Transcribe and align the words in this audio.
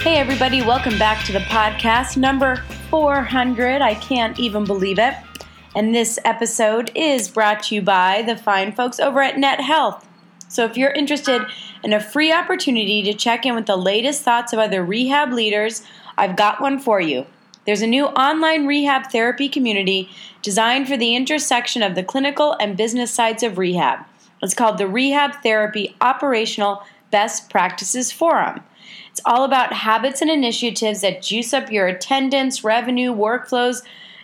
Hey, 0.00 0.16
everybody, 0.16 0.62
welcome 0.62 0.98
back 0.98 1.26
to 1.26 1.32
the 1.32 1.40
podcast 1.40 2.16
number 2.16 2.56
400. 2.88 3.82
I 3.82 3.94
can't 3.96 4.40
even 4.40 4.64
believe 4.64 4.98
it. 4.98 5.12
And 5.76 5.94
this 5.94 6.18
episode 6.24 6.90
is 6.94 7.28
brought 7.28 7.64
to 7.64 7.74
you 7.74 7.82
by 7.82 8.22
the 8.22 8.34
fine 8.34 8.72
folks 8.72 8.98
over 8.98 9.20
at 9.20 9.36
Net 9.36 9.60
Health. 9.60 10.08
So, 10.48 10.64
if 10.64 10.78
you're 10.78 10.90
interested 10.90 11.42
in 11.84 11.92
a 11.92 12.00
free 12.00 12.32
opportunity 12.32 13.02
to 13.02 13.12
check 13.12 13.44
in 13.44 13.54
with 13.54 13.66
the 13.66 13.76
latest 13.76 14.22
thoughts 14.22 14.54
of 14.54 14.58
other 14.58 14.82
rehab 14.82 15.34
leaders, 15.34 15.82
I've 16.16 16.34
got 16.34 16.62
one 16.62 16.78
for 16.78 16.98
you. 17.02 17.26
There's 17.66 17.82
a 17.82 17.86
new 17.86 18.06
online 18.06 18.66
rehab 18.66 19.12
therapy 19.12 19.50
community 19.50 20.08
designed 20.40 20.88
for 20.88 20.96
the 20.96 21.14
intersection 21.14 21.82
of 21.82 21.94
the 21.94 22.02
clinical 22.02 22.56
and 22.58 22.74
business 22.74 23.12
sides 23.12 23.42
of 23.42 23.58
rehab. 23.58 24.06
It's 24.42 24.54
called 24.54 24.78
the 24.78 24.88
Rehab 24.88 25.42
Therapy 25.42 25.94
Operational 26.00 26.84
Best 27.10 27.50
Practices 27.50 28.10
Forum. 28.10 28.62
It's 29.20 29.28
all 29.30 29.44
about 29.44 29.74
habits 29.74 30.22
and 30.22 30.30
initiatives 30.30 31.02
that 31.02 31.20
juice 31.20 31.52
up 31.52 31.70
your 31.70 31.86
attendance, 31.86 32.64
revenue, 32.64 33.12
workflows, 33.12 33.82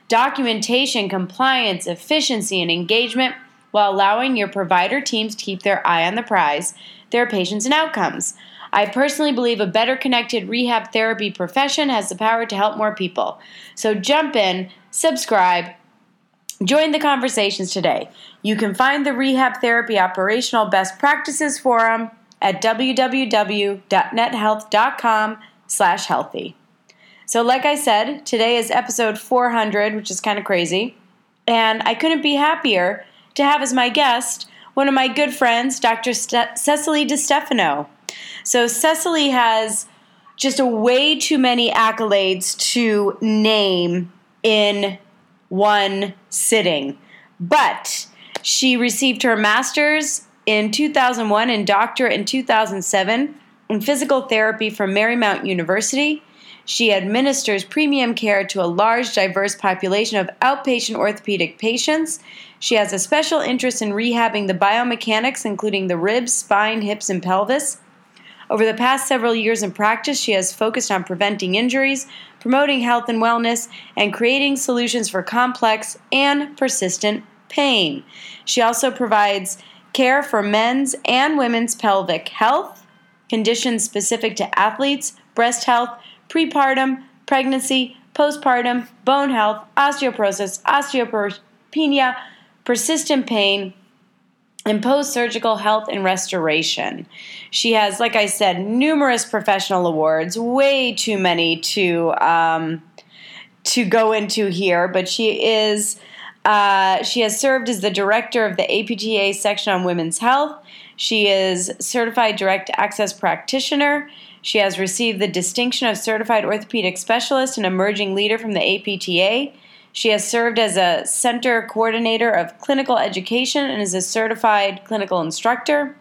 documentation, 0.09 1.11
compliance, 1.11 1.87
efficiency, 1.87 2.63
and 2.63 2.71
engagement 2.71 3.35
while 3.73 3.93
allowing 3.93 4.39
your 4.39 4.49
provider 4.49 5.03
teams 5.03 5.35
to 5.37 5.45
keep 5.45 5.65
their 5.65 5.87
eye 5.87 6.07
on 6.07 6.15
the 6.15 6.23
prize, 6.23 6.73
their 7.11 7.27
patients 7.27 7.67
and 7.67 7.75
outcomes. 7.75 8.33
I 8.73 8.87
personally 8.87 9.33
believe 9.33 9.61
a 9.61 9.67
better 9.67 9.97
connected 9.97 10.49
rehab 10.49 10.95
therapy 10.95 11.31
profession 11.31 11.91
has 11.91 12.09
the 12.09 12.17
power 12.17 12.47
to 12.47 12.57
help 12.57 12.79
more 12.79 12.95
people. 12.95 13.39
So 13.75 13.93
jump 13.95 14.35
in, 14.35 14.71
subscribe, 14.91 15.75
join 16.65 16.93
the 16.93 16.99
conversations 16.99 17.71
today. 17.71 18.09
You 18.41 18.57
can 18.57 18.75
find 18.75 19.05
the 19.05 19.13
Rehab 19.13 19.61
Therapy 19.61 19.99
Operational 19.99 20.71
Best 20.71 20.99
Practices 20.99 21.59
Forum 21.59 22.11
at 22.41 22.63
www.nethealth.com 22.63 25.39
slash 25.67 26.07
healthy. 26.07 26.57
So 27.27 27.43
like 27.43 27.65
I 27.65 27.75
said, 27.75 28.25
today 28.25 28.57
is 28.57 28.71
episode 28.71 29.19
400, 29.19 29.97
which 29.97 30.11
is 30.11 30.21
kind 30.21 30.39
of 30.39 30.45
crazy. 30.45 30.97
And 31.47 31.83
I 31.85 31.95
couldn't 31.95 32.23
be 32.23 32.35
happier 32.35 33.05
to 33.35 33.45
have 33.45 33.63
as 33.63 33.73
my 33.73 33.89
guest 33.89 34.49
one 34.75 34.89
of 34.89 34.95
my 34.95 35.09
good 35.09 35.33
friends, 35.33 35.81
Dr. 35.81 36.13
St- 36.13 36.51
Secili 36.51 37.09
DeStefano. 37.09 37.87
So 38.45 38.67
Secili 38.67 39.31
has 39.31 39.87
just 40.37 40.61
a 40.61 40.67
way 40.67 41.19
too 41.19 41.39
many 41.39 41.71
accolades 41.71 42.55
to 42.73 43.17
name 43.23 44.13
in 44.43 44.99
one 45.49 46.13
sitting. 46.29 46.99
But 47.41 48.07
she 48.43 48.77
received 48.77 49.23
her 49.23 49.35
master's 49.35 50.26
in 50.47 50.71
2001 50.71 51.51
and 51.51 51.67
doctorate 51.67 52.13
in 52.13 52.25
2007 52.25 53.35
in 53.69 53.81
physical 53.81 54.23
therapy 54.23 54.71
from 54.71 54.95
Marymount 54.95 55.45
University. 55.45 56.23
She 56.65 56.93
administers 56.93 57.65
premium 57.65 58.15
care 58.15 58.45
to 58.47 58.63
a 58.63 58.67
large, 58.67 59.15
diverse 59.15 59.55
population 59.55 60.19
of 60.19 60.31
outpatient 60.41 60.97
orthopedic 60.97 61.59
patients. 61.59 62.19
She 62.59 62.75
has 62.77 62.93
a 62.93 62.99
special 62.99 63.41
interest 63.41 63.83
in 63.83 63.91
rehabbing 63.91 64.47
the 64.47 64.55
biomechanics, 64.55 65.45
including 65.45 65.87
the 65.87 65.97
ribs, 65.97 66.33
spine, 66.33 66.83
hips, 66.83 67.11
and 67.11 67.23
pelvis. 67.23 67.79
Over 68.49 68.65
the 68.65 68.75
past 68.75 69.09
several 69.09 69.35
years 69.35 69.63
in 69.63 69.73
practice, 69.73 70.21
she 70.21 70.33
has 70.33 70.53
focused 70.53 70.91
on 70.91 71.05
preventing 71.05 71.57
injuries, 71.57 72.07
promoting 72.41 72.81
health 72.81 73.09
and 73.09 73.21
wellness, 73.21 73.69
and 73.97 74.13
creating 74.13 74.57
solutions 74.57 75.09
for 75.09 75.23
complex 75.23 75.99
and 76.13 76.57
persistent 76.57 77.25
pain. 77.49 78.05
She 78.45 78.61
also 78.61 78.91
provides 78.91 79.59
care 79.93 80.23
for 80.23 80.43
men's 80.43 80.95
and 81.05 81.39
women's 81.39 81.75
pelvic 81.75 82.29
health, 82.29 82.87
conditions 83.29 83.85
specific 83.85 84.37
to 84.37 84.59
athletes, 84.59 85.15
breast 85.35 85.65
health, 85.65 85.91
prepartum, 86.29 87.03
pregnancy, 87.27 87.97
postpartum, 88.15 88.89
bone 89.05 89.31
health, 89.31 89.65
osteoporosis, 89.77 90.63
osteopenia, 90.63 92.17
persistent 92.65 93.27
pain, 93.27 93.75
and 94.65 94.83
post 94.83 95.13
surgical 95.13 95.57
health 95.57 95.89
and 95.89 96.03
restoration. 96.03 97.07
She 97.51 97.75
has, 97.75 98.01
like 98.01 98.17
I 98.17 98.27
said, 98.27 98.67
numerous 98.67 99.25
professional 99.25 99.87
awards, 99.87 100.37
way 100.37 100.93
too 100.93 101.19
many 101.19 101.61
to 101.61 102.13
um, 102.21 102.83
to 103.65 103.85
go 103.85 104.13
into 104.13 104.47
here, 104.47 104.89
but 104.89 105.09
she 105.09 105.45
is 105.45 105.99
uh, 106.47 107.03
she 107.03 107.23
has 107.23 107.41
served 107.41 107.69
as 107.69 107.81
the 107.81 107.91
director 107.91 108.47
of 108.47 108.57
the 108.57 108.63
APTA 108.63 109.35
section 109.35 109.73
on 109.73 109.83
women's 109.83 110.19
health. 110.19 110.57
She 110.95 111.27
is 111.27 111.73
certified 111.81 112.37
direct 112.37 112.71
access 112.75 113.13
practitioner. 113.13 114.09
She 114.43 114.59
has 114.59 114.79
received 114.79 115.19
the 115.19 115.27
distinction 115.27 115.89
of 115.89 115.99
certified 115.99 116.45
orthopedic 116.45 116.99
specialist 116.99 117.57
and 117.57 117.67
emerging 117.67 118.15
leader 118.15 118.39
from 118.39 118.53
the 118.53 118.61
APTA. 118.61 119.53
She 119.91 120.11
has 120.11 120.29
served 120.29 120.61
as 120.61 120.77
a 120.77 121.05
center 121.05 121.63
coordinator 121.63 122.31
of 122.31 122.57
clinical 122.61 122.97
education 122.97 123.69
and 123.69 123.83
is 123.83 123.93
a 123.93 124.01
certified 124.01 124.83
clinical 124.85 125.21
instructor. 125.21 125.97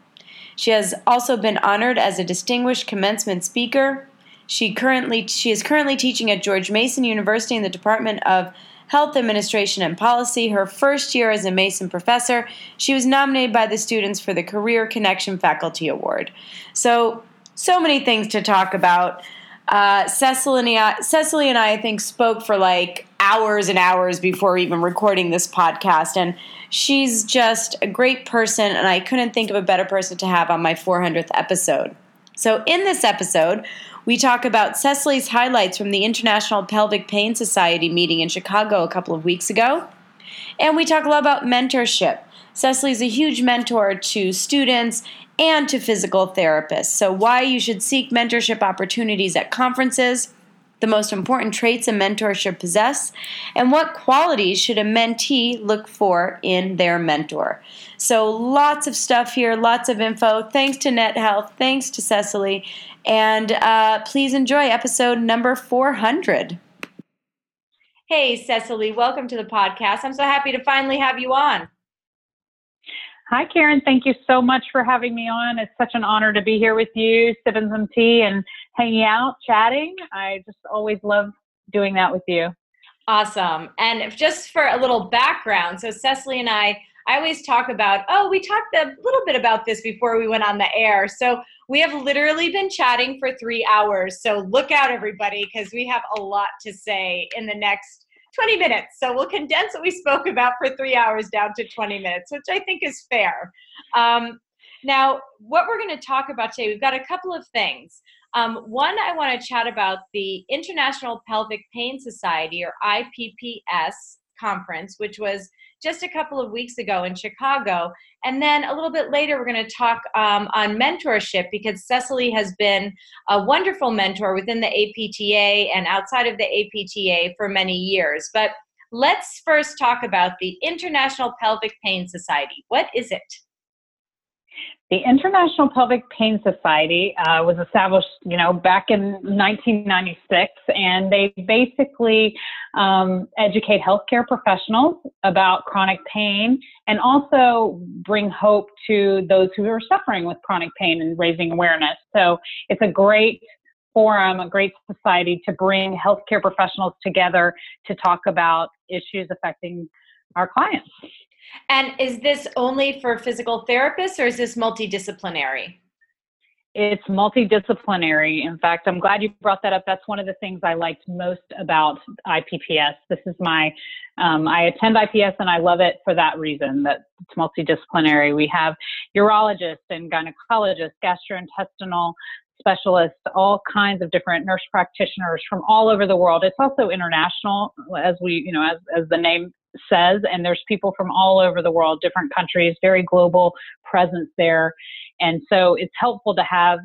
She 0.55 0.69
has 0.69 0.93
also 1.07 1.37
been 1.37 1.57
honored 1.57 1.97
as 1.97 2.19
a 2.19 2.23
distinguished 2.23 2.85
commencement 2.85 3.43
speaker. 3.43 4.07
She 4.45 4.75
currently 4.75 5.25
she 5.25 5.49
is 5.49 5.63
currently 5.63 5.95
teaching 5.95 6.29
at 6.29 6.43
George 6.43 6.69
Mason 6.69 7.03
University 7.03 7.55
in 7.55 7.63
the 7.63 7.69
Department 7.69 8.21
of 8.27 8.53
Health 8.87 9.17
Administration 9.17 9.83
and 9.83 9.97
Policy. 9.97 10.49
Her 10.49 10.65
first 10.65 11.15
year 11.15 11.31
as 11.31 11.45
a 11.45 11.51
Mason 11.51 11.89
professor, 11.89 12.47
she 12.77 12.93
was 12.93 13.05
nominated 13.05 13.53
by 13.53 13.67
the 13.67 13.77
students 13.77 14.19
for 14.19 14.33
the 14.33 14.43
Career 14.43 14.87
Connection 14.87 15.37
Faculty 15.37 15.87
Award. 15.87 16.31
So, 16.73 17.23
so 17.55 17.79
many 17.79 18.03
things 18.03 18.27
to 18.29 18.41
talk 18.41 18.73
about. 18.73 19.23
Uh, 19.67 20.03
Secili, 20.03 20.59
and 20.59 20.69
I, 20.69 20.93
Secili 21.01 21.45
and 21.45 21.57
I, 21.57 21.71
I 21.71 21.77
think, 21.81 21.99
spoke 21.99 22.45
for 22.45 22.57
like 22.57 23.07
hours 23.19 23.69
and 23.69 23.79
hours 23.79 24.19
before 24.19 24.57
even 24.57 24.81
recording 24.81 25.31
this 25.31 25.47
podcast. 25.47 26.15
And 26.17 26.35
she's 26.69 27.23
just 27.23 27.75
a 27.81 27.87
great 27.87 28.25
person, 28.25 28.75
and 28.75 28.87
I 28.87 28.99
couldn't 28.99 29.33
think 29.33 29.49
of 29.49 29.55
a 29.55 29.61
better 29.61 29.85
person 29.85 30.17
to 30.17 30.27
have 30.27 30.51
on 30.51 30.61
my 30.61 30.75
400th 30.75 31.29
episode. 31.33 31.95
So, 32.37 32.63
in 32.67 32.83
this 32.83 33.03
episode, 33.03 33.65
we 34.05 34.17
talk 34.17 34.45
about 34.45 34.77
Secili's 34.77 35.29
highlights 35.29 35.77
from 35.77 35.91
the 35.91 36.05
International 36.05 36.63
Pelvic 36.63 37.07
Pain 37.07 37.35
Society 37.35 37.89
meeting 37.89 38.19
in 38.19 38.29
Chicago 38.29 38.83
a 38.83 38.87
couple 38.87 39.15
of 39.15 39.25
weeks 39.25 39.49
ago. 39.49 39.87
And 40.59 40.75
we 40.75 40.85
talk 40.85 41.05
a 41.05 41.09
lot 41.09 41.21
about 41.21 41.43
mentorship. 41.43 42.19
Secili's 42.53 43.01
a 43.01 43.07
huge 43.07 43.41
mentor 43.41 43.95
to 43.95 44.31
students 44.31 45.03
and 45.37 45.67
to 45.67 45.79
physical 45.79 46.27
therapists. 46.27 46.85
So, 46.85 47.11
why 47.11 47.41
you 47.41 47.59
should 47.59 47.83
seek 47.83 48.11
mentorship 48.11 48.61
opportunities 48.61 49.35
at 49.35 49.51
conferences, 49.51 50.33
the 50.79 50.87
most 50.87 51.13
important 51.13 51.53
traits 51.53 51.87
a 51.87 51.93
mentor 51.93 52.33
should 52.33 52.59
possess, 52.59 53.11
and 53.55 53.71
what 53.71 53.93
qualities 53.93 54.59
should 54.59 54.77
a 54.77 54.83
mentee 54.83 55.63
look 55.63 55.87
for 55.87 56.39
in 56.41 56.75
their 56.75 56.99
mentor. 56.99 57.61
So, 57.97 58.29
lots 58.29 58.87
of 58.87 58.95
stuff 58.95 59.33
here, 59.33 59.55
lots 59.55 59.89
of 59.89 60.01
info. 60.01 60.43
Thanks 60.49 60.77
to 60.79 60.91
Net 60.91 61.17
Health, 61.17 61.53
thanks 61.57 61.89
to 61.91 62.01
Secili, 62.01 62.65
and 63.05 63.51
uh, 63.53 64.03
please 64.05 64.33
enjoy 64.33 64.65
episode 64.65 65.19
number 65.19 65.55
400. 65.55 66.59
Hey, 68.07 68.43
Secili, 68.47 68.95
welcome 68.95 69.27
to 69.27 69.35
the 69.35 69.45
podcast. 69.45 70.01
I'm 70.03 70.13
so 70.13 70.23
happy 70.23 70.51
to 70.51 70.63
finally 70.63 70.97
have 70.97 71.17
you 71.17 71.33
on. 71.33 71.67
Hi, 73.29 73.45
Karen. 73.45 73.81
Thank 73.83 74.05
you 74.05 74.13
so 74.27 74.39
much 74.39 74.65
for 74.71 74.83
having 74.83 75.15
me 75.15 75.27
on. 75.27 75.57
It's 75.57 75.71
such 75.79 75.91
an 75.95 76.03
honor 76.03 76.31
to 76.31 76.43
be 76.43 76.59
here 76.59 76.75
with 76.75 76.89
you, 76.93 77.33
sipping 77.43 77.69
some 77.71 77.87
tea 77.93 78.21
and 78.21 78.43
hanging 78.73 79.03
out, 79.03 79.35
chatting. 79.45 79.95
I 80.13 80.43
just 80.45 80.59
always 80.71 80.99
love 81.01 81.31
doing 81.73 81.95
that 81.95 82.11
with 82.11 82.21
you. 82.27 82.49
Awesome. 83.07 83.69
And 83.79 84.15
just 84.15 84.51
for 84.51 84.67
a 84.67 84.79
little 84.79 85.05
background, 85.05 85.79
so 85.79 85.89
Secili 85.89 86.39
and 86.39 86.49
I 86.49 86.79
I 87.07 87.17
always 87.17 87.45
talk 87.45 87.69
about, 87.69 88.03
oh, 88.09 88.29
we 88.29 88.39
talked 88.39 88.75
a 88.75 88.91
little 89.03 89.21
bit 89.27 89.35
about 89.35 89.63
this 89.63 89.81
before 89.81 90.17
we 90.17 90.27
went 90.27 90.43
on 90.43 90.57
the 90.57 90.73
air. 90.75 91.07
So 91.07 91.39
we 91.69 91.79
have 91.81 91.93
literally 91.93 92.49
been 92.49 92.67
chatting 92.67 93.19
for 93.19 93.35
three 93.39 93.67
hours. 93.71 94.21
So 94.21 94.39
look 94.49 94.71
out, 94.71 94.89
everybody, 94.89 95.45
because 95.45 95.71
we 95.71 95.85
have 95.87 96.01
a 96.17 96.21
lot 96.21 96.47
to 96.65 96.73
say 96.73 97.29
in 97.37 97.45
the 97.45 97.53
next 97.53 98.04
20 98.35 98.57
minutes. 98.57 98.97
So 98.99 99.13
we'll 99.13 99.29
condense 99.29 99.73
what 99.73 99.83
we 99.83 99.91
spoke 99.91 100.27
about 100.27 100.53
for 100.57 100.75
three 100.75 100.95
hours 100.95 101.29
down 101.29 101.51
to 101.57 101.67
20 101.67 101.99
minutes, 101.99 102.31
which 102.31 102.43
I 102.49 102.59
think 102.59 102.81
is 102.83 103.05
fair. 103.09 103.51
Um, 103.95 104.39
Now, 104.83 105.21
what 105.39 105.67
we're 105.67 105.79
going 105.79 105.97
to 105.97 106.05
talk 106.05 106.29
about 106.29 106.51
today, 106.53 106.67
we've 106.69 106.81
got 106.81 106.93
a 106.93 107.03
couple 107.05 107.33
of 107.33 107.47
things. 107.47 108.01
Um, 108.35 108.57
one, 108.67 108.95
I 108.99 109.15
want 109.15 109.39
to 109.39 109.47
chat 109.47 109.65
about 109.67 109.99
the 110.13 110.43
International 110.49 111.21
Pelvic 111.27 111.61
Pain 111.73 111.99
Society, 111.99 112.63
or 112.63 112.73
IPPS, 112.83 113.95
conference, 114.39 114.95
which 114.97 115.17
was 115.19 115.49
just 115.85 116.01
a 116.01 116.09
couple 116.09 116.41
of 116.41 116.51
weeks 116.51 116.79
ago 116.79 117.03
in 117.03 117.13
Chicago. 117.13 117.91
And 118.23 118.41
then 118.41 118.63
a 118.63 118.73
little 118.73 118.91
bit 118.91 119.11
later, 119.11 119.37
we're 119.37 119.45
going 119.45 119.63
to 119.63 119.75
talk 119.75 120.01
um, 120.15 120.49
on 120.53 120.79
mentorship 120.79 121.45
because 121.51 121.85
Secili 121.89 122.33
has 122.33 122.55
been 122.57 122.91
a 123.29 123.43
wonderful 123.43 123.91
mentor 123.91 124.33
within 124.33 124.61
the 124.61 124.67
APTA 124.67 125.71
and 125.75 125.85
outside 125.85 126.25
of 126.25 126.39
the 126.39 126.45
APTA 126.45 127.35
for 127.37 127.47
many 127.47 127.77
years. 127.77 128.31
But 128.33 128.49
let's 128.91 129.43
first 129.45 129.77
talk 129.77 130.01
about 130.03 130.31
the 130.39 130.57
International 130.63 131.33
Pelvic 131.39 131.75
Pain 131.85 132.07
Society. 132.07 132.65
What 132.69 132.87
is 132.95 133.11
it? 133.11 133.21
The 134.91 134.97
International 134.97 135.67
Pelvic 135.67 136.03
Pain 136.15 136.39
Society 136.43 137.15
uh, 137.17 137.43
was 137.43 137.57
established, 137.57 138.07
you 138.23 138.37
know, 138.37 138.53
back 138.53 138.85
in 138.89 139.13
1996, 139.23 140.51
and 140.67 141.11
they 141.11 141.33
basically 141.47 142.35
um, 142.75 143.27
educate 143.39 143.81
healthcare 143.81 144.27
professionals 144.27 144.97
about 145.23 145.65
chronic 145.65 145.97
pain 146.05 146.59
and 146.85 146.99
also 146.99 147.81
bring 148.05 148.29
hope 148.29 148.67
to 148.85 149.25
those 149.27 149.49
who 149.57 149.65
are 149.65 149.81
suffering 149.89 150.23
with 150.25 150.37
chronic 150.43 150.69
pain 150.79 151.01
and 151.01 151.17
raising 151.17 151.51
awareness. 151.51 151.97
So 152.15 152.37
it's 152.69 152.81
a 152.83 152.91
great 152.91 153.41
forum, 153.91 154.39
a 154.39 154.47
great 154.47 154.73
society 154.91 155.41
to 155.45 155.53
bring 155.53 155.97
healthcare 155.97 156.41
professionals 156.41 156.93
together 157.01 157.55
to 157.87 157.95
talk 157.95 158.19
about 158.27 158.69
issues 158.87 159.27
affecting 159.31 159.89
our 160.35 160.47
clients. 160.47 160.89
And 161.69 161.93
is 161.99 162.19
this 162.19 162.47
only 162.55 162.99
for 163.01 163.17
physical 163.17 163.65
therapists 163.67 164.19
or 164.19 164.25
is 164.25 164.37
this 164.37 164.55
multidisciplinary? 164.55 165.75
It's 166.77 167.03
multidisciplinary. 167.07 168.45
In 168.45 168.57
fact, 168.57 168.85
I'm 168.85 168.99
glad 168.99 169.23
you 169.23 169.29
brought 169.41 169.61
that 169.63 169.71
up. 169.71 169.83
That's 169.87 170.05
one 170.07 170.19
of 170.19 170.25
the 170.25 170.35
things 170.41 170.59
I 170.61 170.73
liked 170.73 171.03
most 171.07 171.39
about 171.57 171.99
IPPS. 172.27 172.95
This 173.09 173.19
is 173.25 173.35
my, 173.39 173.73
um, 174.17 174.45
I 174.45 174.63
attend 174.63 174.97
IPPS 174.97 175.35
and 175.39 175.49
I 175.49 175.57
love 175.57 175.79
it 175.79 175.99
for 176.03 176.13
that 176.15 176.37
reason 176.37 176.83
that 176.83 177.05
it's 177.21 177.37
multidisciplinary. 177.37 178.35
We 178.35 178.51
have 178.53 178.75
urologists 179.15 179.87
and 179.89 180.11
gynecologists, 180.11 180.91
gastrointestinal 181.01 182.13
specialists, 182.59 183.19
all 183.35 183.61
kinds 183.71 184.01
of 184.01 184.11
different 184.11 184.45
nurse 184.45 184.61
practitioners 184.69 185.41
from 185.49 185.61
all 185.69 185.87
over 185.87 186.05
the 186.05 186.15
world. 186.17 186.43
It's 186.43 186.55
also 186.59 186.89
international, 186.89 187.73
as 187.97 188.15
we, 188.21 188.43
you 188.45 188.51
know, 188.51 188.63
as, 188.63 188.79
as 188.97 189.07
the 189.09 189.17
name 189.17 189.53
says, 189.91 190.21
and 190.31 190.43
there's 190.43 190.61
people 190.67 190.93
from 190.97 191.11
all 191.11 191.39
over 191.39 191.61
the 191.61 191.71
world, 191.71 191.99
different 192.01 192.33
countries, 192.33 192.75
very 192.81 193.03
global 193.03 193.53
presence 193.83 194.29
there. 194.37 194.73
And 195.19 195.41
so 195.51 195.75
it's 195.75 195.93
helpful 195.99 196.35
to 196.35 196.43
have 196.43 196.79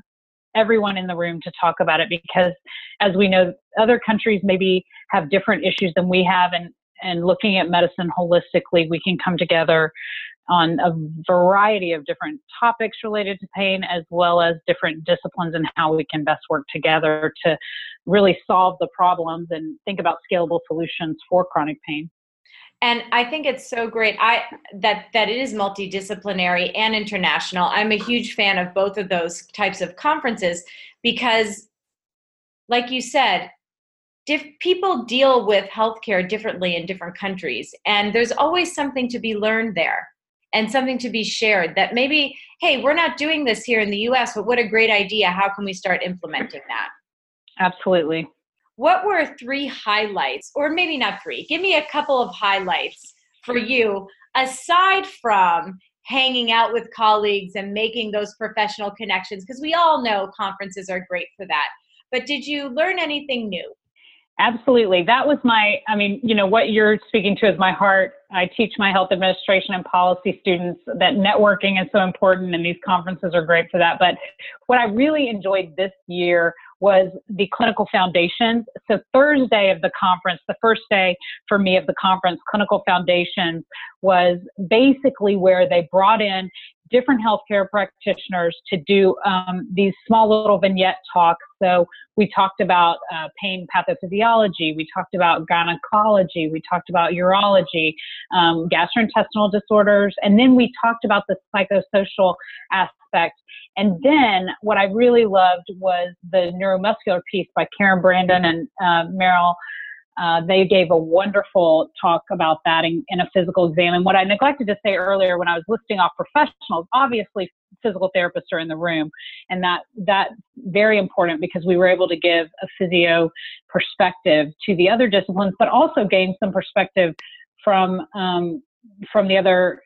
everyone 0.55 0.97
in 0.97 1.07
the 1.07 1.17
room 1.17 1.41
to 1.43 1.53
talk 1.61 1.77
about 1.81 2.01
it 2.01 2.09
because 2.09 2.53
as 3.01 3.15
we 3.17 3.29
know 3.29 3.53
other 3.79 4.01
countries 4.05 4.41
maybe 4.43 4.85
have 5.11 5.31
different 5.31 5.65
issues 5.65 5.93
than 5.95 6.09
we 6.09 6.25
have 6.25 6.53
and 6.53 6.71
and 7.03 7.25
looking 7.25 7.57
at 7.57 7.71
medicine 7.71 8.11
holistically 8.19 8.89
we 8.91 9.01
can 9.03 9.17
come 9.25 9.39
together 9.39 9.93
on 10.49 10.81
a 10.81 10.93
variety 11.31 11.93
of 11.93 12.05
different 12.05 12.41
topics 12.59 12.99
related 13.05 13.39
to 13.39 13.47
pain 13.57 13.85
as 13.85 14.03
well 14.11 14.41
as 14.41 14.57
different 14.67 15.05
disciplines 15.05 15.55
and 15.55 15.67
how 15.77 15.95
we 15.95 16.05
can 16.11 16.25
best 16.25 16.41
work 16.51 16.65
together 16.75 17.33
to 17.45 17.57
really 18.07 18.37
solve 18.47 18.77
the 18.81 18.89
problems 18.95 19.47
and 19.51 19.79
think 19.85 20.01
about 20.01 20.17
scalable 20.31 20.59
solutions 20.67 21.17
for 21.29 21.45
chronic 21.45 21.79
pain 21.89 22.11
and 22.83 23.03
i 23.13 23.25
think 23.25 23.47
it's 23.47 23.69
so 23.69 23.89
great. 23.89 24.17
I 24.21 24.43
that 24.75 25.07
that 25.13 25.29
it 25.29 25.37
is 25.37 25.53
multidisciplinary 25.53 26.71
and 26.77 26.95
international. 26.95 27.69
I'm 27.69 27.93
a 27.93 27.99
huge 27.99 28.35
fan 28.35 28.59
of 28.59 28.75
both 28.75 28.99
of 28.99 29.09
those 29.09 29.47
types 29.49 29.81
of 29.81 29.97
conferences 29.97 30.65
because 31.03 31.69
like 32.69 32.91
you 32.91 33.01
said 33.01 33.51
diff, 34.27 34.45
people 34.61 35.05
deal 35.05 35.47
with 35.47 35.69
healthcare 35.71 36.27
differently 36.27 36.77
in 36.77 36.87
different 36.87 37.17
countries 37.17 37.75
and 37.87 38.15
there's 38.15 38.33
always 38.33 38.75
something 38.75 39.09
to 39.09 39.19
be 39.19 39.35
learned 39.35 39.75
there 39.75 40.09
and 40.53 40.71
something 40.71 40.99
to 40.99 41.11
be 41.11 41.25
shared 41.25 41.75
that 41.77 41.95
maybe 41.95 42.37
hey 42.61 42.83
we're 42.83 42.95
not 42.95 43.17
doing 43.17 43.45
this 43.45 43.65
here 43.65 43.81
in 43.81 43.91
the 43.91 43.99
us 43.99 44.35
but 44.35 44.47
what 44.47 44.59
a 44.59 44.69
great 44.69 44.91
idea. 44.91 45.31
How 45.31 45.49
can 45.49 45.65
we 45.65 45.73
start 45.73 46.03
implementing 46.03 46.63
that? 46.69 46.89
Absolutely 47.59 48.29
what 48.81 49.05
were 49.05 49.27
three 49.39 49.67
highlights, 49.67 50.51
or 50.55 50.71
maybe 50.71 50.97
not 50.97 51.23
three, 51.23 51.45
give 51.51 51.61
me 51.61 51.77
a 51.77 51.87
couple 51.93 52.19
of 52.19 52.35
highlights 52.35 53.13
for 53.45 53.59
you 53.59 54.09
aside 54.35 55.05
from 55.07 55.79
hanging 56.07 56.51
out 56.51 56.73
with 56.73 56.89
colleagues 56.97 57.57
and 57.57 57.75
making 57.75 58.11
those 58.11 58.35
professional 58.37 58.91
connections? 58.91 59.45
Because 59.45 59.61
we 59.61 59.75
all 59.75 60.03
know 60.03 60.31
conferences 60.35 60.89
are 60.89 61.05
great 61.11 61.27
for 61.37 61.47
that. 61.47 61.67
But 62.11 62.25
did 62.25 62.47
you 62.47 62.69
learn 62.71 62.99
anything 62.99 63.51
new? 63.51 63.71
Absolutely. 64.39 65.03
That 65.03 65.27
was 65.27 65.37
my, 65.45 65.77
I 65.87 65.95
mean, 65.95 66.19
you 66.23 66.35
know, 66.35 66.47
what 66.47 66.71
you're 66.71 66.99
speaking 67.09 67.37
to 67.43 67.53
is 67.53 67.59
my 67.59 67.73
heart. 67.73 68.15
I 68.33 68.49
teach 68.57 68.73
my 68.79 68.91
health 68.91 69.13
administration 69.13 69.75
and 69.75 69.85
policy 69.85 70.39
students 70.41 70.81
that 70.87 71.17
networking 71.17 71.79
is 71.79 71.87
so 71.93 71.99
important 71.99 72.55
and 72.55 72.65
these 72.65 72.79
conferences 72.83 73.33
are 73.35 73.45
great 73.45 73.67
for 73.71 73.77
that. 73.77 73.99
But 73.99 74.15
what 74.69 74.79
I 74.79 74.85
really 74.85 75.29
enjoyed 75.29 75.77
this 75.77 75.93
year 76.07 76.55
was 76.81 77.09
the 77.29 77.49
clinical 77.53 77.87
foundations. 77.93 78.65
So 78.91 78.99
Thursday 79.13 79.71
of 79.71 79.81
the 79.83 79.91
conference, 79.99 80.41
the 80.49 80.57
first 80.61 80.83
day 80.91 81.17
for 81.47 81.59
me 81.59 81.77
of 81.77 81.87
the 81.87 81.95
conference, 82.01 82.41
clinical 82.51 82.83
foundations 82.87 83.65
was 84.03 84.39
basically 84.69 85.37
where 85.37 85.69
they 85.69 85.89
brought 85.93 86.23
in 86.23 86.51
different 86.91 87.21
healthcare 87.23 87.69
practitioners 87.71 88.57
to 88.69 88.79
do 88.87 89.17
um, 89.25 89.69
these 89.73 89.95
small 90.07 90.29
little 90.29 90.59
vignette 90.59 90.97
talks. 91.13 91.45
So 91.63 91.87
we 92.17 92.31
talked 92.35 92.61
about 92.61 92.99
uh, 93.13 93.29
pain 93.41 93.67
pathophysiology, 93.75 94.77
we 94.77 94.87
talked 94.95 95.15
about 95.15 95.47
gynecology, 95.49 96.51
we 96.53 96.63
talked 96.69 96.91
about 96.91 97.13
urology, 97.13 97.95
um, 98.35 98.69
gastrointestinal 98.69 99.51
disorders, 99.53 100.15
and 100.23 100.39
then 100.39 100.55
we 100.55 100.73
talked 100.85 101.05
about 101.05 101.25
the 101.29 101.37
psychosocial 101.55 102.35
aspect 102.73 103.41
and 103.77 103.99
then 104.03 104.49
what 104.63 104.77
I 104.77 104.85
really 104.85 105.25
loved 105.25 105.67
was 105.79 106.15
the 106.31 106.53
neuromuscular 106.55 107.21
piece 107.31 107.49
by 107.55 107.67
Karen 107.77 108.01
Brandon 108.03 108.45
and 108.45 108.69
uh, 108.81 109.11
Meryl. 109.11 109.55
Uh, 110.21 110.43
they 110.47 110.67
gave 110.67 110.91
a 110.91 110.97
wonderful 110.97 111.91
talk 111.99 112.23
about 112.31 112.59
that 112.67 112.85
in, 112.85 113.03
in, 113.09 113.21
a 113.21 113.31
physical 113.33 113.67
exam. 113.67 113.95
And 113.95 114.05
what 114.05 114.17
I 114.17 114.25
neglected 114.25 114.67
to 114.67 114.77
say 114.85 114.97
earlier 114.97 115.39
when 115.39 115.49
I 115.49 115.55
was 115.55 115.65
listing 115.67 115.99
off 115.99 116.13
professionals, 116.15 116.87
obviously 116.93 117.51
physical 117.83 118.11
therapists 118.15 118.53
are 118.53 118.59
in 118.59 118.69
the 118.69 118.77
room, 118.77 119.11
and 119.49 119.65
that 119.65 119.81
that's 120.05 120.35
very 120.67 120.99
important 120.99 121.41
because 121.41 121.65
we 121.65 121.77
were 121.77 121.89
able 121.89 122.07
to 122.07 122.17
give 122.17 122.49
a 122.63 122.67
physio 122.77 123.31
perspective 123.71 124.49
to 124.67 124.77
the 124.77 124.91
other 124.91 125.09
disciplines, 125.09 125.55
but 125.59 125.69
also 125.69 126.05
gain 126.05 126.37
some 126.39 126.53
perspective 126.53 127.15
from 127.65 128.07
um, 128.15 128.63
from 129.11 129.27
the 129.27 129.39
other 129.39 129.81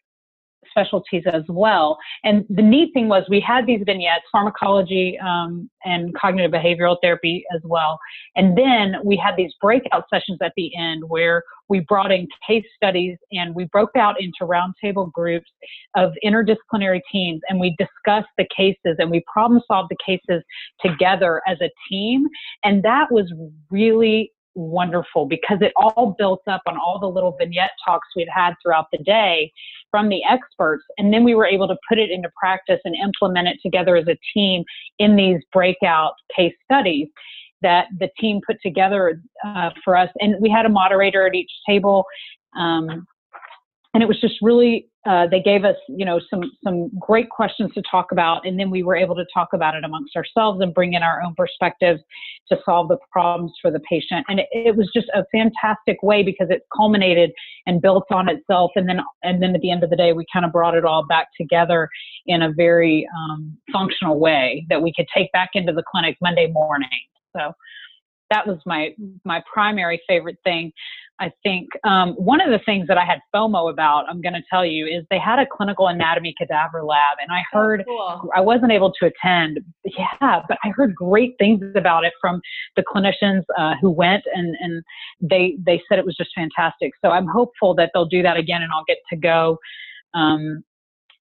specialties 0.70 1.24
as 1.32 1.42
well. 1.48 1.98
And 2.22 2.44
the 2.48 2.62
neat 2.62 2.92
thing 2.94 3.08
was 3.08 3.24
we 3.28 3.40
had 3.40 3.66
these 3.66 3.80
vignettes, 3.84 4.24
pharmacology 4.30 5.18
um, 5.18 5.70
and 5.84 6.14
cognitive 6.14 6.52
behavioral 6.52 6.96
therapy 7.02 7.44
as 7.54 7.60
well. 7.64 7.98
And 8.36 8.56
then 8.56 8.96
we 9.04 9.16
had 9.16 9.36
these 9.36 9.52
breakout 9.60 10.04
sessions 10.12 10.38
at 10.42 10.52
the 10.56 10.70
end 10.76 11.04
where 11.08 11.42
we 11.68 11.80
brought 11.80 12.12
in 12.12 12.28
case 12.46 12.64
studies 12.76 13.16
and 13.32 13.54
we 13.54 13.64
broke 13.64 13.96
out 13.96 14.20
into 14.20 14.42
roundtable 14.42 15.10
groups 15.12 15.50
of 15.96 16.12
interdisciplinary 16.24 17.00
teams 17.10 17.40
and 17.48 17.58
we 17.58 17.74
discussed 17.78 18.28
the 18.36 18.46
cases 18.54 18.96
and 18.98 19.10
we 19.10 19.22
problem 19.32 19.60
solved 19.66 19.90
the 19.90 19.96
cases 20.04 20.42
together 20.84 21.40
as 21.46 21.58
a 21.62 21.70
team. 21.88 22.26
And 22.62 22.82
that 22.82 23.10
was 23.10 23.32
really 23.70 24.30
wonderful 24.54 25.26
because 25.26 25.58
it 25.60 25.72
all 25.76 26.14
built 26.18 26.42
up 26.46 26.62
on 26.66 26.76
all 26.76 26.98
the 26.98 27.08
little 27.08 27.36
vignette 27.38 27.70
talks 27.84 28.08
we'd 28.16 28.28
had 28.32 28.54
throughout 28.62 28.86
the 28.92 28.98
day 28.98 29.52
from 29.90 30.08
the 30.08 30.22
experts. 30.24 30.84
And 30.98 31.12
then 31.12 31.24
we 31.24 31.34
were 31.34 31.46
able 31.46 31.68
to 31.68 31.76
put 31.88 31.98
it 31.98 32.10
into 32.10 32.30
practice 32.38 32.80
and 32.84 32.94
implement 32.94 33.48
it 33.48 33.58
together 33.62 33.96
as 33.96 34.06
a 34.08 34.16
team 34.32 34.64
in 34.98 35.16
these 35.16 35.40
breakout 35.52 36.14
case 36.36 36.54
studies 36.64 37.08
that 37.62 37.86
the 37.98 38.08
team 38.20 38.40
put 38.46 38.56
together 38.62 39.20
uh, 39.44 39.70
for 39.84 39.96
us. 39.96 40.10
And 40.20 40.36
we 40.40 40.50
had 40.50 40.66
a 40.66 40.68
moderator 40.68 41.26
at 41.26 41.34
each 41.34 41.50
table. 41.66 42.04
Um, 42.56 43.06
and 43.94 44.02
it 44.02 44.06
was 44.06 44.20
just 44.20 44.34
really 44.42 44.88
uh, 45.06 45.26
they 45.30 45.40
gave 45.40 45.64
us 45.64 45.76
you 45.88 46.04
know 46.04 46.20
some 46.28 46.42
some 46.64 46.90
great 46.98 47.30
questions 47.30 47.70
to 47.74 47.82
talk 47.88 48.10
about. 48.10 48.44
And 48.46 48.58
then 48.58 48.70
we 48.70 48.82
were 48.82 48.96
able 48.96 49.14
to 49.14 49.24
talk 49.32 49.48
about 49.52 49.76
it 49.76 49.84
amongst 49.84 50.16
ourselves 50.16 50.60
and 50.60 50.74
bring 50.74 50.94
in 50.94 51.02
our 51.02 51.22
own 51.22 51.34
perspectives 51.36 52.00
to 52.48 52.58
solve 52.64 52.88
the 52.88 52.98
problems 53.12 53.52
for 53.62 53.70
the 53.70 53.80
patient. 53.88 54.26
And 54.28 54.40
it, 54.40 54.48
it 54.50 54.76
was 54.76 54.90
just 54.94 55.06
a 55.14 55.24
fantastic 55.32 56.02
way 56.02 56.22
because 56.24 56.48
it 56.50 56.62
culminated 56.76 57.30
and 57.66 57.80
built 57.80 58.04
on 58.10 58.28
itself. 58.28 58.72
And 58.74 58.88
then 58.88 59.00
and 59.22 59.40
then 59.40 59.54
at 59.54 59.60
the 59.60 59.70
end 59.70 59.84
of 59.84 59.90
the 59.90 59.96
day 59.96 60.12
we 60.12 60.26
kind 60.32 60.44
of 60.44 60.50
brought 60.50 60.74
it 60.74 60.84
all 60.84 61.06
back 61.06 61.28
together 61.40 61.88
in 62.26 62.42
a 62.42 62.52
very 62.52 63.06
um, 63.16 63.56
functional 63.72 64.18
way 64.18 64.66
that 64.70 64.82
we 64.82 64.92
could 64.94 65.06
take 65.14 65.30
back 65.32 65.50
into 65.54 65.72
the 65.72 65.84
clinic 65.88 66.16
monday 66.20 66.48
morning. 66.48 66.88
So 67.36 67.52
that 68.30 68.46
was 68.46 68.58
my 68.66 68.94
my 69.24 69.42
primary 69.52 70.00
favorite 70.08 70.38
thing 70.44 70.72
I 71.20 71.30
think 71.44 71.68
um, 71.84 72.14
one 72.14 72.40
of 72.40 72.50
the 72.50 72.58
things 72.66 72.88
that 72.88 72.98
I 72.98 73.04
had 73.04 73.20
FOMO 73.34 73.70
about, 73.70 74.06
I'm 74.08 74.20
going 74.20 74.32
to 74.34 74.42
tell 74.50 74.66
you, 74.66 74.86
is 74.86 75.04
they 75.10 75.18
had 75.18 75.38
a 75.38 75.46
clinical 75.46 75.86
anatomy 75.86 76.34
cadaver 76.36 76.82
lab, 76.82 77.18
and 77.22 77.30
I 77.30 77.40
oh, 77.54 77.58
heard 77.58 77.84
oh, 77.88 78.18
cool. 78.22 78.30
I 78.34 78.40
wasn't 78.40 78.72
able 78.72 78.92
to 79.00 79.06
attend. 79.06 79.60
Yeah, 79.84 80.42
but 80.48 80.58
I 80.64 80.70
heard 80.70 80.94
great 80.94 81.34
things 81.38 81.62
about 81.76 82.04
it 82.04 82.12
from 82.20 82.40
the 82.74 82.82
clinicians 82.82 83.42
uh, 83.56 83.74
who 83.80 83.90
went, 83.90 84.24
and 84.34 84.56
and 84.60 84.82
they 85.20 85.56
they 85.64 85.80
said 85.88 85.98
it 86.00 86.04
was 86.04 86.16
just 86.16 86.30
fantastic. 86.34 86.92
So 87.04 87.10
I'm 87.10 87.28
hopeful 87.28 87.74
that 87.76 87.90
they'll 87.94 88.06
do 88.06 88.22
that 88.22 88.36
again, 88.36 88.62
and 88.62 88.72
I'll 88.72 88.84
get 88.86 88.98
to 89.10 89.16
go. 89.16 89.58
Um, 90.14 90.64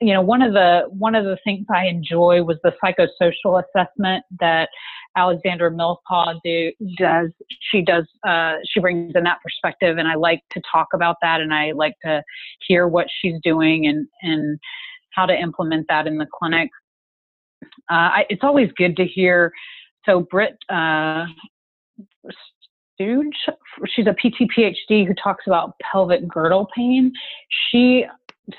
you 0.01 0.13
know, 0.13 0.21
one 0.21 0.43
of 0.43 0.53
the 0.53 0.85
one 0.89 1.15
of 1.15 1.25
the 1.25 1.39
things 1.45 1.67
I 1.73 1.87
enjoy 1.87 2.43
was 2.43 2.59
the 2.65 2.73
psychosocial 2.83 3.63
assessment 3.63 4.25
that 4.41 4.69
Alexandra 5.16 5.71
Milspaw 5.71 6.40
do, 6.45 6.73
does. 6.97 7.31
She 7.71 7.83
does. 7.83 8.04
Uh, 8.26 8.54
she 8.71 8.81
brings 8.81 9.12
in 9.14 9.25
that 9.25 9.38
perspective, 9.42 9.99
and 9.99 10.09
I 10.09 10.14
like 10.14 10.42
to 10.52 10.62
talk 10.71 10.88
about 10.95 11.16
that, 11.23 11.40
and 11.40 11.52
I 11.52 11.73
like 11.73 11.95
to 12.04 12.23
hear 12.66 12.88
what 12.88 13.07
she's 13.21 13.35
doing 13.42 13.87
and 13.87 14.07
and 14.23 14.59
how 15.11 15.26
to 15.26 15.35
implement 15.35 15.87
that 15.88 16.07
in 16.07 16.19
the 16.19 16.26
clinic. 16.33 16.71
Uh, 17.90 18.11
I, 18.21 18.26
it's 18.31 18.42
always 18.42 18.71
good 18.76 18.97
to 18.97 19.04
hear. 19.04 19.52
So 20.07 20.21
Britt 20.21 20.57
uh, 20.69 21.26
Stuge, 22.99 23.33
she's 23.87 24.07
a 24.07 24.14
PT 24.14 24.49
PhD 24.57 25.07
who 25.07 25.14
talks 25.23 25.45
about 25.47 25.75
pelvic 25.81 26.26
girdle 26.26 26.69
pain. 26.75 27.12
She 27.71 28.04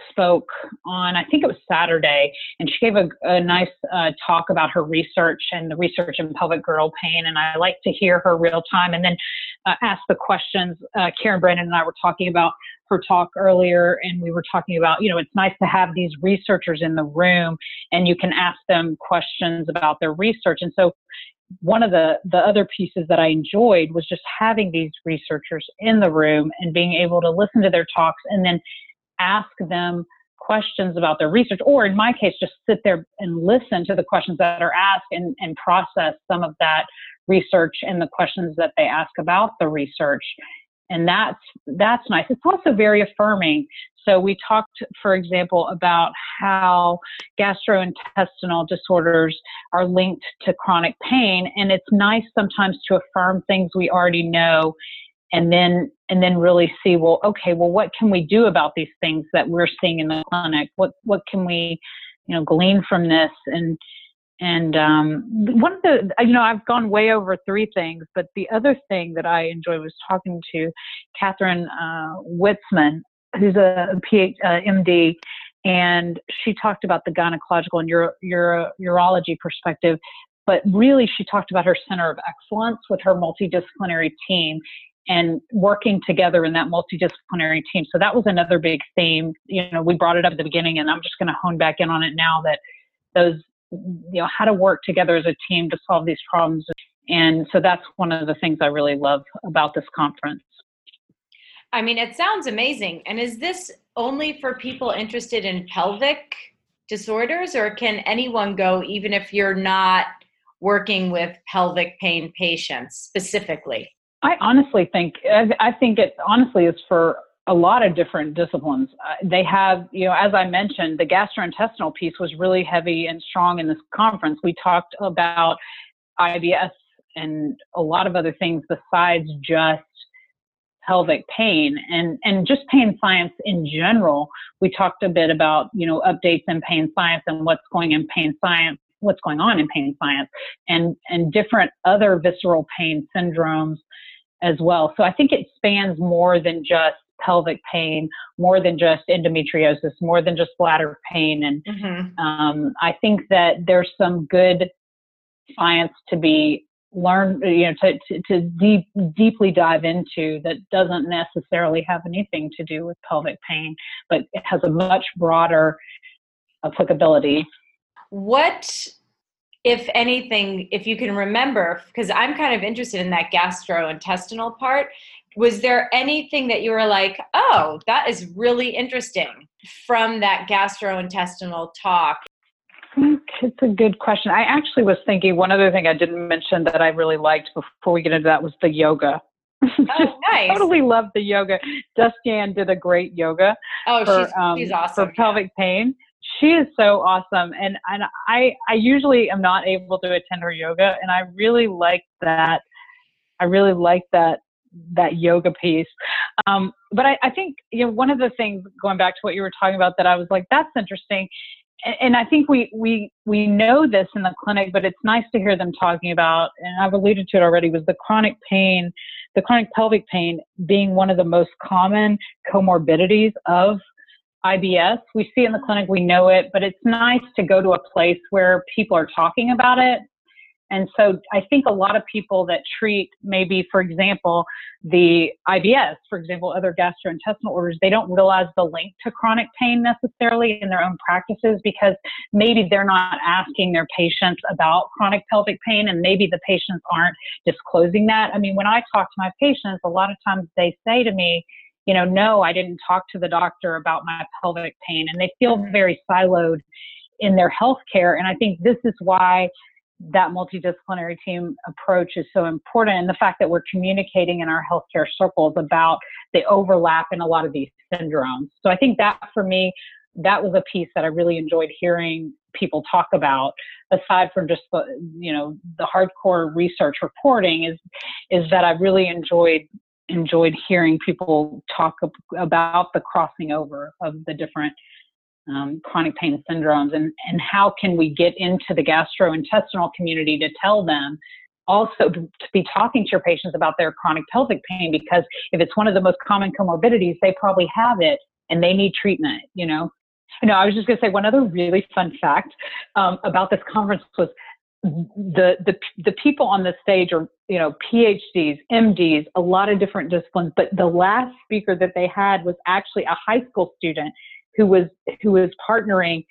spoke 0.10 0.48
on, 0.86 1.16
I 1.16 1.24
think 1.25 1.44
it 1.44 1.48
was 1.48 1.58
Saturday, 1.70 2.32
and 2.60 2.70
she 2.70 2.86
gave 2.86 2.96
a, 2.96 3.10
a 3.24 3.42
nice 3.42 3.68
uh, 3.92 4.12
talk 4.25 4.46
about 4.50 4.70
her 4.72 4.84
research 4.84 5.42
and 5.52 5.70
the 5.70 5.75
research 5.75 6.16
in 6.20 6.34
pelvic 6.34 6.63
girdle 6.63 6.92
pain. 7.02 7.25
And 7.25 7.38
I 7.38 7.58
like 7.58 7.78
to 7.84 7.92
hear 7.92 8.20
her 8.20 8.38
real 8.38 8.63
time 8.72 8.94
and 8.94 9.04
then 9.04 9.18
uh, 9.66 9.75
ask 9.82 10.02
the 10.08 10.16
questions. 10.16 10.78
Uh, 10.98 11.12
Karen 11.22 11.40
Brandon 11.40 11.66
and 11.66 11.75
I 11.75 11.84
were 11.84 11.96
talking 12.02 12.28
about 12.28 12.54
her 12.90 13.02
talk 13.08 13.30
earlier, 13.38 14.00
and 14.04 14.22
we 14.22 14.32
were 14.32 14.44
talking 14.52 14.78
about, 14.78 15.02
you 15.02 15.10
know, 15.10 15.18
it's 15.18 15.36
nice 15.36 15.54
to 15.62 15.68
have 15.68 15.90
these 15.96 16.12
researchers 16.22 16.80
in 16.82 16.96
the 16.96 17.04
room 17.04 17.58
and 17.92 18.08
you 18.08 18.16
can 18.16 18.32
ask 18.34 18.60
them 18.68 18.98
questions 19.00 19.68
about 19.70 20.00
their 20.00 20.13
research. 20.13 20.60
And 20.62 20.72
so 20.75 20.94
one 21.62 21.84
of 21.84 21.92
the 21.92 22.20
the 22.25 22.38
other 22.38 22.68
pieces 22.75 23.06
that 23.10 23.20
I 23.20 23.28
enjoyed 23.28 23.92
was 23.92 24.08
just 24.08 24.22
having 24.40 24.72
these 24.72 24.92
researchers 25.06 25.66
in 25.80 26.00
the 26.00 26.12
room 26.12 26.52
and 26.60 26.74
being 26.74 26.94
able 26.94 27.22
to 27.22 27.30
listen 27.30 27.62
to 27.62 27.70
their 27.70 27.86
talks 27.96 28.22
and 28.30 28.46
then 28.46 28.60
ask 29.20 29.50
them 29.60 30.05
questions 30.39 30.98
about 30.98 31.20
their 31.20 31.29
research, 31.29 31.60
or 31.65 31.86
in 31.86 31.96
my 31.96 32.12
case, 32.20 32.34
just 32.39 32.53
sit 32.70 32.79
there 32.84 33.05
and 33.20 33.43
listen 33.43 33.86
to 33.86 33.96
the 33.96 34.03
questions 34.03 34.38
that 34.38 34.62
are 34.62 34.74
asked 34.74 35.05
and, 35.12 35.36
and 35.39 35.55
process 35.55 36.15
some 36.29 36.43
of 36.43 36.53
that 36.60 36.86
research 37.27 37.77
and 37.84 38.01
the 38.01 38.10
questions 38.12 38.53
that 38.58 38.74
they 38.75 38.84
ask 38.84 39.12
about 39.17 39.51
the 39.60 39.67
research. 39.67 40.24
And 40.89 41.08
that's 41.08 41.39
that's 41.65 42.03
nice. 42.10 42.25
It's 42.29 42.41
also 42.46 42.74
very 42.74 43.01
affirming. 43.01 43.65
So 44.05 44.20
we 44.20 44.38
talked, 44.46 44.84
for 45.01 45.15
example, 45.15 45.70
about 45.70 46.12
how 46.41 47.00
gastrointestinal 47.39 48.67
disorders 48.67 49.39
are 49.72 49.86
linked 49.86 50.25
to 50.41 50.53
chronic 50.53 50.96
pain, 51.10 51.50
and 51.55 51.72
it's 51.72 51.86
nice 51.91 52.24
sometimes 52.38 52.77
to 52.89 53.00
affirm 53.00 53.43
things 53.48 53.72
we 53.74 53.89
already 53.89 54.24
know 54.24 54.75
and 55.34 55.52
then 55.52 55.92
and 56.10 56.24
then 56.24 56.38
really 56.38 56.74
see 56.84 56.96
well 56.96 57.20
okay 57.24 57.54
well 57.54 57.72
what 57.72 57.90
can 57.98 58.10
we 58.10 58.22
do 58.22 58.46
about 58.46 58.72
these 58.75 58.88
things 59.02 59.25
that 59.34 59.50
we're 59.50 59.68
seeing 59.82 60.00
in 60.00 60.08
the 60.08 60.24
clinic? 60.30 60.70
What 60.75 60.92
what 61.04 61.22
can 61.30 61.46
we 61.46 61.80
you 62.28 62.36
know 62.36 62.44
glean 62.44 62.84
from 62.88 63.10
this? 63.10 63.32
And 63.48 63.78
and 64.40 64.75
um, 64.75 65.24
one 65.30 65.74
of 65.74 65.82
the 65.84 66.10
you 66.20 66.34
know 66.34 66.42
i've 66.42 66.63
gone 66.66 66.90
way 66.90 67.12
over 67.12 67.38
three 67.46 67.70
things 67.74 68.04
but 68.16 68.28
the 68.36 68.50
other 68.50 68.75
thing 68.90 69.13
that 69.13 69.25
i 69.25 69.44
enjoyed 69.44 69.80
was 69.80 69.94
talking 70.10 70.42
to 70.52 70.72
catherine 71.20 71.68
uh, 71.82 72.16
witzeman 72.25 73.02
who's 73.40 73.56
a 73.56 73.88
phd 74.12 74.34
uh, 74.44 74.60
md 74.68 75.13
and 75.66 76.20
she 76.44 76.54
talked 76.62 76.84
about 76.84 77.02
the 77.06 77.12
gynecological 77.12 77.80
and 77.80 77.90
uro, 77.90 78.10
uro, 78.24 78.70
urology 78.82 79.38
perspective 79.40 80.00
but 80.46 80.62
really 80.66 81.10
she 81.16 81.24
talked 81.24 81.52
about 81.52 81.66
her 81.66 81.78
center 81.88 82.10
of 82.10 82.18
excellence 82.28 82.80
with 82.90 83.00
her 83.02 83.13
multidisciplinary 83.13 84.12
team 84.28 84.60
and 85.07 85.41
working 85.51 86.00
together 86.05 86.45
in 86.45 86.53
that 86.53 86.67
multidisciplinary 86.67 87.62
team. 87.74 87.86
So 87.91 88.00
that 88.00 88.15
was 88.15 88.24
another 88.25 88.57
big 88.57 88.79
theme. 88.95 89.33
You 89.45 89.69
know, 89.72 89.81
we 89.81 89.95
brought 89.95 90.17
it 90.17 90.25
up 90.25 90.31
at 90.31 90.38
the 90.38 90.43
beginning, 90.43 90.79
and 90.79 90.89
I'm 90.89 91.01
just 91.01 91.15
going 91.19 91.27
to 91.27 91.36
hone 91.41 91.57
back 91.57 91.75
in 91.79 91.89
on 91.89 92.03
it 92.03 92.13
now 92.15 92.41
that 92.43 92.60
those, 93.13 93.41
you 93.72 94.22
know, 94.22 94.27
how 94.38 94.45
to 94.45 94.53
work 94.53 94.81
together 94.83 95.15
as 95.15 95.25
a 95.25 95.36
team 95.48 95.69
to 95.69 95.77
solve 95.89 96.05
these 96.05 96.19
problems. 96.31 96.65
And 97.10 97.45
so 97.51 97.60
that's 97.60 97.83
one 97.98 98.12
of 98.12 98.27
the 98.27 98.36
things 98.36 98.60
I 98.62 98.67
really 98.67 98.95
love 98.95 99.24
about 99.45 99.74
this 99.74 99.86
conference. 99.93 100.43
I 101.74 101.81
mean, 101.81 101.98
it 101.98 102.15
sounds 102.15 102.48
amazing. 102.48 103.01
And 103.05 103.19
is 103.19 103.39
this 103.39 103.72
only 103.98 104.39
for 104.39 104.55
people 104.55 104.91
interested 104.91 105.43
in 105.43 105.67
pelvic 105.67 106.33
disorders, 106.88 107.55
or 107.55 107.72
can 107.72 108.00
anyone 108.00 108.55
go 108.55 108.83
even 108.83 109.12
if 109.12 109.33
you're 109.33 109.55
not 109.55 110.05
working 110.62 111.12
with 111.12 111.36
pelvic 111.51 112.00
pain 112.00 112.31
patients 112.38 112.98
specifically? 112.98 113.89
I 114.24 114.36
honestly 114.39 114.89
think 114.92 115.15
I 115.60 115.72
think 115.80 116.00
it 116.00 116.15
honestly 116.25 116.65
is 116.65 116.75
for 116.88 117.18
a 117.48 117.53
lot 117.53 117.86
of 117.86 117.94
different 117.94 118.36
disciplines. 118.36 118.88
Uh, 119.06 119.15
they 119.22 119.44
have, 119.44 119.89
you 119.92 120.06
know, 120.06 120.15
as 120.18 120.34
I 120.34 120.46
mentioned, 120.46 120.98
the 120.98 121.06
gastrointestinal 121.06 121.94
piece 121.94 122.13
was 122.20 122.34
really 122.39 122.63
heavy 122.63 123.08
and 123.08 123.22
strong 123.22 123.60
in 123.60 123.68
this 123.68 123.77
conference. 123.94 124.39
We 124.44 124.56
talked 124.63 124.96
about 125.01 125.58
IBS 126.22 126.72
and 127.18 127.58
a 127.75 127.82
lot 127.82 128.08
of 128.08 128.15
other 128.15 128.34
things 128.39 128.63
besides 128.70 129.27
just 129.42 129.84
pelvic 130.88 131.24
pain 131.36 131.77
and 131.89 132.18
and 132.24 132.46
just 132.48 132.62
pain 132.70 132.98
science 133.00 133.32
in 133.46 133.65
general 133.65 134.27
we 134.60 134.70
talked 134.70 135.01
a 135.03 135.08
bit 135.08 135.30
about 135.30 135.70
you 135.74 135.88
know 135.88 136.01
updates 136.01 136.44
in 136.50 136.60
pain 136.62 136.92
science 136.94 137.24
and 137.25 137.46
what's 137.46 137.62
going 137.72 137.94
in 137.94 138.06
pain 138.08 138.36
science 138.44 138.77
what's 139.00 139.22
going 139.22 139.39
on 139.39 139.60
in 139.60 139.68
pain 139.70 139.96
science 139.98 140.27
and 140.68 140.96
and 141.10 141.32
different 141.32 141.72
other 141.86 142.20
visceral 142.22 142.68
pain 142.77 143.08
syndromes 143.15 143.77
as 144.43 144.57
well. 144.59 144.93
So 144.95 145.03
I 145.03 145.12
think 145.12 145.31
it 145.31 145.47
spans 145.55 145.97
more 146.00 146.39
than 146.39 146.63
just 146.63 146.97
pelvic 147.21 147.62
pain, 147.71 148.09
more 148.38 148.62
than 148.62 148.77
just 148.77 149.03
endometriosis, 149.09 149.93
more 150.01 150.21
than 150.21 150.35
just 150.35 150.51
bladder 150.59 151.00
pain. 151.12 151.43
And 151.45 151.63
mm-hmm. 151.65 152.19
um, 152.19 152.73
I 152.81 152.95
think 153.01 153.21
that 153.29 153.65
there's 153.65 153.89
some 153.97 154.25
good 154.25 154.69
science 155.57 155.93
to 156.09 156.17
be 156.17 156.65
learned, 156.91 157.41
you 157.43 157.67
know, 157.67 157.73
to, 157.81 157.97
to, 158.07 158.21
to 158.27 158.41
deep, 158.59 158.88
deeply 159.15 159.51
dive 159.51 159.83
into 159.83 160.39
that 160.43 160.57
doesn't 160.71 161.09
necessarily 161.09 161.83
have 161.88 162.01
anything 162.05 162.51
to 162.57 162.63
do 162.63 162.85
with 162.85 162.97
pelvic 163.07 163.38
pain, 163.50 163.75
but 164.09 164.21
it 164.33 164.43
has 164.45 164.62
a 164.63 164.69
much 164.69 165.05
broader 165.17 165.77
applicability. 166.65 167.45
What 168.09 168.88
if 169.63 169.89
anything, 169.93 170.67
if 170.72 170.86
you 170.86 170.98
can 170.98 171.15
remember, 171.15 171.82
because 171.88 172.10
I'm 172.10 172.36
kind 172.36 172.53
of 172.53 172.63
interested 172.63 173.00
in 173.00 173.10
that 173.12 173.32
gastrointestinal 173.34 174.58
part, 174.58 174.89
was 175.36 175.62
there 175.62 175.89
anything 175.93 176.48
that 176.50 176.62
you 176.62 176.72
were 176.72 176.86
like, 176.86 177.20
oh, 177.34 177.79
that 177.88 178.10
is 178.10 178.27
really 178.36 178.70
interesting 178.70 179.48
from 179.88 180.20
that 180.20 180.48
gastrointestinal 180.50 181.72
talk? 181.82 182.17
It's 183.41 183.58
a 183.62 183.67
good 183.67 183.98
question. 184.00 184.32
I 184.32 184.41
actually 184.41 184.84
was 184.84 184.98
thinking 185.05 185.36
one 185.36 185.51
other 185.51 185.72
thing 185.72 185.88
I 185.88 185.93
didn't 185.93 186.27
mention 186.27 186.63
that 186.65 186.82
I 186.82 186.89
really 186.89 187.17
liked 187.17 187.50
before 187.55 187.93
we 187.93 188.01
get 188.01 188.12
into 188.12 188.25
that 188.25 188.43
was 188.43 188.53
the 188.62 188.70
yoga. 188.70 189.22
Oh, 189.79 190.20
nice. 190.29 190.50
totally 190.50 190.82
loved 190.82 191.12
the 191.15 191.22
yoga. 191.22 191.58
Dustienne 191.98 192.53
did 192.53 192.70
a 192.70 192.75
great 192.75 193.17
yoga. 193.17 193.55
Oh, 193.88 194.03
for, 194.03 194.25
she's, 194.25 194.34
um, 194.38 194.58
she's 194.58 194.72
awesome. 194.72 195.08
For 195.08 195.13
pelvic 195.13 195.55
pain 195.55 195.96
she 196.40 196.48
is 196.48 196.68
so 196.78 197.02
awesome 197.02 197.54
and 197.60 197.78
and 197.88 198.04
i 198.28 198.54
i 198.70 198.74
usually 198.74 199.30
am 199.30 199.42
not 199.42 199.68
able 199.68 200.00
to 200.00 200.08
attend 200.08 200.42
her 200.42 200.52
yoga 200.52 200.96
and 201.02 201.12
i 201.12 201.22
really 201.36 201.68
like 201.68 202.04
that 202.22 202.62
i 203.40 203.44
really 203.44 203.74
like 203.74 204.04
that 204.12 204.40
that 204.94 205.18
yoga 205.18 205.52
piece. 205.52 205.88
Um, 206.48 206.74
but 206.92 207.06
I, 207.06 207.18
I 207.24 207.30
think 207.30 207.58
you 207.72 207.86
know 207.86 207.92
one 207.92 208.10
of 208.10 208.18
the 208.18 208.32
things 208.38 208.63
going 208.82 208.98
back 208.98 209.16
to 209.16 209.20
what 209.22 209.36
you 209.36 209.42
were 209.42 209.52
talking 209.60 209.75
about 209.75 209.94
that 209.98 210.08
i 210.08 210.16
was 210.16 210.28
like 210.30 210.46
that's 210.50 210.70
interesting 210.78 211.28
and, 211.86 211.96
and 212.02 212.18
i 212.18 212.25
think 212.25 212.50
we 212.50 212.72
we 212.75 213.10
we 213.25 213.48
know 213.48 213.88
this 213.88 214.08
in 214.16 214.24
the 214.24 214.34
clinic 214.44 214.72
but 214.72 214.86
it's 214.86 214.98
nice 215.04 215.24
to 215.34 215.40
hear 215.40 215.56
them 215.56 215.72
talking 215.80 216.12
about 216.12 216.50
and 216.60 216.84
i've 216.84 216.94
alluded 216.94 217.28
to 217.30 217.38
it 217.38 217.42
already 217.42 217.70
was 217.70 217.84
the 217.88 217.96
chronic 218.06 218.36
pain 218.50 218.92
the 219.36 219.42
chronic 219.42 219.72
pelvic 219.75 220.08
pain 220.08 220.40
being 220.66 220.96
one 220.96 221.10
of 221.10 221.18
the 221.18 221.24
most 221.24 221.50
common 221.62 222.18
comorbidities 222.52 223.34
of 223.48 223.80
IBS. 224.45 225.00
We 225.15 225.31
see 225.35 225.45
in 225.45 225.51
the 225.51 225.59
clinic, 225.65 225.89
we 225.89 226.01
know 226.01 226.27
it, 226.29 226.50
but 226.53 226.63
it's 226.63 226.79
nice 226.83 227.21
to 227.38 227.43
go 227.43 227.62
to 227.62 227.73
a 227.73 227.79
place 227.93 228.19
where 228.31 228.63
people 228.75 228.97
are 228.97 229.07
talking 229.15 229.51
about 229.51 229.79
it 229.79 230.00
And 230.73 230.89
so 230.97 231.19
I 231.31 231.41
think 231.51 231.65
a 231.67 231.71
lot 231.71 231.95
of 231.95 232.01
people 232.12 232.47
that 232.47 232.62
treat 232.79 233.12
maybe, 233.21 233.67
for 233.71 233.79
example, 233.79 234.43
the 234.83 235.31
IBS, 235.47 235.95
for 236.09 236.17
example, 236.17 236.51
other 236.51 236.73
gastrointestinal 236.77 237.51
orders, 237.51 237.77
they 237.79 237.91
don't 237.91 238.12
realize 238.12 238.47
the 238.57 238.63
link 238.63 238.93
to 239.03 239.12
chronic 239.12 239.47
pain 239.62 239.83
necessarily 239.83 240.57
in 240.63 240.69
their 240.69 240.83
own 240.83 240.97
practices 241.07 241.62
because 241.63 241.93
maybe 242.33 242.67
they're 242.71 242.85
not 242.85 243.19
asking 243.23 243.71
their 243.73 243.85
patients 243.95 244.41
about 244.50 244.89
chronic 244.97 245.23
pelvic 245.29 245.59
pain 245.67 245.88
and 245.89 246.01
maybe 246.01 246.27
the 246.31 246.39
patients 246.47 246.81
aren't 246.91 247.15
disclosing 247.45 248.07
that. 248.07 248.31
I 248.33 248.39
mean, 248.39 248.55
when 248.55 248.65
I 248.67 248.81
talk 248.95 249.09
to 249.09 249.15
my 249.17 249.31
patients, 249.39 249.81
a 249.85 249.89
lot 249.89 250.09
of 250.09 250.17
times 250.27 250.47
they 250.57 250.75
say 250.88 251.03
to 251.03 251.12
me, 251.12 251.45
you 251.86 251.94
know, 251.94 252.06
no, 252.06 252.42
I 252.42 252.54
didn't 252.54 252.80
talk 252.88 253.04
to 253.12 253.20
the 253.20 253.28
doctor 253.28 253.75
about 253.75 254.04
my 254.06 254.24
pelvic 254.42 254.75
pain. 254.88 255.06
And 255.12 255.20
they 255.20 255.32
feel 255.40 255.58
mm-hmm. 255.58 255.72
very 255.72 256.02
siloed 256.10 256.60
in 257.20 257.36
their 257.36 257.50
health 257.50 257.80
care. 257.92 258.16
And 258.16 258.28
I 258.28 258.36
think 258.36 258.60
this 258.62 258.78
is 258.84 258.94
why 259.00 259.50
that 260.12 260.32
multidisciplinary 260.32 261.18
team 261.24 261.56
approach 261.68 262.13
is 262.16 262.25
so 262.34 262.46
important 262.46 262.98
and 262.98 263.08
the 263.08 263.13
fact 263.13 263.38
that 263.40 263.50
we're 263.50 263.63
communicating 263.72 264.42
in 264.42 264.50
our 264.50 264.63
healthcare 264.70 265.06
circles 265.18 265.54
about 265.56 266.00
the 266.34 266.44
overlap 266.46 267.08
in 267.12 267.22
a 267.22 267.25
lot 267.25 267.46
of 267.46 267.54
these 267.54 267.70
syndromes. 267.94 268.50
So 268.62 268.70
I 268.70 268.75
think 268.75 268.98
that 268.98 269.20
for 269.34 269.44
me, 269.44 269.72
that 270.16 270.44
was 270.44 270.54
a 270.56 270.63
piece 270.72 270.90
that 270.96 271.04
I 271.04 271.08
really 271.08 271.38
enjoyed 271.38 271.70
hearing 271.80 272.34
people 272.54 272.84
talk 272.92 273.08
about 273.13 273.54
aside 273.92 274.30
from 274.34 274.48
just 274.48 274.62
the 274.72 274.84
you 275.18 275.34
know 275.34 275.58
the 275.80 275.88
hardcore 275.94 276.56
research 276.56 276.98
reporting 277.02 277.63
is 277.63 277.80
is 278.30 278.48
that 278.52 278.63
I 278.63 278.72
really 278.72 279.08
enjoyed 279.08 279.62
enjoyed 280.13 280.55
hearing 280.67 281.00
people 281.05 281.63
talk 281.75 281.96
about 282.38 282.93
the 282.93 283.01
crossing 283.01 283.51
over 283.51 283.93
of 284.01 284.15
the 284.25 284.34
different 284.34 284.74
um, 285.50 285.82
chronic 285.84 286.15
pain 286.15 286.41
syndromes 286.50 286.96
and, 286.96 287.12
and 287.27 287.41
how 287.41 287.74
can 287.79 287.98
we 287.98 288.10
get 288.10 288.34
into 288.38 288.74
the 288.74 288.84
gastrointestinal 288.84 289.91
community 289.96 290.38
to 290.38 290.50
tell 290.62 290.86
them 290.86 291.20
also 291.67 292.10
to, 292.10 292.29
be 292.53 292.65
talking 292.74 293.03
to 293.03 293.12
your 293.12 293.20
patients 293.22 293.53
about 293.55 293.74
their 293.77 293.91
chronic 293.91 294.24
pelvic 294.32 294.62
pain 294.70 294.91
because 294.91 295.24
if 295.51 295.60
it's 295.60 295.75
one 295.75 295.88
of 295.88 295.93
the 295.93 296.01
most 296.01 296.17
common 296.25 296.51
comorbidities 296.58 297.17
they 297.22 297.36
probably 297.39 297.70
have 297.74 297.98
it 298.00 298.20
and 298.50 298.63
they 298.63 298.74
need 298.74 298.93
treatment 298.93 299.41
you 299.53 299.65
know? 299.65 299.89
Know 300.43 300.53
i 300.53 300.65
was 300.65 300.75
just 300.75 300.88
going 300.88 300.98
to 300.98 301.05
say 301.05 301.10
one 301.10 301.25
other 301.25 301.43
really 301.43 301.86
fun 301.93 302.17
fact 302.22 302.53
um, 302.96 303.20
about 303.24 303.50
this 303.50 303.62
conference 303.72 304.03
was 304.17 304.29
the, 304.84 305.56
the 305.66 305.74
the 306.04 306.12
people 306.22 306.46
on 306.46 306.63
the 306.63 306.74
stage 306.82 307.13
are 307.13 307.28
you 307.48 307.58
know 307.58 307.74
phds 307.92 308.60
mds 308.72 309.25
a 309.36 309.42
lot 309.42 309.70
of 309.70 309.80
different 309.80 310.10
disciplines 310.10 310.52
but 310.58 310.68
the 310.75 310.86
last 310.86 311.34
speaker 311.46 311.75
that 311.75 311.94
they 311.96 312.10
had 312.13 312.44
was 312.44 312.56
actually 312.68 313.04
a 313.06 313.16
high 313.25 313.42
school 313.50 313.74
student 313.78 314.13
who 314.56 314.66
was 314.66 314.86
who 315.22 315.32
was 315.32 315.50
partnering 315.70 316.25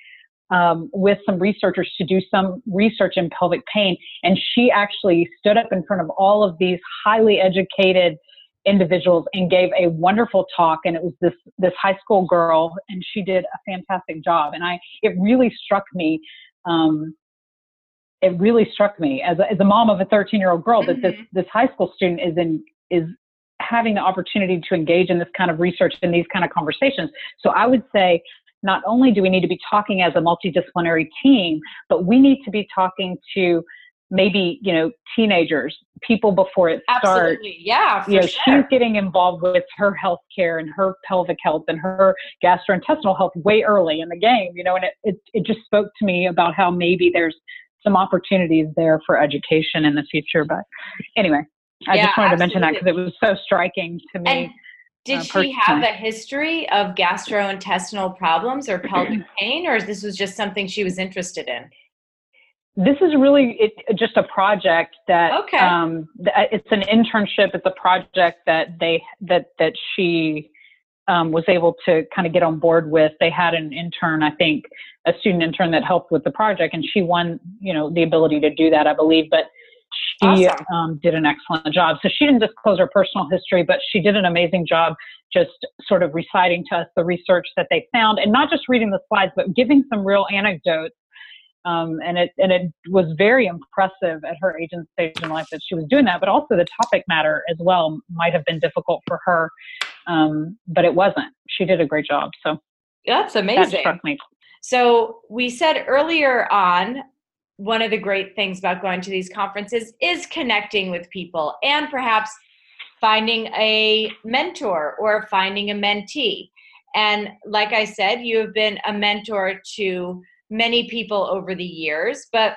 um, 0.52 0.90
with 0.92 1.18
some 1.24 1.38
researchers 1.38 1.90
to 1.96 2.04
do 2.04 2.20
some 2.30 2.62
research 2.70 3.14
in 3.16 3.30
pelvic 3.30 3.62
pain, 3.72 3.96
and 4.22 4.38
she 4.54 4.70
actually 4.70 5.28
stood 5.38 5.56
up 5.56 5.68
in 5.72 5.82
front 5.84 6.02
of 6.02 6.10
all 6.10 6.44
of 6.44 6.56
these 6.58 6.78
highly 7.04 7.40
educated 7.40 8.16
individuals 8.64 9.24
and 9.32 9.50
gave 9.50 9.70
a 9.78 9.88
wonderful 9.88 10.46
talk. 10.54 10.80
And 10.84 10.94
it 10.94 11.02
was 11.02 11.14
this 11.20 11.32
this 11.58 11.72
high 11.80 11.98
school 12.00 12.26
girl 12.26 12.74
and 12.88 13.02
she 13.12 13.22
did 13.22 13.44
a 13.44 13.58
fantastic 13.66 14.22
job. 14.22 14.54
And 14.54 14.62
i 14.62 14.78
it 15.02 15.16
really 15.18 15.52
struck 15.64 15.84
me 15.94 16.20
um, 16.64 17.14
it 18.22 18.38
really 18.38 18.68
struck 18.72 18.98
me 19.00 19.20
as 19.20 19.38
a, 19.38 19.50
as 19.50 19.60
a 19.60 19.64
mom 19.64 19.90
of 19.90 20.00
a 20.00 20.04
13 20.06 20.40
year 20.40 20.52
old 20.52 20.64
girl 20.64 20.82
mm-hmm. 20.82 21.00
that 21.00 21.02
this 21.02 21.12
mm-hmm. 21.12 21.22
this 21.32 21.46
high 21.52 21.68
school 21.68 21.92
student 21.94 22.20
is 22.20 22.36
in 22.36 22.64
is 22.90 23.08
having 23.60 23.94
the 23.94 24.00
opportunity 24.00 24.60
to 24.68 24.74
engage 24.74 25.08
in 25.08 25.18
this 25.18 25.28
kind 25.36 25.50
of 25.50 25.60
research 25.60 25.94
and 26.02 26.12
these 26.12 26.26
kind 26.32 26.44
of 26.44 26.50
conversations. 26.50 27.10
So 27.40 27.50
I 27.50 27.66
would 27.66 27.84
say 27.94 28.22
not 28.62 28.82
only 28.86 29.12
do 29.12 29.22
we 29.22 29.28
need 29.28 29.40
to 29.40 29.48
be 29.48 29.58
talking 29.68 30.02
as 30.02 30.12
a 30.14 30.20
multidisciplinary 30.20 31.08
team, 31.22 31.60
but 31.88 32.04
we 32.04 32.18
need 32.18 32.42
to 32.44 32.50
be 32.50 32.66
talking 32.74 33.16
to 33.34 33.62
maybe 34.12 34.60
you 34.62 34.72
know 34.72 34.92
teenagers 35.16 35.76
people 36.02 36.32
before 36.32 36.68
it 36.68 36.82
starts 37.00 37.06
Absolutely. 37.06 37.56
yeah 37.58 38.04
you 38.06 38.20
know 38.20 38.26
sure. 38.26 38.40
she's 38.44 38.64
getting 38.70 38.96
involved 38.96 39.42
with 39.42 39.64
her 39.78 39.94
health 39.94 40.20
care 40.36 40.58
and 40.58 40.68
her 40.76 40.94
pelvic 41.08 41.38
health 41.42 41.64
and 41.66 41.80
her 41.80 42.14
gastrointestinal 42.44 43.16
health 43.16 43.32
way 43.36 43.62
early 43.62 44.00
in 44.00 44.10
the 44.10 44.16
game 44.18 44.52
you 44.54 44.62
know 44.62 44.76
and 44.76 44.84
it, 44.84 44.92
it, 45.02 45.16
it 45.32 45.46
just 45.46 45.60
spoke 45.64 45.88
to 45.98 46.04
me 46.04 46.26
about 46.26 46.54
how 46.54 46.70
maybe 46.70 47.10
there's 47.12 47.34
some 47.82 47.96
opportunities 47.96 48.66
there 48.76 49.00
for 49.06 49.20
education 49.20 49.84
in 49.84 49.94
the 49.94 50.04
future 50.10 50.44
but 50.44 50.64
anyway 51.16 51.42
I 51.88 51.96
yeah, 51.96 52.06
just 52.06 52.18
wanted 52.18 52.32
absolutely. 52.32 52.54
to 52.54 52.60
mention 52.60 52.60
that 52.60 52.84
because 52.84 52.86
it 52.86 53.04
was 53.04 53.14
so 53.22 53.42
striking 53.44 54.00
to 54.14 54.20
me. 54.20 54.30
And 54.30 54.50
did 55.04 55.18
uh, 55.18 55.22
she 55.22 55.52
have 55.52 55.82
a 55.82 55.86
history 55.86 56.68
of 56.70 56.94
gastrointestinal 56.94 58.16
problems 58.16 58.68
or 58.68 58.78
pelvic 58.78 59.20
pain, 59.38 59.66
or 59.66 59.76
is 59.76 59.86
this 59.86 60.02
was 60.02 60.16
just 60.16 60.36
something 60.36 60.66
she 60.66 60.84
was 60.84 60.98
interested 60.98 61.48
in? 61.48 61.68
This 62.74 62.96
is 63.02 63.14
really 63.18 63.58
it, 63.58 63.72
just 63.98 64.16
a 64.16 64.22
project 64.22 64.96
that 65.06 65.32
okay. 65.42 65.58
um, 65.58 66.08
it's 66.20 66.68
an 66.70 66.82
internship. 66.82 67.54
It's 67.54 67.66
a 67.66 67.74
project 67.78 68.40
that 68.46 68.78
they 68.80 69.02
that 69.20 69.46
that 69.58 69.74
she 69.94 70.50
um, 71.08 71.32
was 71.32 71.44
able 71.48 71.74
to 71.86 72.04
kind 72.14 72.26
of 72.26 72.32
get 72.32 72.42
on 72.42 72.58
board 72.58 72.90
with. 72.90 73.12
They 73.20 73.30
had 73.30 73.54
an 73.54 73.72
intern, 73.72 74.22
I 74.22 74.30
think, 74.32 74.64
a 75.06 75.12
student 75.20 75.42
intern 75.42 75.70
that 75.72 75.84
helped 75.84 76.12
with 76.12 76.24
the 76.24 76.30
project, 76.30 76.74
and 76.74 76.84
she 76.84 77.02
won, 77.02 77.40
you 77.60 77.74
know, 77.74 77.90
the 77.90 78.02
ability 78.02 78.40
to 78.40 78.54
do 78.54 78.70
that, 78.70 78.86
I 78.86 78.94
believe. 78.94 79.30
But 79.30 79.46
she 80.20 80.46
awesome. 80.46 80.66
um, 80.72 81.00
did 81.02 81.14
an 81.14 81.26
excellent 81.26 81.74
job. 81.74 81.98
So 82.02 82.08
she 82.08 82.24
didn't 82.24 82.40
disclose 82.40 82.78
her 82.78 82.88
personal 82.92 83.28
history, 83.30 83.62
but 83.62 83.78
she 83.90 84.00
did 84.00 84.16
an 84.16 84.24
amazing 84.24 84.66
job 84.66 84.94
just 85.32 85.50
sort 85.86 86.02
of 86.02 86.14
reciting 86.14 86.64
to 86.70 86.78
us 86.78 86.86
the 86.96 87.04
research 87.04 87.46
that 87.56 87.66
they 87.70 87.86
found, 87.92 88.18
and 88.18 88.30
not 88.30 88.50
just 88.50 88.68
reading 88.68 88.90
the 88.90 89.00
slides, 89.08 89.32
but 89.34 89.54
giving 89.54 89.84
some 89.92 90.04
real 90.04 90.26
anecdotes. 90.32 90.94
Um, 91.64 92.00
and 92.04 92.18
it 92.18 92.30
and 92.38 92.50
it 92.50 92.72
was 92.88 93.06
very 93.16 93.46
impressive 93.46 94.24
at 94.24 94.36
her 94.40 94.58
age 94.58 94.70
and 94.72 94.86
stage 94.94 95.20
in 95.22 95.28
life 95.28 95.46
that 95.52 95.60
she 95.64 95.74
was 95.74 95.84
doing 95.88 96.04
that. 96.06 96.20
But 96.20 96.28
also 96.28 96.56
the 96.56 96.66
topic 96.82 97.04
matter 97.08 97.44
as 97.48 97.56
well 97.60 98.00
might 98.10 98.32
have 98.32 98.44
been 98.44 98.58
difficult 98.58 99.02
for 99.06 99.20
her, 99.24 99.50
um, 100.06 100.58
but 100.66 100.84
it 100.84 100.94
wasn't. 100.94 101.32
She 101.48 101.64
did 101.64 101.80
a 101.80 101.86
great 101.86 102.06
job. 102.06 102.30
So 102.44 102.58
that's 103.06 103.36
amazing. 103.36 103.70
That 103.70 103.80
struck 103.80 104.04
me. 104.04 104.18
So 104.60 105.20
we 105.28 105.50
said 105.50 105.84
earlier 105.86 106.50
on 106.52 107.02
one 107.56 107.82
of 107.82 107.90
the 107.90 107.98
great 107.98 108.34
things 108.34 108.58
about 108.58 108.82
going 108.82 109.00
to 109.00 109.10
these 109.10 109.28
conferences 109.28 109.92
is 110.00 110.26
connecting 110.26 110.90
with 110.90 111.08
people 111.10 111.56
and 111.62 111.88
perhaps 111.90 112.30
finding 113.00 113.46
a 113.48 114.10
mentor 114.24 114.96
or 114.98 115.26
finding 115.30 115.70
a 115.70 115.74
mentee. 115.74 116.50
And 116.94 117.30
like 117.46 117.72
I 117.72 117.84
said, 117.84 118.22
you 118.22 118.38
have 118.38 118.54
been 118.54 118.78
a 118.86 118.92
mentor 118.92 119.60
to 119.76 120.22
many 120.52 120.88
people 120.88 121.26
over 121.26 121.54
the 121.54 121.64
years, 121.64 122.26
but 122.30 122.56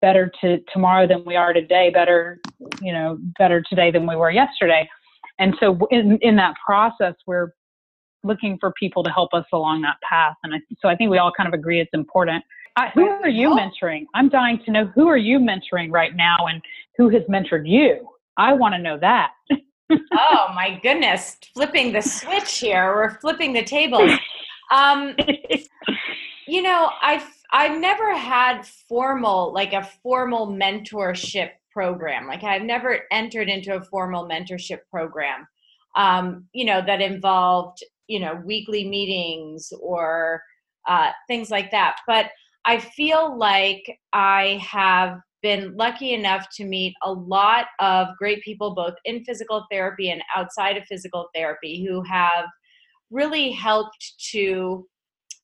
better 0.00 0.30
to 0.40 0.58
tomorrow 0.72 1.06
than 1.06 1.24
we 1.24 1.37
are 1.37 1.52
today, 1.52 1.90
better, 1.90 2.40
you 2.80 2.92
know, 2.92 3.18
better 3.38 3.62
today 3.68 3.90
than 3.90 4.06
we 4.06 4.16
were 4.16 4.30
yesterday. 4.30 4.88
And 5.38 5.54
so 5.61 5.78
in, 5.90 6.18
in 6.22 6.37
that 6.37 6.54
process, 6.64 7.14
we're 7.26 7.50
looking 8.24 8.58
for 8.58 8.72
people 8.72 9.02
to 9.04 9.11
help 9.11 9.34
us 9.34 9.44
along 9.52 9.82
that 9.82 9.96
path. 10.08 10.34
And 10.42 10.54
I, 10.54 10.58
so 10.80 10.88
I 10.88 10.96
think 10.96 11.11
we 11.11 11.18
all 11.18 11.32
kind 11.37 11.48
of 11.48 11.54
agree 11.54 11.80
it's 11.80 11.90
important. 11.92 12.44
I, 12.76 12.90
who 12.94 13.08
are 13.08 13.28
you 13.28 13.50
mentoring? 13.50 14.06
I'm 14.14 14.28
dying 14.28 14.61
to 14.64 14.70
know 14.70 14.87
who 14.94 15.08
are 15.08 15.16
you 15.16 15.38
mentoring 15.38 15.90
right 15.90 16.14
now 16.14 16.37
and 16.48 16.62
who 16.96 17.08
has 17.11 17.22
mentored 17.22 17.68
you? 17.68 18.08
I 18.37 18.52
want 18.52 18.74
to 18.74 18.80
know 18.80 18.98
that. 19.00 19.32
oh 19.90 20.46
my 20.55 20.79
goodness, 20.83 21.37
flipping 21.55 21.92
the 21.92 22.03
switch 22.03 22.59
here. 22.59 22.94
We're 22.94 23.18
flipping 23.20 23.53
the 23.53 23.64
tables. 23.64 24.11
Um, 24.70 25.14
you 26.46 26.62
know, 26.62 26.90
I've 27.03 27.24
I've 27.51 27.81
never 27.81 28.14
had 28.16 28.66
formal 28.66 29.53
like 29.53 29.72
a 29.72 29.88
formal 30.03 30.48
mentorship 30.48 31.51
program. 31.72 32.27
Like 32.27 32.44
I've 32.44 32.62
never 32.62 33.01
entered 33.11 33.48
into 33.48 33.77
a 33.77 33.83
formal 33.85 34.29
mentorship 34.29 34.81
program. 34.90 35.46
Um, 35.96 36.44
you 36.53 36.64
know, 36.64 36.83
that 36.85 37.01
involved 37.01 37.83
you 38.09 38.20
know 38.20 38.40
weekly 38.44 38.88
meetings 38.88 39.72
or 39.81 40.42
uh, 40.87 41.11
things 41.29 41.51
like 41.51 41.70
that. 41.70 41.96
But 42.07 42.27
I 42.64 42.79
feel 42.79 43.38
like 43.38 43.98
I 44.12 44.61
have 44.68 45.20
been 45.42 45.77
lucky 45.77 46.14
enough 46.14 46.46
to 46.57 46.64
meet 46.64 46.94
a 47.03 47.12
lot 47.12 47.66
of 47.81 48.09
great 48.18 48.42
people, 48.42 48.74
both 48.74 48.94
in 49.05 49.24
physical 49.24 49.64
therapy 49.70 50.11
and 50.11 50.22
outside 50.35 50.77
of 50.77 50.85
physical 50.85 51.29
therapy, 51.35 51.85
who 51.85 52.03
have 52.03 52.46
really 53.11 53.51
helped 53.51 54.14
to 54.31 54.87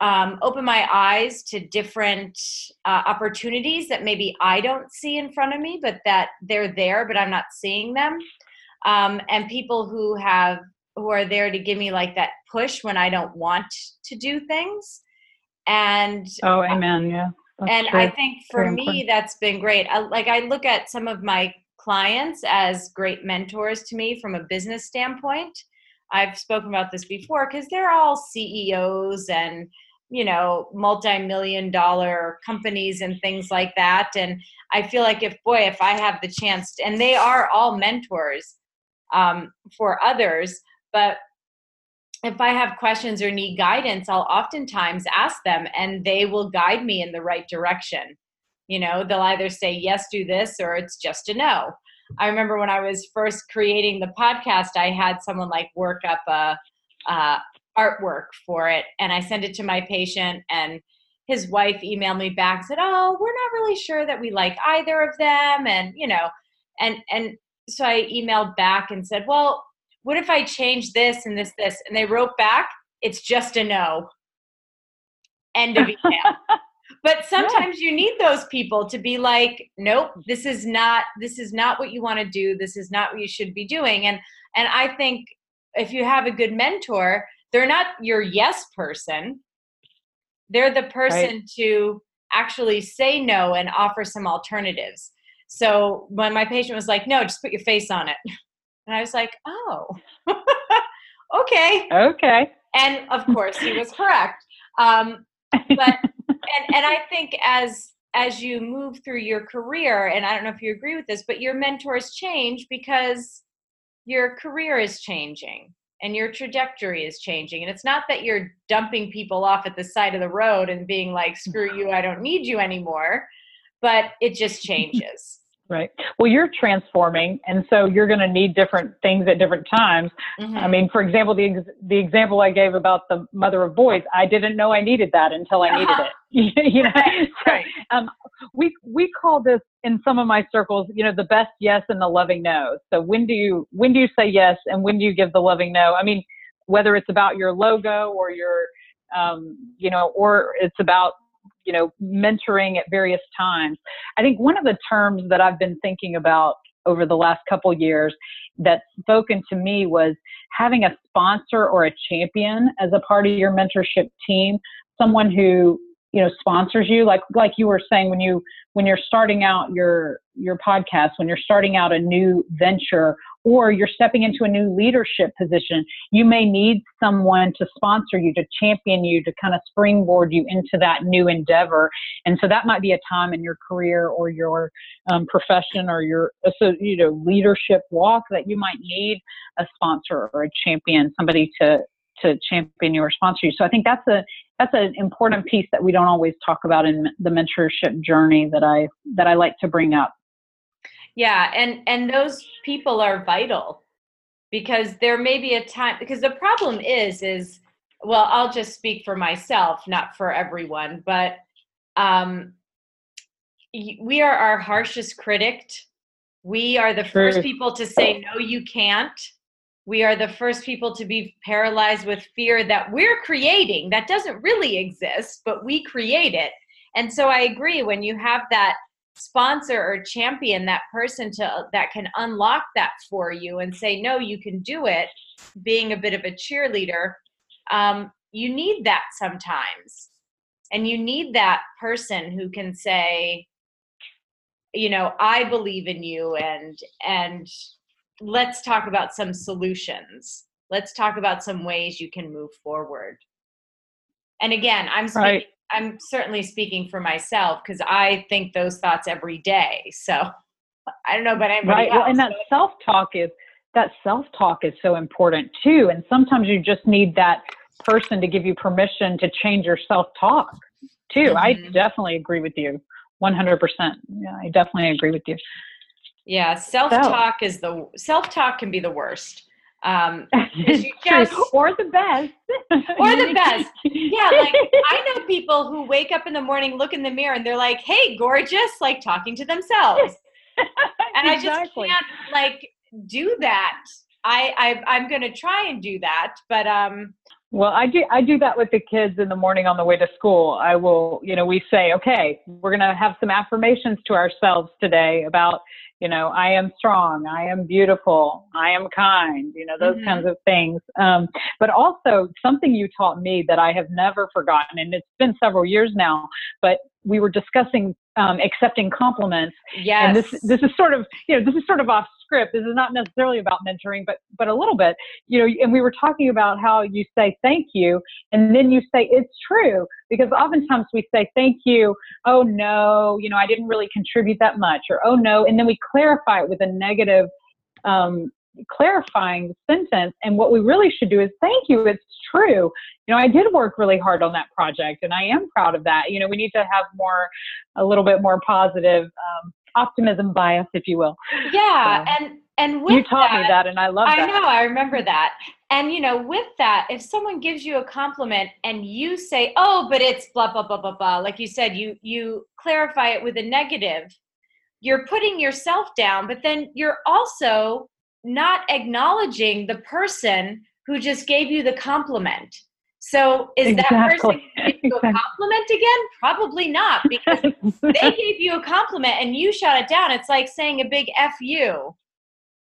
um, 0.01 0.39
open 0.43 0.65
my 0.65 0.89
eyes 0.93 1.43
to 1.45 1.61
different 1.69 2.39
uh, 2.85 3.03
opportunities 3.07 3.89
that 3.89 4.05
maybe 4.05 4.35
I 4.41 4.61
don't 4.61 4.93
see 4.93 5.19
in 5.19 5.33
front 5.33 5.55
of 5.55 5.61
me, 5.61 5.79
but 5.81 6.01
that 6.05 6.31
they're 6.43 6.75
there, 6.75 7.07
but 7.07 7.17
I'm 7.17 7.31
not 7.31 7.45
seeing 7.53 7.95
them. 7.95 8.19
Um, 8.85 9.21
and 9.31 9.49
people 9.49 9.89
who 9.89 10.17
have 10.17 10.59
who 10.97 11.11
are 11.11 11.25
there 11.25 11.51
to 11.51 11.59
give 11.59 11.77
me 11.77 11.91
like 11.91 12.15
that 12.15 12.31
push 12.53 12.85
when 12.85 12.97
I 12.97 13.09
don't 13.09 13.35
want 13.37 13.67
to 14.05 14.17
do 14.17 14.41
things. 14.47 15.01
And 15.67 16.27
oh, 16.43 16.63
amen. 16.63 17.11
Yeah 17.11 17.31
that's 17.59 17.71
and 17.71 17.87
true. 17.89 18.01
I 18.01 18.11
think 18.11 18.39
for 18.51 18.65
Very 18.65 18.75
me, 18.75 18.83
important. 18.83 19.07
that's 19.09 19.37
been 19.37 19.61
great. 19.61 19.87
I, 19.87 19.99
like 19.99 20.29
I 20.29 20.41
look 20.41 20.65
at 20.65 20.91
some 20.91 21.09
of 21.09 21.23
my 21.23 21.55
clients 21.79 22.43
as 22.47 22.91
great 22.95 23.25
mentors 23.25 23.83
to 23.85 23.97
me 23.97 24.21
from 24.21 24.35
a 24.35 24.45
business 24.45 24.87
standpoint. 24.87 25.57
I've 26.13 26.39
spoken 26.39 26.69
about 26.69 26.91
this 26.91 27.05
before 27.05 27.49
because 27.51 27.67
they're 27.71 27.91
all 27.91 28.17
CEOs 28.17 29.29
and 29.29 29.69
you 30.11 30.25
know 30.25 30.69
multi-million 30.75 31.71
dollar 31.71 32.39
companies 32.45 33.01
and 33.01 33.19
things 33.21 33.51
like 33.51 33.73
that 33.75 34.11
and 34.15 34.39
i 34.73 34.83
feel 34.83 35.03
like 35.03 35.23
if 35.23 35.35
boy 35.45 35.57
if 35.57 35.81
i 35.81 35.93
have 35.93 36.19
the 36.23 36.29
chance 36.29 36.75
to, 36.75 36.85
and 36.85 37.01
they 37.01 37.15
are 37.15 37.49
all 37.49 37.79
mentors 37.79 38.57
um, 39.15 39.51
for 39.77 39.99
others 40.05 40.61
but 40.93 41.17
if 42.25 42.41
I 42.41 42.49
have 42.49 42.79
questions 42.79 43.21
or 43.21 43.31
need 43.31 43.57
guidance, 43.57 44.09
I'll 44.09 44.27
oftentimes 44.31 45.05
ask 45.15 45.37
them 45.45 45.67
and 45.77 46.05
they 46.05 46.25
will 46.25 46.51
guide 46.51 46.85
me 46.85 47.03
in 47.03 47.13
the 47.13 47.21
right 47.21 47.47
direction. 47.49 48.17
You 48.67 48.81
know, 48.81 49.05
they'll 49.07 49.21
either 49.21 49.51
say, 49.51 49.73
yes, 49.73 50.07
do 50.11 50.25
this, 50.25 50.57
or 50.59 50.75
it's 50.75 50.97
just 50.97 51.29
a 51.29 51.35
no. 51.35 51.73
I 52.19 52.29
remember 52.29 52.59
when 52.59 52.71
I 52.71 52.81
was 52.81 53.09
first 53.13 53.45
creating 53.51 54.01
the 54.01 54.13
podcast, 54.19 54.71
I 54.77 54.91
had 54.91 55.23
someone 55.23 55.51
like 55.51 55.71
work 55.77 56.01
up 56.09 56.21
a, 56.27 56.57
artwork 57.77 58.27
for 58.47 58.69
it, 58.69 58.85
and 59.01 59.13
I 59.13 59.21
sent 59.21 59.45
it 59.45 59.53
to 59.55 59.65
my 59.65 59.81
patient, 59.83 60.45
and 60.49 60.81
his 61.27 61.49
wife 61.49 61.81
emailed 61.83 62.19
me 62.19 62.31
back 62.31 62.65
said, 62.65 62.79
"Oh, 62.81 63.17
we're 63.21 63.27
not 63.27 63.53
really 63.53 63.75
sure 63.77 64.07
that 64.07 64.21
we 64.21 64.31
like 64.31 64.57
either 64.65 65.01
of 65.03 65.11
them," 65.19 65.67
and 65.67 65.93
you 65.97 66.07
know, 66.07 66.29
and 66.81 66.99
and 67.11 67.37
so 67.69 67.85
I 67.85 68.05
emailed 68.05 68.55
back 68.57 68.93
and 68.93 69.05
said, 69.07 69.25
"Well, 69.27 69.65
what 70.05 70.17
if 70.17 70.31
I 70.31 70.45
change 70.45 70.93
this 70.93 71.27
and 71.27 71.37
this 71.37 71.53
this?" 71.59 71.83
And 71.89 71.97
they 71.97 72.07
wrote 72.07 72.37
back, 72.39 72.71
"It's 73.03 73.21
just 73.21 73.57
a 73.57 73.65
no." 73.65 74.09
End 75.55 75.77
of 75.77 75.89
email. 75.89 75.99
but 77.05 77.27
sometimes 77.27 77.81
yeah. 77.81 77.91
you 77.91 77.97
need 77.97 78.15
those 78.19 78.45
people 78.47 78.89
to 78.89 78.99
be 78.99 79.19
like 79.19 79.71
nope 79.79 80.11
this 80.27 80.45
is 80.45 80.67
not 80.67 81.05
this 81.21 81.39
is 81.39 81.53
not 81.53 81.79
what 81.79 81.93
you 81.93 82.03
want 82.03 82.19
to 82.19 82.29
do 82.29 82.57
this 82.57 82.77
is 82.77 82.91
not 82.91 83.13
what 83.13 83.21
you 83.21 83.29
should 83.29 83.55
be 83.55 83.67
doing 83.67 84.07
and 84.07 84.19
and 84.57 84.67
i 84.69 84.89
think 84.97 85.25
if 85.75 85.93
you 85.93 86.05
have 86.05 86.27
a 86.27 86.31
good 86.31 86.53
mentor 86.53 87.25
they're 87.53 87.67
not 87.67 87.87
your 88.01 88.21
yes 88.21 88.65
person 88.77 89.39
they're 90.51 90.75
the 90.75 90.85
person 90.85 91.37
right. 91.37 91.51
to 91.55 92.03
actually 92.33 92.81
say 92.81 93.21
no 93.21 93.55
and 93.55 93.69
offer 93.77 94.05
some 94.05 94.27
alternatives 94.27 95.13
so 95.47 96.07
when 96.09 96.33
my 96.33 96.45
patient 96.45 96.75
was 96.75 96.89
like 96.89 97.07
no 97.07 97.23
just 97.23 97.43
put 97.43 97.53
your 97.53 97.63
face 97.63 97.91
on 97.91 98.09
it 98.09 98.17
and 98.87 98.97
i 98.97 99.01
was 99.01 99.15
like 99.15 99.35
oh 99.47 99.87
okay 101.41 101.89
okay 101.93 102.53
and 102.75 103.09
of 103.11 103.25
course 103.35 103.57
he 103.59 103.77
was 103.77 103.93
correct 103.93 104.45
um, 104.79 105.25
but 105.53 105.99
and 106.57 106.75
and 106.75 106.87
I 106.87 106.99
think 107.09 107.35
as 107.43 107.93
as 108.15 108.43
you 108.43 108.61
move 108.61 109.01
through 109.05 109.19
your 109.19 109.45
career, 109.47 110.09
and 110.09 110.25
I 110.25 110.35
don't 110.35 110.45
know 110.45 110.51
if 110.51 110.63
you 110.63 110.73
agree 110.73 110.97
with 110.97 111.07
this, 111.07 111.25
but 111.27 111.41
your 111.41 111.55
mentors 111.55 112.15
change 112.15 112.67
because 112.71 113.43
your 114.05 114.37
career 114.37 114.79
is 114.79 115.01
changing 115.01 115.73
and 116.01 116.15
your 116.15 116.31
trajectory 116.31 117.07
is 117.07 117.19
changing. 117.19 117.63
And 117.63 117.71
it's 117.71 117.85
not 117.85 118.05
that 118.09 118.23
you're 118.23 118.53
dumping 118.69 119.11
people 119.11 119.43
off 119.45 119.67
at 119.67 119.75
the 119.75 119.83
side 119.83 120.15
of 120.15 120.21
the 120.21 120.29
road 120.29 120.69
and 120.69 120.87
being 120.87 121.13
like, 121.13 121.37
screw 121.37 121.77
you, 121.77 121.91
I 121.91 122.03
don't 122.03 122.21
need 122.21 122.47
you 122.47 122.61
anymore, 122.61 123.27
but 123.83 124.13
it 124.21 124.35
just 124.35 124.63
changes. 124.63 125.41
Right. 125.75 125.91
Well, 126.21 126.31
you're 126.31 126.51
transforming, 126.61 127.41
and 127.49 127.65
so 127.69 127.87
you're 127.87 128.07
going 128.07 128.21
to 128.21 128.29
need 128.29 128.55
different 128.55 128.95
things 129.03 129.27
at 129.27 129.41
different 129.41 129.67
times. 129.69 130.13
Mm-hmm. 130.41 130.57
I 130.57 130.69
mean, 130.69 130.89
for 130.89 131.03
example, 131.03 131.35
the 131.35 131.47
ex- 131.47 131.69
the 131.83 131.99
example 131.99 132.41
I 132.41 132.53
gave 132.53 132.75
about 132.75 133.09
the 133.09 133.27
mother 133.33 133.65
of 133.65 133.75
boys, 133.75 134.03
I 134.15 134.25
didn't 134.25 134.57
know 134.57 134.73
I 134.73 134.81
needed 134.81 135.11
that 135.15 135.33
until 135.33 135.63
I 135.63 135.77
needed 135.77 135.97
it. 135.99 136.13
you 136.73 136.85
know, 136.85 136.91
right. 137.49 137.65
so, 137.91 137.97
um, 137.97 138.09
we 138.53 138.73
we 138.85 139.11
call 139.21 139.43
this 139.43 139.59
in 139.83 140.01
some 140.05 140.21
of 140.21 140.29
my 140.29 140.47
circles, 140.53 140.87
you 140.95 141.03
know, 141.03 141.13
the 141.13 141.25
best 141.25 141.51
yes 141.59 141.83
and 141.89 142.01
the 142.01 142.07
loving 142.07 142.41
no. 142.41 142.79
So 142.93 143.01
when 143.01 143.27
do 143.27 143.33
you 143.33 143.67
when 143.73 143.93
do 143.93 143.99
you 143.99 144.09
say 144.17 144.29
yes, 144.29 144.57
and 144.67 144.81
when 144.85 144.97
do 144.97 145.05
you 145.05 145.13
give 145.13 145.33
the 145.33 145.41
loving 145.41 145.73
no? 145.73 145.97
I 145.97 146.05
mean, 146.05 146.23
whether 146.67 146.95
it's 146.95 147.09
about 147.09 147.37
your 147.37 147.51
logo 147.51 148.13
or 148.13 148.31
your 148.31 148.69
um, 149.17 149.59
you 149.77 149.91
know, 149.91 150.13
or 150.15 150.55
it's 150.61 150.77
about 150.79 151.15
you 151.65 151.73
know, 151.73 151.93
mentoring 152.03 152.79
at 152.79 152.85
various 152.91 153.21
times. 153.37 153.79
I 154.17 154.23
think 154.23 154.39
one 154.39 154.57
of 154.57 154.65
the 154.65 154.77
terms 154.89 155.23
that 155.29 155.41
I've 155.41 155.59
been 155.59 155.79
thinking 155.81 156.17
about 156.17 156.57
over 156.87 157.07
the 157.07 157.17
last 157.17 157.41
couple 157.49 157.73
years 157.73 158.15
that 158.59 158.83
spoken 159.01 159.43
to 159.51 159.57
me 159.57 159.87
was 159.87 160.15
having 160.57 160.85
a 160.85 160.97
sponsor 161.07 161.67
or 161.67 161.87
a 161.87 161.93
champion 162.09 162.71
as 162.81 162.91
a 162.93 163.01
part 163.01 163.27
of 163.27 163.33
your 163.33 163.53
mentorship 163.53 164.11
team, 164.27 164.59
someone 165.01 165.31
who 165.31 165.79
you 166.13 166.21
know 166.21 166.31
sponsors 166.39 166.87
you 166.89 167.05
like 167.05 167.23
like 167.35 167.53
you 167.59 167.67
were 167.67 167.81
saying 167.91 168.09
when 168.09 168.21
you 168.21 168.41
when 168.75 168.87
you're 168.87 168.99
starting 169.05 169.43
out 169.43 169.73
your 169.73 170.21
your 170.37 170.57
podcast 170.65 171.11
when 171.17 171.27
you're 171.27 171.37
starting 171.37 171.75
out 171.75 171.93
a 171.93 171.99
new 171.99 172.45
venture 172.51 173.17
or 173.45 173.71
you're 173.71 173.89
stepping 173.89 174.23
into 174.23 174.45
a 174.45 174.49
new 174.49 174.75
leadership 174.75 175.31
position 175.41 175.85
you 176.11 176.25
may 176.25 176.45
need 176.45 176.83
someone 177.03 177.53
to 177.57 177.67
sponsor 177.77 178.19
you 178.19 178.33
to 178.35 178.45
champion 178.61 179.05
you 179.05 179.23
to 179.23 179.33
kind 179.41 179.55
of 179.55 179.61
springboard 179.67 180.33
you 180.33 180.45
into 180.49 180.77
that 180.79 181.05
new 181.05 181.29
endeavor 181.29 181.91
and 182.27 182.39
so 182.41 182.49
that 182.49 182.67
might 182.67 182.83
be 182.83 182.93
a 182.93 182.99
time 183.11 183.33
in 183.33 183.43
your 183.43 183.57
career 183.67 184.09
or 184.09 184.29
your 184.29 184.71
um, 185.11 185.27
profession 185.27 185.89
or 185.89 186.03
your 186.03 186.33
so 186.59 186.73
you 186.81 186.97
know 186.97 187.21
leadership 187.25 187.83
walk 187.91 188.25
that 188.31 188.49
you 188.49 188.57
might 188.57 188.79
need 188.81 189.21
a 189.59 189.67
sponsor 189.75 190.31
or 190.33 190.45
a 190.45 190.51
champion 190.65 191.13
somebody 191.17 191.51
to 191.61 191.79
to 192.23 192.39
champion 192.49 192.95
you 192.95 193.03
or 193.03 193.11
sponsor 193.11 193.47
you. 193.47 193.53
So 193.57 193.65
I 193.65 193.69
think 193.69 193.85
that's 193.85 194.07
a 194.09 194.25
that's 194.59 194.73
an 194.73 194.95
important 194.97 195.47
piece 195.47 195.67
that 195.73 195.83
we 195.83 195.91
don't 195.93 196.07
always 196.07 196.35
talk 196.45 196.61
about 196.65 196.87
in 196.87 197.09
the 197.19 197.31
mentorship 197.31 198.01
journey 198.01 198.49
that 198.53 198.63
I 198.63 198.89
that 199.17 199.27
I 199.27 199.35
like 199.35 199.57
to 199.61 199.69
bring 199.69 199.95
up. 199.95 200.15
Yeah, 201.17 201.53
and 201.55 201.81
and 201.87 202.11
those 202.13 202.45
people 202.65 203.01
are 203.01 203.25
vital 203.25 203.83
because 204.51 204.97
there 204.99 205.19
may 205.19 205.39
be 205.39 205.55
a 205.55 205.65
time 205.65 205.97
because 205.99 206.21
the 206.21 206.31
problem 206.31 206.81
is 206.81 207.23
is 207.23 207.61
well 208.03 208.27
I'll 208.31 208.53
just 208.53 208.75
speak 208.75 209.05
for 209.05 209.17
myself, 209.17 209.83
not 209.87 210.17
for 210.17 210.33
everyone, 210.33 211.03
but 211.07 211.37
um 211.97 212.55
we 213.73 214.23
are 214.23 214.37
our 214.37 214.59
harshest 214.59 215.17
critic. 215.17 215.71
We 216.45 216.79
are 216.79 216.95
the 216.95 217.05
first 217.05 217.43
people 217.43 217.73
to 217.75 217.87
say 217.87 218.25
no 218.33 218.39
you 218.39 218.65
can't. 218.65 219.21
We 219.87 220.03
are 220.03 220.17
the 220.17 220.29
first 220.29 220.65
people 220.65 220.95
to 220.95 221.05
be 221.05 221.37
paralyzed 221.45 222.07
with 222.07 222.27
fear 222.37 222.65
that 222.65 222.91
we're 222.93 223.21
creating. 223.23 223.91
That 223.91 224.07
doesn't 224.09 224.43
really 224.43 224.79
exist 224.79 225.43
but 225.45 225.65
we 225.65 225.85
create 225.85 226.35
it. 226.35 226.53
And 226.97 227.13
so 227.13 227.29
i 227.29 227.41
agree 227.41 227.83
when 227.83 228.03
you 228.03 228.19
have 228.19 228.43
that 228.51 228.77
sponsor 229.17 229.81
or 229.81 230.03
champion 230.03 230.65
that 230.65 230.83
person 230.93 231.31
to 231.31 231.67
that 231.73 231.93
can 231.93 232.09
unlock 232.17 232.65
that 232.75 232.93
for 233.09 233.33
you 233.33 233.61
and 233.61 233.75
say 233.75 234.01
no 234.01 234.19
you 234.19 234.41
can 234.41 234.61
do 234.61 234.87
it 234.87 235.09
being 235.63 235.93
a 235.93 235.97
bit 235.97 236.15
of 236.15 236.25
a 236.25 236.33
cheerleader 236.33 237.13
um, 237.71 238.11
you 238.33 238.53
need 238.53 238.85
that 238.85 239.05
sometimes 239.19 240.11
and 240.73 240.89
you 240.89 240.99
need 240.99 241.35
that 241.35 241.63
person 241.81 242.33
who 242.33 242.51
can 242.51 242.75
say 242.75 243.47
you 244.73 244.91
know 244.91 245.13
i 245.21 245.45
believe 245.45 245.87
in 245.87 246.03
you 246.03 246.35
and 246.37 246.79
and 247.07 247.49
let's 248.21 248.63
talk 248.63 248.87
about 248.87 249.15
some 249.15 249.33
solutions. 249.33 250.45
Let's 250.71 250.93
talk 250.93 251.17
about 251.17 251.43
some 251.43 251.65
ways 251.65 252.01
you 252.01 252.11
can 252.11 252.33
move 252.33 252.51
forward. 252.63 253.19
And 254.41 254.53
again, 254.53 254.89
I'm 254.93 255.09
speaking, 255.09 255.23
right. 255.23 255.47
I'm 255.71 255.99
certainly 256.09 256.43
speaking 256.43 256.89
for 256.89 257.01
myself 257.01 257.61
because 257.65 257.81
I 257.87 258.27
think 258.29 258.53
those 258.53 258.79
thoughts 258.79 259.09
every 259.09 259.39
day. 259.39 259.91
So 259.93 260.31
I 261.07 261.15
don't 261.15 261.25
know 261.25 261.35
about 261.35 261.51
anybody 261.51 261.83
right. 261.83 261.91
else. 261.91 261.99
Well, 262.01 262.09
and 262.09 262.19
that 262.19 262.33
self 262.49 262.73
talk 262.85 263.11
is 263.15 263.31
that 263.75 263.91
self 264.03 264.27
talk 264.37 264.65
is 264.65 264.73
so 264.83 264.97
important 264.97 265.51
too. 265.63 265.91
And 265.93 266.05
sometimes 266.09 266.49
you 266.49 266.61
just 266.61 266.87
need 266.87 267.15
that 267.17 267.43
person 267.85 268.21
to 268.21 268.27
give 268.27 268.47
you 268.47 268.55
permission 268.55 269.19
to 269.19 269.31
change 269.43 269.67
your 269.67 269.79
self 269.89 270.07
talk 270.19 270.51
too. 271.13 271.31
Mm-hmm. 271.31 271.37
I 271.37 271.53
definitely 271.73 272.17
agree 272.17 272.41
with 272.41 272.55
you. 272.57 272.81
100%. 273.23 273.59
Yeah, 274.09 274.37
I 274.43 274.49
definitely 274.51 274.91
agree 274.91 275.11
with 275.11 275.23
you. 275.27 275.37
Yeah, 276.27 276.55
self 276.55 276.91
talk 276.91 277.43
is 277.43 277.61
the 277.61 277.87
self 277.97 278.31
talk 278.31 278.59
can 278.59 278.71
be 278.71 278.81
the 278.81 278.91
worst. 278.91 279.45
Um, 279.85 280.29
just, 281.07 281.35
or 281.53 281.75
the 281.77 281.85
best. 281.85 282.33
or 282.99 283.17
the 283.17 283.33
best. 283.35 283.71
Yeah, 283.85 284.31
like 284.31 284.55
I 284.91 285.15
know 285.15 285.27
people 285.27 285.71
who 285.71 285.87
wake 285.87 286.11
up 286.13 286.27
in 286.27 286.33
the 286.33 286.41
morning, 286.41 286.77
look 286.77 286.93
in 286.93 287.03
the 287.03 287.11
mirror, 287.11 287.35
and 287.35 287.45
they're 287.45 287.57
like, 287.57 287.81
"Hey, 287.81 288.17
gorgeous!" 288.17 288.81
Like 288.81 289.01
talking 289.01 289.37
to 289.37 289.45
themselves. 289.45 290.15
and 290.57 291.29
exactly. 291.29 291.35
I 291.35 291.43
just 291.43 291.75
can't 291.75 292.07
like 292.33 292.71
do 293.07 293.37
that. 293.41 293.83
I, 294.25 294.55
I 294.57 294.97
I'm 294.97 295.09
gonna 295.09 295.33
try 295.33 295.67
and 295.69 295.83
do 295.83 295.99
that, 296.01 296.37
but 296.49 296.67
um. 296.67 297.15
Well, 297.55 297.71
I 297.71 297.87
do 297.87 298.05
I 298.11 298.21
do 298.21 298.37
that 298.39 298.59
with 298.59 298.69
the 298.73 298.81
kids 298.81 299.21
in 299.21 299.29
the 299.29 299.37
morning 299.37 299.69
on 299.69 299.77
the 299.77 299.85
way 299.85 299.97
to 299.97 300.09
school. 300.17 300.59
I 300.61 300.75
will, 300.75 301.21
you 301.23 301.37
know, 301.37 301.47
we 301.47 301.63
say, 301.71 301.93
okay, 301.93 302.41
we're 302.49 302.73
gonna 302.73 302.97
have 302.97 303.15
some 303.21 303.31
affirmations 303.31 303.99
to 304.07 304.15
ourselves 304.15 304.71
today 304.81 305.23
about 305.25 305.61
you 306.01 306.09
know 306.09 306.33
i 306.35 306.51
am 306.51 306.73
strong 306.77 307.25
i 307.25 307.45
am 307.45 307.69
beautiful 307.69 308.49
i 308.53 308.69
am 308.69 308.89
kind 308.95 309.53
you 309.55 309.65
know 309.65 309.75
those 309.79 309.95
mm-hmm. 309.95 310.05
kinds 310.05 310.27
of 310.27 310.37
things 310.45 310.81
um, 310.99 311.29
but 311.61 311.71
also 311.71 312.29
something 312.43 312.75
you 312.75 312.89
taught 312.97 313.23
me 313.23 313.45
that 313.47 313.61
i 313.61 313.71
have 313.73 313.87
never 313.91 314.29
forgotten 314.35 314.81
and 314.81 314.93
it's 314.93 315.07
been 315.21 315.33
several 315.41 315.65
years 315.65 315.93
now 315.95 316.29
but 316.61 316.79
we 317.05 317.21
were 317.21 317.29
discussing 317.31 317.95
um, 318.17 318.39
accepting 318.41 318.91
compliments. 318.91 319.57
Yes. 319.77 320.05
And 320.07 320.17
this 320.17 320.41
this 320.43 320.63
is 320.63 320.77
sort 320.77 320.95
of 320.95 321.07
you 321.29 321.39
know 321.39 321.45
this 321.45 321.55
is 321.55 321.67
sort 321.67 321.81
of 321.81 321.89
off 321.89 322.07
script. 322.35 322.53
This 322.53 322.63
is 322.63 322.75
not 322.75 322.93
necessarily 322.93 323.39
about 323.39 323.61
mentoring, 323.67 324.05
but 324.07 324.19
but 324.39 324.49
a 324.49 324.55
little 324.55 324.77
bit. 324.77 324.97
You 325.29 325.41
know, 325.41 325.55
and 325.63 325.73
we 325.73 325.81
were 325.81 325.93
talking 325.99 326.29
about 326.29 326.61
how 326.61 326.83
you 326.83 327.05
say 327.17 327.37
thank 327.43 327.69
you, 327.75 328.01
and 328.33 328.55
then 328.55 328.71
you 328.71 328.81
say 328.95 329.09
it's 329.11 329.33
true 329.47 329.87
because 330.11 330.31
oftentimes 330.33 330.87
we 330.93 331.07
say 331.15 331.31
thank 331.35 331.59
you. 331.65 331.95
Oh 332.27 332.43
no, 332.43 333.19
you 333.21 333.31
know 333.31 333.37
I 333.37 333.47
didn't 333.47 333.69
really 333.69 333.89
contribute 333.93 334.39
that 334.41 334.59
much, 334.59 334.83
or 334.91 335.05
oh 335.07 335.15
no, 335.15 335.47
and 335.47 335.59
then 335.59 335.67
we 335.67 335.79
clarify 335.91 336.43
it 336.43 336.49
with 336.49 336.61
a 336.61 336.67
negative 336.67 337.27
um, 337.85 338.31
clarifying 338.71 339.55
sentence. 339.69 340.15
And 340.23 340.37
what 340.37 340.53
we 340.53 340.61
really 340.61 340.91
should 340.91 341.11
do 341.11 341.21
is 341.21 341.31
thank 341.41 341.65
you. 341.69 341.87
It's 341.87 342.05
true. 342.31 342.71
You 343.07 343.15
know, 343.15 343.17
I 343.17 343.29
did 343.29 343.53
work 343.53 343.75
really 343.79 343.99
hard 343.99 344.23
on 344.23 344.33
that 344.33 344.47
project 344.57 345.03
and 345.03 345.13
I 345.13 345.25
am 345.25 345.49
proud 345.51 345.75
of 345.75 345.85
that. 345.85 346.05
You 346.11 346.21
know, 346.21 346.29
we 346.29 346.37
need 346.37 346.51
to 346.51 346.61
have 346.61 346.85
more, 346.95 347.29
a 347.77 347.85
little 347.85 348.05
bit 348.05 348.23
more 348.23 348.41
positive 348.47 349.05
um, 349.05 349.53
optimism 349.77 350.33
bias, 350.33 350.67
if 350.75 350.87
you 350.87 350.99
will. 350.99 351.17
Yeah, 351.53 352.05
so, 352.05 352.25
and 352.25 352.39
and 352.57 352.89
you 352.89 353.03
taught 353.03 353.31
that, 353.31 353.43
me 353.43 353.49
that, 353.49 353.67
and 353.67 353.79
I 353.79 353.89
love 353.89 354.09
I 354.09 354.17
that. 354.17 354.29
I 354.29 354.33
know, 354.33 354.47
I 354.47 354.63
remember 354.63 355.03
that. 355.03 355.35
And 355.71 355.93
you 355.93 356.01
know, 356.01 356.23
with 356.23 356.47
that, 356.59 356.87
if 356.91 357.03
someone 357.03 357.41
gives 357.41 357.65
you 357.65 357.79
a 357.79 357.85
compliment 357.85 358.51
and 358.63 358.87
you 358.87 359.17
say, 359.17 359.53
"Oh, 359.57 359.89
but 359.91 360.01
it's 360.01 360.29
blah 360.35 360.53
blah 360.53 360.67
blah 360.67 360.81
blah 360.81 360.97
blah," 360.97 361.19
like 361.19 361.39
you 361.39 361.47
said, 361.47 361.77
you 361.77 361.97
you 362.03 362.47
clarify 362.57 363.09
it 363.09 363.23
with 363.23 363.37
a 363.37 363.43
negative. 363.43 364.17
You're 364.81 365.07
putting 365.07 365.41
yourself 365.41 365.89
down, 365.97 366.27
but 366.27 366.43
then 366.43 366.71
you're 366.75 366.99
also 367.07 367.89
not 368.23 368.61
acknowledging 368.69 369.67
the 369.67 369.79
person 369.79 370.63
who 370.87 370.99
just 370.99 371.27
gave 371.27 371.51
you 371.51 371.63
the 371.63 371.73
compliment. 371.73 372.55
So 373.11 373.51
is 373.59 373.69
exactly. 373.69 373.99
that 373.99 374.11
person 374.11 374.41
give 374.67 374.77
you 374.83 374.97
a 374.97 375.01
compliment 375.01 375.71
again? 375.71 375.99
Probably 376.21 376.69
not, 376.69 377.03
because 377.09 377.39
they 377.83 377.93
gave 377.93 378.41
you 378.41 378.55
a 378.55 378.63
compliment 378.63 379.17
and 379.21 379.37
you 379.37 379.53
shot 379.53 379.79
it 379.79 379.89
down. 379.89 380.11
It's 380.11 380.31
like 380.31 380.49
saying 380.49 380.81
a 380.81 380.87
big 380.87 381.11
F 381.19 381.35
you. 381.41 381.95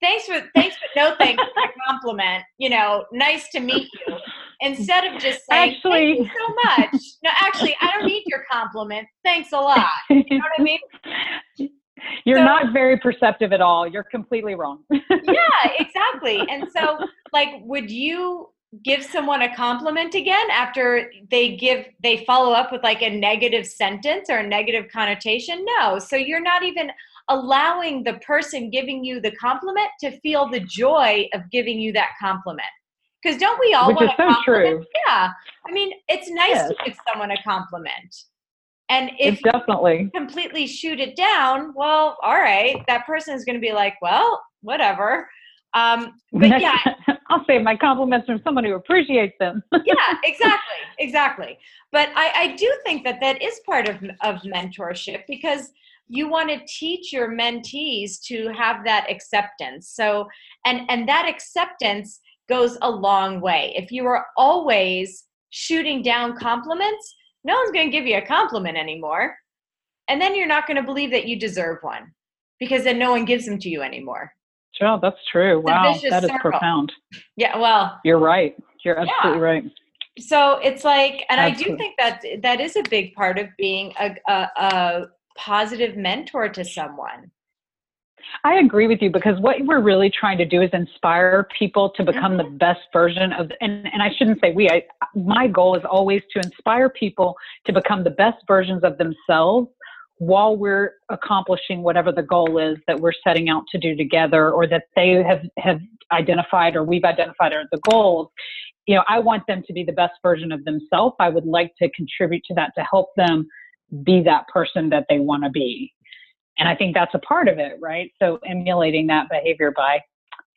Thanks 0.03 0.27
for 0.27 0.42
thanks 0.55 0.77
for 0.77 0.85
no 0.94 1.14
thanks 1.18 1.42
for 1.42 1.49
the 1.55 1.68
compliment. 1.88 2.44
You 2.59 2.68
know, 2.68 3.07
nice 3.12 3.49
to 3.53 3.61
meet 3.61 3.88
you. 4.07 4.16
Instead 4.61 5.05
of 5.05 5.20
just 5.20 5.40
saying 5.51 5.77
actually, 5.77 5.90
thank 5.90 6.18
you 6.18 6.27
so 6.27 6.55
much. 6.64 7.03
No, 7.25 7.31
actually, 7.40 7.75
I 7.81 7.92
don't 7.92 8.07
need 8.07 8.25
your 8.27 8.44
compliment. 8.51 9.09
Thanks 9.25 9.53
a 9.53 9.59
lot. 9.59 9.88
You 10.11 10.16
know 10.16 10.37
what 10.38 10.61
I 10.61 10.62
mean? 10.62 11.70
You're 12.27 12.38
so, 12.38 12.44
not 12.44 12.75
very 12.75 12.99
perceptive 12.99 13.55
at 13.55 13.62
all. 13.62 13.88
You're 13.88 14.05
completely 14.05 14.55
wrong. 14.55 14.81
yeah, 14.90 15.70
exactly. 15.79 16.42
And 16.51 16.68
so, 16.77 16.99
like, 17.33 17.49
would 17.62 17.90
you 17.90 18.51
give 18.85 19.05
someone 19.05 19.43
a 19.43 19.55
compliment 19.55 20.15
again 20.15 20.47
after 20.51 21.11
they 21.31 21.57
give 21.57 21.87
they 22.03 22.25
follow 22.25 22.53
up 22.53 22.73
with 22.73 22.83
like 22.83 23.03
a 23.03 23.11
negative 23.11 23.67
sentence 23.67 24.29
or 24.31 24.39
a 24.39 24.47
negative 24.47 24.87
connotation? 24.93 25.65
No. 25.79 25.99
So 25.99 26.17
you're 26.17 26.43
not 26.43 26.62
even 26.62 26.91
allowing 27.29 28.05
the 28.05 28.15
person 28.15 28.71
giving 28.71 29.05
you 29.05 29.21
the 29.21 29.33
compliment 29.33 29.89
to 30.01 30.19
feel 30.21 30.49
the 30.49 30.61
joy 30.61 31.29
of 31.35 31.43
giving 31.51 31.81
you 31.81 31.93
that 31.93 32.11
compliment. 32.21 32.69
Because 33.23 33.39
don't 33.39 33.59
we 33.59 33.75
all 33.75 33.89
Which 33.89 33.97
want 33.97 34.12
a 34.12 34.17
compliment 34.17 34.45
true. 34.45 34.85
yeah. 35.07 35.31
I 35.67 35.73
mean 35.73 35.93
it's 36.09 36.31
nice 36.31 36.51
yes. 36.51 36.69
to 36.69 36.77
give 36.85 36.97
someone 37.12 37.31
a 37.31 37.43
compliment. 37.43 38.15
And 38.89 39.11
if 39.19 39.35
it's 39.35 39.43
definitely. 39.43 40.11
completely 40.15 40.67
shoot 40.67 41.01
it 41.01 41.17
down 41.17 41.73
well 41.75 42.17
all 42.23 42.37
right 42.37 42.83
that 42.87 43.05
person 43.05 43.35
is 43.35 43.45
going 43.45 43.57
to 43.57 43.61
be 43.61 43.73
like 43.73 43.95
well 44.01 44.41
whatever 44.62 45.29
um, 45.77 46.15
but 46.33 46.61
yeah, 46.61 46.79
I'll 47.29 47.45
save 47.47 47.62
my 47.62 47.77
compliments 47.77 48.27
from 48.27 48.41
someone 48.43 48.65
who 48.65 48.75
appreciates 48.75 49.35
them. 49.39 49.62
yeah, 49.85 50.19
exactly, 50.25 50.77
exactly. 50.99 51.59
But 51.93 52.09
I, 52.17 52.33
I 52.35 52.57
do 52.57 52.73
think 52.85 53.05
that 53.05 53.21
that 53.21 53.41
is 53.43 53.61
part 53.67 53.89
of 53.89 53.97
of 54.23 54.37
mentorship 54.43 55.25
because 55.29 55.71
you 56.09 56.29
want 56.29 56.49
to 56.49 56.61
teach 56.67 57.12
your 57.12 57.31
mentees 57.31 58.21
to 58.23 58.49
have 58.57 58.85
that 58.85 59.07
acceptance. 59.11 59.91
So, 59.91 60.27
and 60.65 60.83
and 60.89 61.09
that 61.09 61.29
acceptance 61.29 62.21
goes 62.49 62.79
a 62.81 62.91
long 62.91 63.41
way. 63.41 63.75
If 63.77 63.93
you 63.93 64.07
are 64.07 64.27
always 64.37 65.25
shooting 65.51 66.03
down 66.03 66.37
compliments, 66.37 67.15
no 67.45 67.55
one's 67.55 67.73
going 67.73 67.87
to 67.87 67.97
give 67.97 68.07
you 68.07 68.17
a 68.17 68.27
compliment 68.27 68.77
anymore. 68.77 69.37
And 70.09 70.21
then 70.21 70.35
you're 70.35 70.47
not 70.47 70.67
going 70.67 70.77
to 70.77 70.83
believe 70.83 71.11
that 71.11 71.27
you 71.27 71.39
deserve 71.39 71.79
one 71.83 72.12
because 72.61 72.85
then 72.85 72.99
no 72.99 73.11
one 73.11 73.25
gives 73.25 73.45
them 73.45 73.59
to 73.59 73.69
you 73.69 73.83
anymore. 73.83 74.33
Sure, 74.79 74.99
that's 75.01 75.19
true. 75.31 75.61
Wow, 75.61 75.99
that 76.11 76.25
is 76.25 76.31
circle. 76.31 76.51
profound. 76.51 76.93
Yeah, 77.37 77.59
well, 77.59 77.99
you're 78.05 78.19
right. 78.19 78.55
You're 78.85 78.99
absolutely 78.99 79.41
yeah. 79.41 79.47
right. 79.47 79.65
So 80.19 80.59
it's 80.59 80.85
like, 80.85 81.25
and 81.29 81.41
absolutely. 81.41 81.73
I 81.73 81.77
do 81.77 81.79
think 81.79 81.95
that 81.99 82.43
that 82.43 82.61
is 82.61 82.77
a 82.77 82.83
big 82.89 83.15
part 83.15 83.39
of 83.39 83.49
being 83.59 83.93
a, 83.99 84.17
a, 84.29 84.49
a 84.57 85.07
positive 85.37 85.97
mentor 85.97 86.49
to 86.49 86.65
someone. 86.65 87.31
I 88.45 88.55
agree 88.57 88.87
with 88.87 89.01
you 89.03 89.11
because 89.11 89.39
what 89.41 89.57
we're 89.61 89.81
really 89.81 90.11
trying 90.11 90.39
to 90.39 90.45
do 90.45 90.61
is 90.61 90.71
inspire 90.73 91.47
people 91.57 91.91
to 91.97 92.05
become 92.05 92.37
mm-hmm. 92.37 92.53
the 92.53 92.59
best 92.59 92.81
version 92.93 93.33
of 93.33 93.51
and, 93.61 93.87
and 93.93 94.03
I 94.03 94.11
shouldn't 94.17 94.41
say 94.41 94.53
we 94.53 94.69
I 94.69 94.83
my 95.15 95.47
goal 95.47 95.77
is 95.77 95.83
always 95.89 96.23
to 96.33 96.41
inspire 96.41 96.89
people 96.89 97.35
to 97.67 97.73
become 97.73 98.05
the 98.05 98.11
best 98.11 98.39
versions 98.47 98.83
of 98.85 98.99
themselves 98.99 99.69
while 100.18 100.57
we're 100.57 100.94
accomplishing 101.11 101.83
whatever 101.83 102.11
the 102.11 102.22
goal 102.22 102.59
is 102.59 102.79
that 102.87 102.98
we're 102.98 103.12
setting 103.26 103.48
out 103.48 103.64
to 103.70 103.79
do 103.79 103.94
together 103.94 104.50
or 104.50 104.66
that 104.66 104.85
they 104.94 105.22
have, 105.22 105.42
have 105.59 105.81
identified 106.12 106.74
or 106.74 106.85
we've 106.85 107.05
identified 107.05 107.52
are 107.52 107.64
the 107.72 107.81
goals 107.90 108.29
you 108.87 108.94
know 108.94 109.02
i 109.09 109.18
want 109.18 109.42
them 109.46 109.62
to 109.66 109.72
be 109.72 109.85
the 109.85 109.92
best 109.92 110.14
version 110.22 110.52
of 110.52 110.64
themselves. 110.64 111.14
I 111.20 111.29
would 111.29 111.44
like 111.44 111.72
to 111.83 111.90
contribute 111.90 112.44
to 112.44 112.55
that 112.55 112.72
to 112.79 112.85
help 112.85 113.11
them 113.16 113.46
be 114.02 114.22
that 114.22 114.46
person 114.48 114.88
that 114.90 115.07
they 115.09 115.18
want 115.18 115.44
to 115.44 115.50
be. 115.50 115.92
And 116.59 116.68
i 116.68 116.74
think 116.74 116.94
that's 116.94 117.14
a 117.14 117.18
part 117.18 117.48
of 117.48 117.59
it 117.59 117.74
right? 117.81 118.11
So 118.20 118.38
emulating 118.46 119.07
that 119.09 119.29
behavior 119.29 119.72
by 119.76 120.00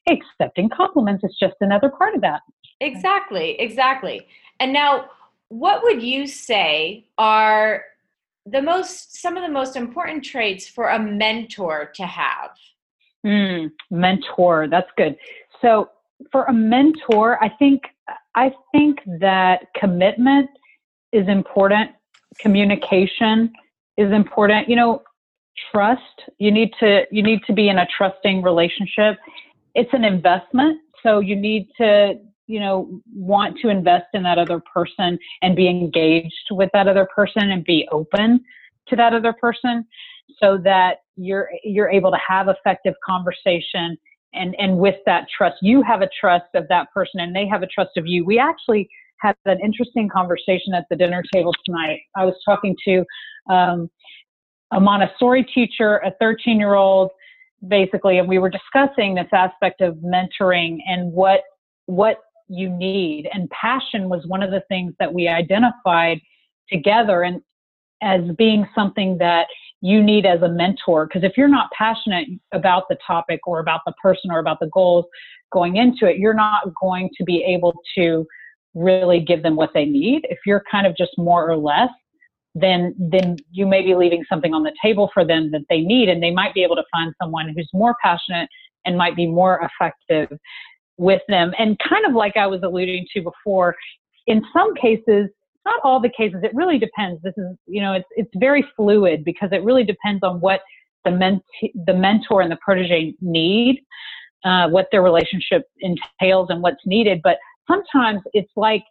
accepting 0.09 0.69
compliments 0.69 1.23
is 1.23 1.35
just 1.39 1.55
another 1.59 1.89
part 1.89 2.15
of 2.15 2.21
that. 2.21 2.41
Exactly 2.79 3.59
exactly. 3.59 4.25
And 4.59 4.71
now 4.71 5.09
what 5.49 5.83
would 5.83 6.01
you 6.01 6.27
say 6.27 7.07
are 7.17 7.83
the 8.51 8.61
most 8.61 9.21
some 9.21 9.37
of 9.37 9.43
the 9.43 9.49
most 9.49 9.75
important 9.75 10.23
traits 10.23 10.67
for 10.67 10.89
a 10.89 10.99
mentor 10.99 11.91
to 11.95 12.05
have. 12.05 12.51
Mm, 13.25 13.71
mentor 13.91 14.67
that's 14.69 14.89
good. 14.97 15.17
So 15.61 15.89
for 16.31 16.43
a 16.45 16.53
mentor 16.53 17.41
i 17.41 17.49
think 17.59 17.81
i 18.35 18.51
think 18.73 18.99
that 19.19 19.67
commitment 19.79 20.49
is 21.11 21.27
important. 21.27 21.91
Communication 22.39 23.51
is 23.97 24.11
important. 24.11 24.69
You 24.69 24.75
know 24.75 25.01
trust 25.71 26.01
you 26.37 26.51
need 26.51 26.71
to 26.79 27.03
you 27.11 27.21
need 27.21 27.41
to 27.47 27.53
be 27.53 27.69
in 27.69 27.77
a 27.79 27.87
trusting 27.97 28.41
relationship. 28.41 29.17
It's 29.75 29.93
an 29.93 30.03
investment 30.03 30.79
so 31.03 31.19
you 31.19 31.35
need 31.35 31.69
to 31.77 32.19
you 32.49 32.59
know 32.59 32.99
want 33.13 33.57
to 33.61 33.69
invest 33.69 34.07
in 34.13 34.23
that 34.23 34.39
other 34.39 34.59
person 34.73 35.17
and 35.41 35.55
be 35.55 35.69
engaged 35.69 36.47
with 36.51 36.69
that 36.73 36.87
other 36.87 37.07
person 37.15 37.51
and 37.51 37.63
be 37.63 37.87
open 37.91 38.43
to 38.87 38.95
that 38.95 39.13
other 39.13 39.33
person 39.33 39.85
so 40.41 40.57
that 40.57 40.97
you're 41.15 41.49
you're 41.63 41.89
able 41.89 42.11
to 42.11 42.17
have 42.27 42.47
effective 42.49 42.95
conversation 43.05 43.95
and 44.33 44.55
and 44.57 44.77
with 44.77 44.95
that 45.05 45.27
trust 45.35 45.57
you 45.61 45.83
have 45.83 46.01
a 46.01 46.09
trust 46.19 46.47
of 46.55 46.67
that 46.69 46.91
person 46.91 47.19
and 47.19 47.35
they 47.35 47.47
have 47.47 47.61
a 47.61 47.67
trust 47.67 47.91
of 47.97 48.05
you. 48.07 48.25
We 48.25 48.39
actually 48.39 48.89
had 49.19 49.35
an 49.45 49.59
interesting 49.63 50.09
conversation 50.09 50.73
at 50.73 50.85
the 50.89 50.95
dinner 50.95 51.23
table 51.33 51.53
tonight. 51.65 51.99
I 52.15 52.25
was 52.25 52.35
talking 52.45 52.75
to 52.85 53.05
um, 53.53 53.89
a 54.71 54.79
montessori 54.79 55.43
teacher 55.43 55.97
a 55.97 56.11
13 56.19 56.57
year 56.59 56.73
old 56.73 57.11
basically 57.67 58.17
and 58.17 58.27
we 58.27 58.39
were 58.39 58.49
discussing 58.49 59.13
this 59.13 59.27
aspect 59.33 59.81
of 59.81 59.95
mentoring 59.97 60.77
and 60.87 61.11
what 61.11 61.41
what 61.85 62.17
you 62.49 62.69
need. 62.69 63.29
And 63.31 63.49
passion 63.49 64.09
was 64.09 64.25
one 64.27 64.43
of 64.43 64.51
the 64.51 64.63
things 64.67 64.93
that 64.99 65.13
we 65.13 65.27
identified 65.27 66.19
together 66.69 67.23
and 67.23 67.41
as 68.01 68.21
being 68.37 68.67
something 68.73 69.17
that 69.19 69.47
you 69.81 70.03
need 70.03 70.25
as 70.25 70.41
a 70.41 70.49
mentor. 70.49 71.05
Because 71.05 71.23
if 71.23 71.37
you're 71.37 71.47
not 71.47 71.69
passionate 71.77 72.27
about 72.53 72.83
the 72.89 72.97
topic 73.05 73.41
or 73.45 73.59
about 73.59 73.81
the 73.85 73.93
person 74.01 74.31
or 74.31 74.39
about 74.39 74.59
the 74.59 74.69
goals 74.73 75.05
going 75.51 75.77
into 75.77 76.05
it, 76.05 76.17
you're 76.17 76.33
not 76.33 76.73
going 76.79 77.09
to 77.17 77.23
be 77.23 77.43
able 77.43 77.73
to 77.95 78.25
really 78.73 79.19
give 79.19 79.43
them 79.43 79.55
what 79.55 79.71
they 79.73 79.85
need. 79.85 80.25
If 80.29 80.39
you're 80.45 80.63
kind 80.69 80.85
of 80.85 80.95
just 80.95 81.11
more 81.17 81.49
or 81.49 81.57
less, 81.57 81.89
then 82.55 82.95
then 82.97 83.37
you 83.51 83.67
may 83.67 83.81
be 83.81 83.95
leaving 83.95 84.23
something 84.27 84.53
on 84.53 84.63
the 84.63 84.73
table 84.83 85.09
for 85.13 85.23
them 85.23 85.51
that 85.51 85.61
they 85.69 85.81
need 85.81 86.09
and 86.09 86.21
they 86.21 86.31
might 86.31 86.53
be 86.53 86.63
able 86.63 86.75
to 86.75 86.83
find 86.91 87.13
someone 87.21 87.53
who's 87.55 87.69
more 87.73 87.95
passionate 88.01 88.49
and 88.85 88.97
might 88.97 89.15
be 89.15 89.27
more 89.27 89.69
effective 89.79 90.35
with 90.99 91.21
them. 91.29 91.53
And 91.57 91.77
kind 91.87 92.05
of 92.05 92.13
like 92.13 92.37
I 92.37 92.45
was 92.45 92.61
alluding 92.61 93.07
to 93.13 93.21
before, 93.21 93.75
in 94.27 94.43
some 94.53 94.75
cases, 94.75 95.29
not 95.65 95.79
all 95.83 95.99
the 95.99 96.11
cases, 96.15 96.41
it 96.43 96.51
really 96.53 96.77
depends. 96.77 97.21
This 97.23 97.33
is, 97.37 97.55
you 97.65 97.81
know, 97.81 97.93
it's, 97.93 98.07
it's 98.11 98.31
very 98.35 98.63
fluid 98.75 99.23
because 99.23 99.49
it 99.51 99.63
really 99.63 99.83
depends 99.83 100.21
on 100.23 100.39
what 100.39 100.61
the, 101.05 101.11
ment- 101.11 101.43
the 101.85 101.93
mentor 101.93 102.41
and 102.41 102.51
the 102.51 102.57
protege 102.57 103.13
need, 103.21 103.81
uh, 104.43 104.67
what 104.69 104.87
their 104.91 105.01
relationship 105.01 105.63
entails 105.79 106.47
and 106.49 106.61
what's 106.61 106.85
needed. 106.85 107.21
But 107.23 107.37
sometimes 107.67 108.21
it's 108.33 108.51
like 108.55 108.83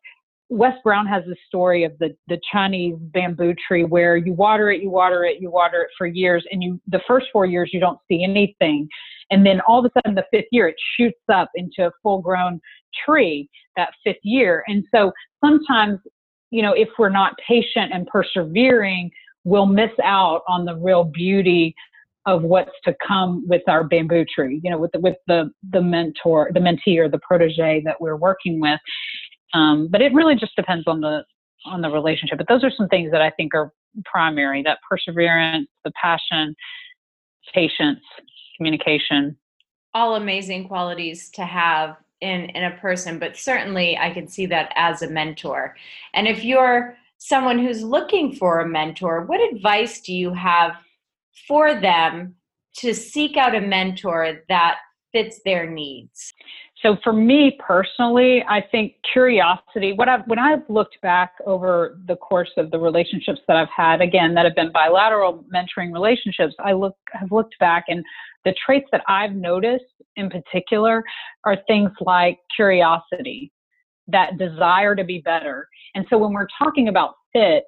Les 0.50 0.74
Brown 0.82 1.06
has 1.06 1.24
this 1.26 1.38
story 1.46 1.84
of 1.84 1.92
the, 1.98 2.16
the 2.28 2.40
Chinese 2.50 2.96
bamboo 2.98 3.54
tree 3.66 3.84
where 3.84 4.16
you 4.16 4.32
water 4.32 4.70
it, 4.70 4.82
you 4.82 4.88
water 4.88 5.24
it, 5.24 5.40
you 5.40 5.50
water 5.50 5.82
it 5.82 5.88
for 5.96 6.06
years, 6.06 6.44
and 6.50 6.62
you 6.62 6.80
the 6.88 7.00
first 7.06 7.26
four 7.32 7.44
years 7.44 7.70
you 7.72 7.80
don't 7.80 7.98
see 8.08 8.24
anything. 8.24 8.88
And 9.30 9.44
then 9.44 9.61
all 9.68 9.78
of 9.78 9.84
a 9.84 9.90
sudden, 9.92 10.14
the 10.14 10.24
fifth 10.30 10.48
year, 10.50 10.68
it 10.68 10.76
shoots 10.96 11.20
up 11.30 11.50
into 11.54 11.87
a 11.87 11.90
full 12.02 12.20
grown 12.20 12.61
tree 13.04 13.50
that 13.76 13.90
fifth 14.02 14.16
year. 14.22 14.64
And 14.68 14.84
so 14.94 15.12
sometimes, 15.44 15.98
you 16.50 16.62
know, 16.62 16.72
if 16.72 16.88
we're 16.98 17.11
not 17.11 17.34
patient 17.46 17.92
and 17.92 18.07
persevering, 18.07 19.11
we'll 19.44 19.66
miss 19.66 19.90
out 20.03 20.42
on 20.49 20.64
the 20.64 20.76
real 20.76 21.05
beauty 21.05 21.74
of 22.26 22.42
what's 22.42 22.72
to 22.84 22.94
come 23.07 23.46
with 23.49 23.62
our 23.68 23.84
bamboo 23.84 24.24
tree, 24.34 24.61
you 24.62 24.70
know, 24.70 24.78
with 24.78 24.92
the, 24.92 25.01
with 25.01 25.16
the, 25.26 25.51
the 25.72 25.80
mentor, 25.80 26.51
the 26.53 26.61
mentee 26.61 26.99
or 26.99 27.09
the 27.09 27.20
protege 27.26 27.82
that 27.84 28.01
we're 28.01 28.16
working 28.16 28.61
with. 28.61 28.80
Um, 29.55 29.88
but 29.90 30.03
it 30.03 30.12
really 30.12 30.34
just 30.34 30.55
depends 30.57 30.86
on 30.86 31.01
the, 31.01 31.24
on 31.66 31.80
the 31.80 31.90
relationship. 31.90 32.38
But 32.38 32.49
those 32.49 32.64
are 32.64 32.70
some 32.70 32.88
things 32.88 33.11
that 33.11 33.22
I 33.22 33.30
think 33.30 33.55
are 33.55 33.72
primary, 34.05 34.62
that 34.62 34.78
perseverance, 34.88 35.68
the 35.84 35.92
passion, 36.01 36.55
patience, 37.55 38.01
communication. 38.57 39.36
All 39.94 40.16
amazing 40.16 40.68
qualities 40.68 41.30
to 41.30 41.44
have 41.44 41.96
in 42.20 42.46
in 42.51 42.64
a 42.64 42.76
person, 42.78 43.18
but 43.18 43.36
certainly 43.36 43.96
I 43.96 44.11
can 44.11 44.28
see 44.28 44.46
that 44.46 44.72
as 44.74 45.03
a 45.03 45.11
mentor. 45.11 45.76
And 46.14 46.26
if 46.26 46.44
you're 46.44 46.96
someone 47.18 47.59
who's 47.59 47.82
looking 47.82 48.32
for 48.32 48.61
a 48.61 48.68
mentor, 48.68 49.24
what 49.24 49.40
advice 49.53 50.01
do 50.01 50.12
you 50.12 50.32
have 50.34 50.72
for 51.46 51.80
them 51.80 52.34
to 52.76 52.94
seek 52.94 53.36
out 53.36 53.55
a 53.55 53.61
mentor 53.61 54.40
that 54.49 54.78
fits 55.12 55.40
their 55.44 55.68
needs? 55.68 56.32
So 56.83 56.97
for 57.03 57.12
me 57.12 57.59
personally, 57.59 58.45
I 58.49 58.61
think 58.61 58.95
curiosity. 59.12 59.95
What 59.95 60.09
I've 60.09 60.26
when 60.26 60.39
I've 60.39 60.62
looked 60.68 61.01
back 61.03 61.33
over 61.45 61.99
the 62.07 62.14
course 62.16 62.51
of 62.57 62.70
the 62.70 62.79
relationships 62.79 63.41
that 63.49 63.57
I've 63.57 63.68
had, 63.74 64.01
again 64.01 64.35
that 64.35 64.45
have 64.45 64.55
been 64.55 64.70
bilateral 64.70 65.45
mentoring 65.53 65.93
relationships, 65.93 66.55
I 66.61 66.72
look 66.72 66.97
have 67.12 67.33
looked 67.33 67.59
back 67.59 67.87
and 67.89 68.05
the 68.45 68.55
traits 68.64 68.87
that 68.93 69.03
I've 69.09 69.33
noticed 69.33 69.85
in 70.16 70.31
particular 70.31 71.03
are 71.45 71.57
things 71.66 71.91
like 72.01 72.39
curiosity, 72.55 73.53
that 74.07 74.39
desire 74.39 74.95
to 74.95 75.05
be 75.05 75.20
better. 75.20 75.68
And 75.95 76.07
so 76.09 76.16
when 76.18 76.33
we're 76.33 76.49
talking 76.62 76.89
about 76.89 77.14
fit, 77.33 77.64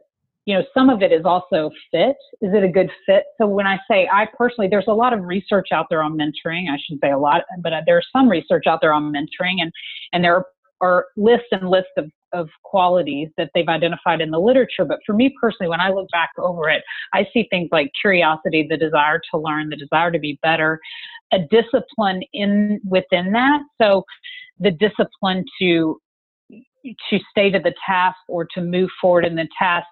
you 0.50 0.56
know, 0.56 0.64
some 0.74 0.90
of 0.90 1.00
it 1.00 1.12
is 1.12 1.24
also 1.24 1.70
fit. 1.92 2.16
Is 2.40 2.52
it 2.52 2.64
a 2.64 2.68
good 2.68 2.90
fit? 3.06 3.22
So 3.38 3.46
when 3.46 3.68
I 3.68 3.78
say 3.88 4.08
I 4.12 4.26
personally, 4.36 4.66
there's 4.68 4.88
a 4.88 4.92
lot 4.92 5.12
of 5.12 5.22
research 5.22 5.68
out 5.72 5.86
there 5.88 6.02
on 6.02 6.18
mentoring. 6.18 6.68
I 6.68 6.76
should 6.84 6.98
say 7.00 7.12
a 7.12 7.18
lot, 7.18 7.42
but 7.62 7.72
uh, 7.72 7.82
there's 7.86 8.08
some 8.12 8.28
research 8.28 8.64
out 8.66 8.80
there 8.82 8.92
on 8.92 9.12
mentoring, 9.12 9.60
and 9.60 9.70
and 10.12 10.24
there 10.24 10.44
are 10.80 11.06
lists 11.16 11.46
and 11.52 11.70
lists 11.70 11.92
of 11.96 12.10
of 12.32 12.48
qualities 12.64 13.28
that 13.36 13.50
they've 13.54 13.68
identified 13.68 14.20
in 14.20 14.32
the 14.32 14.40
literature. 14.40 14.84
But 14.84 14.98
for 15.06 15.14
me 15.14 15.32
personally, 15.40 15.70
when 15.70 15.80
I 15.80 15.90
look 15.90 16.08
back 16.10 16.30
over 16.36 16.68
it, 16.68 16.82
I 17.14 17.28
see 17.32 17.46
things 17.48 17.68
like 17.70 17.92
curiosity, 18.00 18.66
the 18.68 18.76
desire 18.76 19.20
to 19.30 19.38
learn, 19.38 19.68
the 19.68 19.76
desire 19.76 20.10
to 20.10 20.18
be 20.18 20.36
better, 20.42 20.80
a 21.32 21.38
discipline 21.48 22.22
in 22.32 22.80
within 22.84 23.30
that. 23.34 23.60
So 23.80 24.02
the 24.58 24.72
discipline 24.72 25.44
to 25.60 26.00
to 27.10 27.18
stay 27.30 27.50
to 27.50 27.58
the 27.58 27.74
task 27.86 28.16
or 28.28 28.46
to 28.54 28.60
move 28.60 28.90
forward 29.00 29.24
in 29.24 29.36
the 29.36 29.46
task 29.56 29.86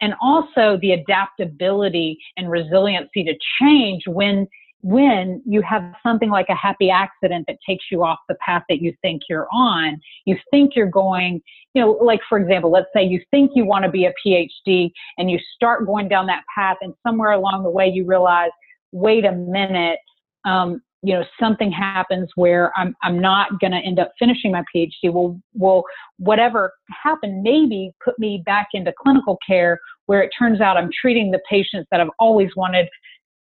and 0.00 0.14
also 0.20 0.78
the 0.80 0.92
adaptability 0.92 2.18
and 2.36 2.50
resiliency 2.50 3.24
to 3.24 3.34
change 3.60 4.02
when 4.06 4.46
when 4.82 5.42
you 5.44 5.60
have 5.60 5.94
something 6.02 6.30
like 6.30 6.46
a 6.48 6.54
happy 6.54 6.88
accident 6.88 7.44
that 7.46 7.58
takes 7.68 7.84
you 7.90 8.02
off 8.02 8.18
the 8.30 8.34
path 8.36 8.62
that 8.70 8.80
you 8.80 8.94
think 9.02 9.20
you're 9.28 9.46
on. 9.52 10.00
You 10.24 10.38
think 10.50 10.72
you're 10.74 10.86
going 10.86 11.42
you 11.74 11.82
know 11.82 11.92
like 11.92 12.20
for 12.28 12.38
example 12.38 12.70
let's 12.70 12.88
say 12.94 13.04
you 13.04 13.20
think 13.30 13.52
you 13.54 13.64
want 13.64 13.84
to 13.84 13.90
be 13.90 14.06
a 14.06 14.12
phd 14.26 14.90
and 15.18 15.30
you 15.30 15.38
start 15.54 15.86
going 15.86 16.08
down 16.08 16.26
that 16.26 16.42
path 16.52 16.76
and 16.80 16.94
somewhere 17.06 17.32
along 17.32 17.62
the 17.62 17.70
way 17.70 17.88
you 17.88 18.04
realize 18.04 18.50
wait 18.92 19.24
a 19.24 19.32
minute 19.32 19.98
um, 20.44 20.80
you 21.02 21.14
know 21.14 21.24
something 21.38 21.72
happens 21.72 22.28
where 22.34 22.72
I'm 22.76 22.94
I'm 23.02 23.18
not 23.18 23.58
going 23.60 23.72
to 23.72 23.78
end 23.78 23.98
up 23.98 24.12
finishing 24.18 24.52
my 24.52 24.62
PhD. 24.74 25.12
Well, 25.12 25.40
well, 25.54 25.84
whatever 26.18 26.72
happened 27.02 27.42
maybe 27.42 27.92
put 28.04 28.18
me 28.18 28.42
back 28.44 28.68
into 28.74 28.92
clinical 29.00 29.38
care 29.46 29.78
where 30.06 30.22
it 30.22 30.30
turns 30.38 30.60
out 30.60 30.76
I'm 30.76 30.90
treating 31.00 31.30
the 31.30 31.40
patients 31.48 31.86
that 31.90 32.00
I've 32.00 32.10
always 32.18 32.50
wanted 32.56 32.88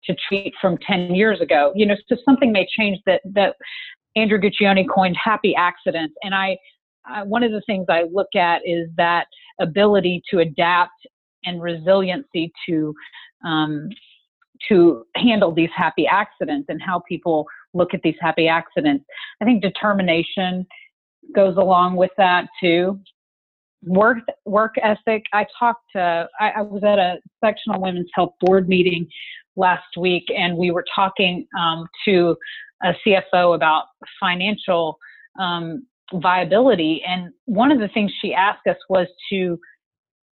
to 0.05 0.17
treat 0.29 0.53
from 0.61 0.79
10 0.79 1.15
years 1.15 1.41
ago. 1.41 1.73
You 1.75 1.87
know, 1.87 1.95
so 2.09 2.17
something 2.25 2.53
may 2.53 2.67
change 2.77 2.99
that 3.07 3.21
that 3.35 3.55
Andrew 4.17 4.39
Guccione 4.39 4.85
coined 4.93 5.17
happy 5.23 5.55
accidents, 5.55 6.15
and 6.23 6.35
I. 6.35 6.57
One 7.27 7.43
of 7.43 7.53
the 7.53 7.61
things 7.67 7.85
I 7.91 8.05
look 8.11 8.35
at 8.35 8.63
is 8.65 8.89
that 8.97 9.27
ability 9.61 10.23
to 10.31 10.39
adapt 10.39 11.07
and 11.45 11.61
resiliency 11.61 12.51
to 12.67 12.95
um, 13.45 13.91
to 14.69 15.05
handle 15.17 15.53
these 15.53 15.71
happy 15.75 16.07
accidents 16.07 16.67
and 16.69 16.81
how 16.83 17.03
people 17.09 17.47
look 17.73 17.95
at 17.95 18.01
these 18.03 18.17
happy 18.21 18.49
accidents. 18.49 19.05
I 19.41 19.45
think 19.45 19.63
determination 19.63 20.67
goes 21.35 21.57
along 21.57 21.97
with 21.97 22.11
that 22.17 22.47
too. 22.61 23.01
Work 23.83 24.19
work 24.47 24.75
ethic. 24.83 25.25
I 25.33 25.47
talked 25.59 25.85
to. 25.95 26.29
I, 26.41 26.51
I 26.57 26.63
was 26.63 26.83
at 26.85 26.99
a 26.99 27.17
sectional 27.45 27.81
women's 27.81 28.09
health 28.15 28.33
board 28.41 28.69
meeting 28.69 29.07
last 29.57 29.97
week, 29.99 30.25
and 30.37 30.57
we 30.57 30.71
were 30.71 30.85
talking 30.95 31.47
um, 31.59 31.87
to 32.07 32.37
a 32.83 32.95
CFO 33.07 33.55
about 33.55 33.85
financial 34.19 34.99
um, 35.39 35.87
viability. 36.15 37.03
And 37.07 37.31
one 37.45 37.71
of 37.71 37.79
the 37.79 37.89
things 37.89 38.13
she 38.21 38.33
asked 38.35 38.67
us 38.67 38.77
was 38.89 39.07
to 39.31 39.59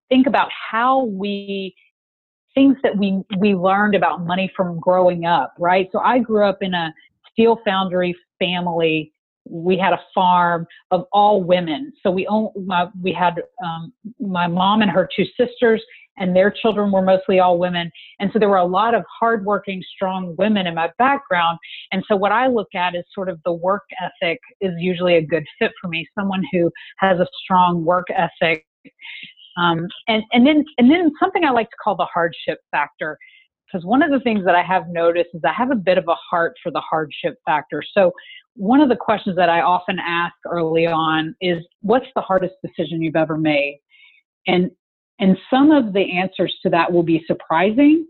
think 0.10 0.28
about 0.28 0.50
how 0.72 1.06
we 1.06 1.76
things 2.54 2.78
that 2.84 2.98
we 2.98 3.22
we 3.38 3.56
learned 3.56 3.96
about 3.96 4.26
money 4.26 4.52
from 4.56 4.80
growing 4.80 5.26
up, 5.26 5.54
right? 5.60 5.88
So 5.92 6.00
I 6.00 6.20
grew 6.20 6.46
up 6.46 6.60
in 6.62 6.74
a 6.74 6.94
steel 7.32 7.60
foundry 7.66 8.16
family. 8.40 9.14
We 9.50 9.78
had 9.78 9.94
a 9.94 10.00
farm 10.14 10.68
of 10.92 11.06
all 11.12 11.44
women. 11.44 11.92
So 12.04 12.12
we 12.12 12.28
own, 12.28 12.52
my, 12.66 12.88
we 13.02 13.12
had 13.12 13.42
um, 13.64 13.92
my 14.20 14.48
mom 14.48 14.82
and 14.82 14.92
her 14.92 15.10
two 15.16 15.26
sisters, 15.40 15.82
and 16.18 16.36
their 16.36 16.52
children 16.52 16.92
were 16.92 17.02
mostly 17.02 17.40
all 17.40 17.58
women. 17.58 17.92
And 18.20 18.30
so 18.32 18.40
there 18.40 18.50
were 18.50 18.58
a 18.58 18.66
lot 18.66 18.94
of 18.94 19.04
hardworking, 19.20 19.82
strong 19.96 20.36
women 20.38 20.68
in 20.68 20.76
my 20.76 20.92
background. 20.98 21.58
And 21.92 22.04
so 22.08 22.16
what 22.16 22.32
I 22.32 22.48
look 22.48 22.68
at 22.76 22.96
is 22.96 23.04
sort 23.14 23.30
of 23.30 23.40
the 23.44 23.54
work 23.54 23.84
ethic 24.02 24.40
is 24.60 24.74
usually 24.78 25.16
a 25.16 25.26
good 25.26 25.44
fit 25.58 25.72
for 25.82 25.88
me. 25.88 26.08
Someone 26.18 26.44
who 26.52 26.70
has 26.98 27.20
a 27.20 27.28
strong 27.44 27.84
work 27.84 28.08
ethic 28.12 28.66
um, 29.58 29.88
and, 30.08 30.24
and 30.32 30.46
then 30.46 30.64
and 30.78 30.90
then 30.90 31.12
something 31.20 31.44
I 31.44 31.52
like 31.52 31.70
to 31.70 31.76
call 31.84 31.96
the 31.96 32.06
hardship 32.06 32.60
factor, 32.72 33.18
because 33.66 33.86
one 33.86 34.02
of 34.02 34.12
the 34.12 34.20
things 34.20 34.46
that 34.46 34.56
I 34.56 34.64
have 34.64 34.88
noticed 34.90 35.30
is 35.34 35.42
I 35.46 35.54
have 35.54 35.72
a 35.72 35.76
bit 35.76 35.98
of 35.98 36.08
a 36.08 36.16
heart 36.16 36.54
for 36.62 36.72
the 36.72 36.82
hardship 36.82 37.36
factor. 37.46 37.84
So 37.94 38.12
one 38.56 38.82
of 38.82 38.90
the 38.90 38.96
questions 38.96 39.36
that 39.38 39.50
I 39.50 39.62
often 39.62 39.98
ask 40.00 40.36
early 40.46 40.88
on 40.88 41.36
is, 41.42 41.66
"What's 41.82 42.08
the 42.16 42.22
hardest 42.22 42.56
decision 42.64 43.02
you've 43.02 43.16
ever 43.16 43.38
made?" 43.38 43.80
And 44.48 44.72
and 45.20 45.38
some 45.50 45.72
of 45.72 45.94
the 45.94 46.18
answers 46.18 46.58
to 46.64 46.70
that 46.70 46.92
will 46.92 47.04
be 47.04 47.24
surprising 47.28 48.08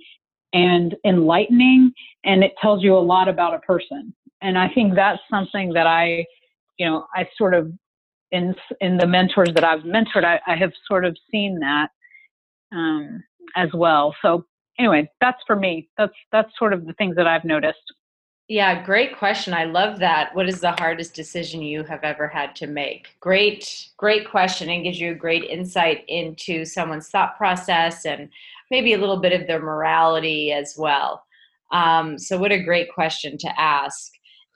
and 0.53 0.95
enlightening, 1.05 1.91
and 2.23 2.43
it 2.43 2.53
tells 2.61 2.83
you 2.83 2.95
a 2.95 2.99
lot 2.99 3.27
about 3.27 3.53
a 3.53 3.59
person. 3.59 4.13
And 4.41 4.57
I 4.57 4.69
think 4.69 4.95
that's 4.95 5.21
something 5.29 5.73
that 5.73 5.87
I, 5.87 6.25
you 6.77 6.85
know, 6.85 7.05
I 7.15 7.27
sort 7.37 7.53
of 7.53 7.71
in 8.31 8.55
in 8.79 8.97
the 8.97 9.07
mentors 9.07 9.53
that 9.53 9.63
I've 9.63 9.81
mentored, 9.81 10.23
I, 10.23 10.39
I 10.47 10.55
have 10.55 10.71
sort 10.87 11.05
of 11.05 11.17
seen 11.31 11.59
that 11.59 11.89
um, 12.71 13.23
as 13.55 13.69
well. 13.73 14.15
So 14.21 14.45
anyway, 14.79 15.09
that's 15.19 15.41
for 15.45 15.55
me. 15.55 15.89
That's 15.97 16.13
that's 16.31 16.51
sort 16.57 16.73
of 16.73 16.85
the 16.85 16.93
things 16.93 17.15
that 17.15 17.27
I've 17.27 17.45
noticed. 17.45 17.93
Yeah, 18.47 18.83
great 18.83 19.17
question. 19.17 19.53
I 19.53 19.63
love 19.63 19.99
that. 19.99 20.35
What 20.35 20.49
is 20.49 20.59
the 20.59 20.73
hardest 20.73 21.13
decision 21.13 21.61
you 21.61 21.85
have 21.85 22.03
ever 22.03 22.27
had 22.27 22.53
to 22.57 22.67
make? 22.67 23.07
Great, 23.21 23.87
great 23.95 24.29
question 24.29 24.69
and 24.69 24.83
gives 24.83 24.99
you 24.99 25.11
a 25.11 25.15
great 25.15 25.45
insight 25.45 26.03
into 26.09 26.65
someone's 26.65 27.07
thought 27.07 27.37
process 27.37 28.05
and 28.05 28.27
maybe 28.69 28.91
a 28.91 28.97
little 28.97 29.21
bit 29.21 29.31
of 29.31 29.47
their 29.47 29.61
morality 29.61 30.51
as 30.51 30.75
well. 30.77 31.23
Um, 31.71 32.17
so, 32.17 32.37
what 32.37 32.51
a 32.51 32.61
great 32.61 32.93
question 32.93 33.37
to 33.37 33.61
ask. 33.61 34.11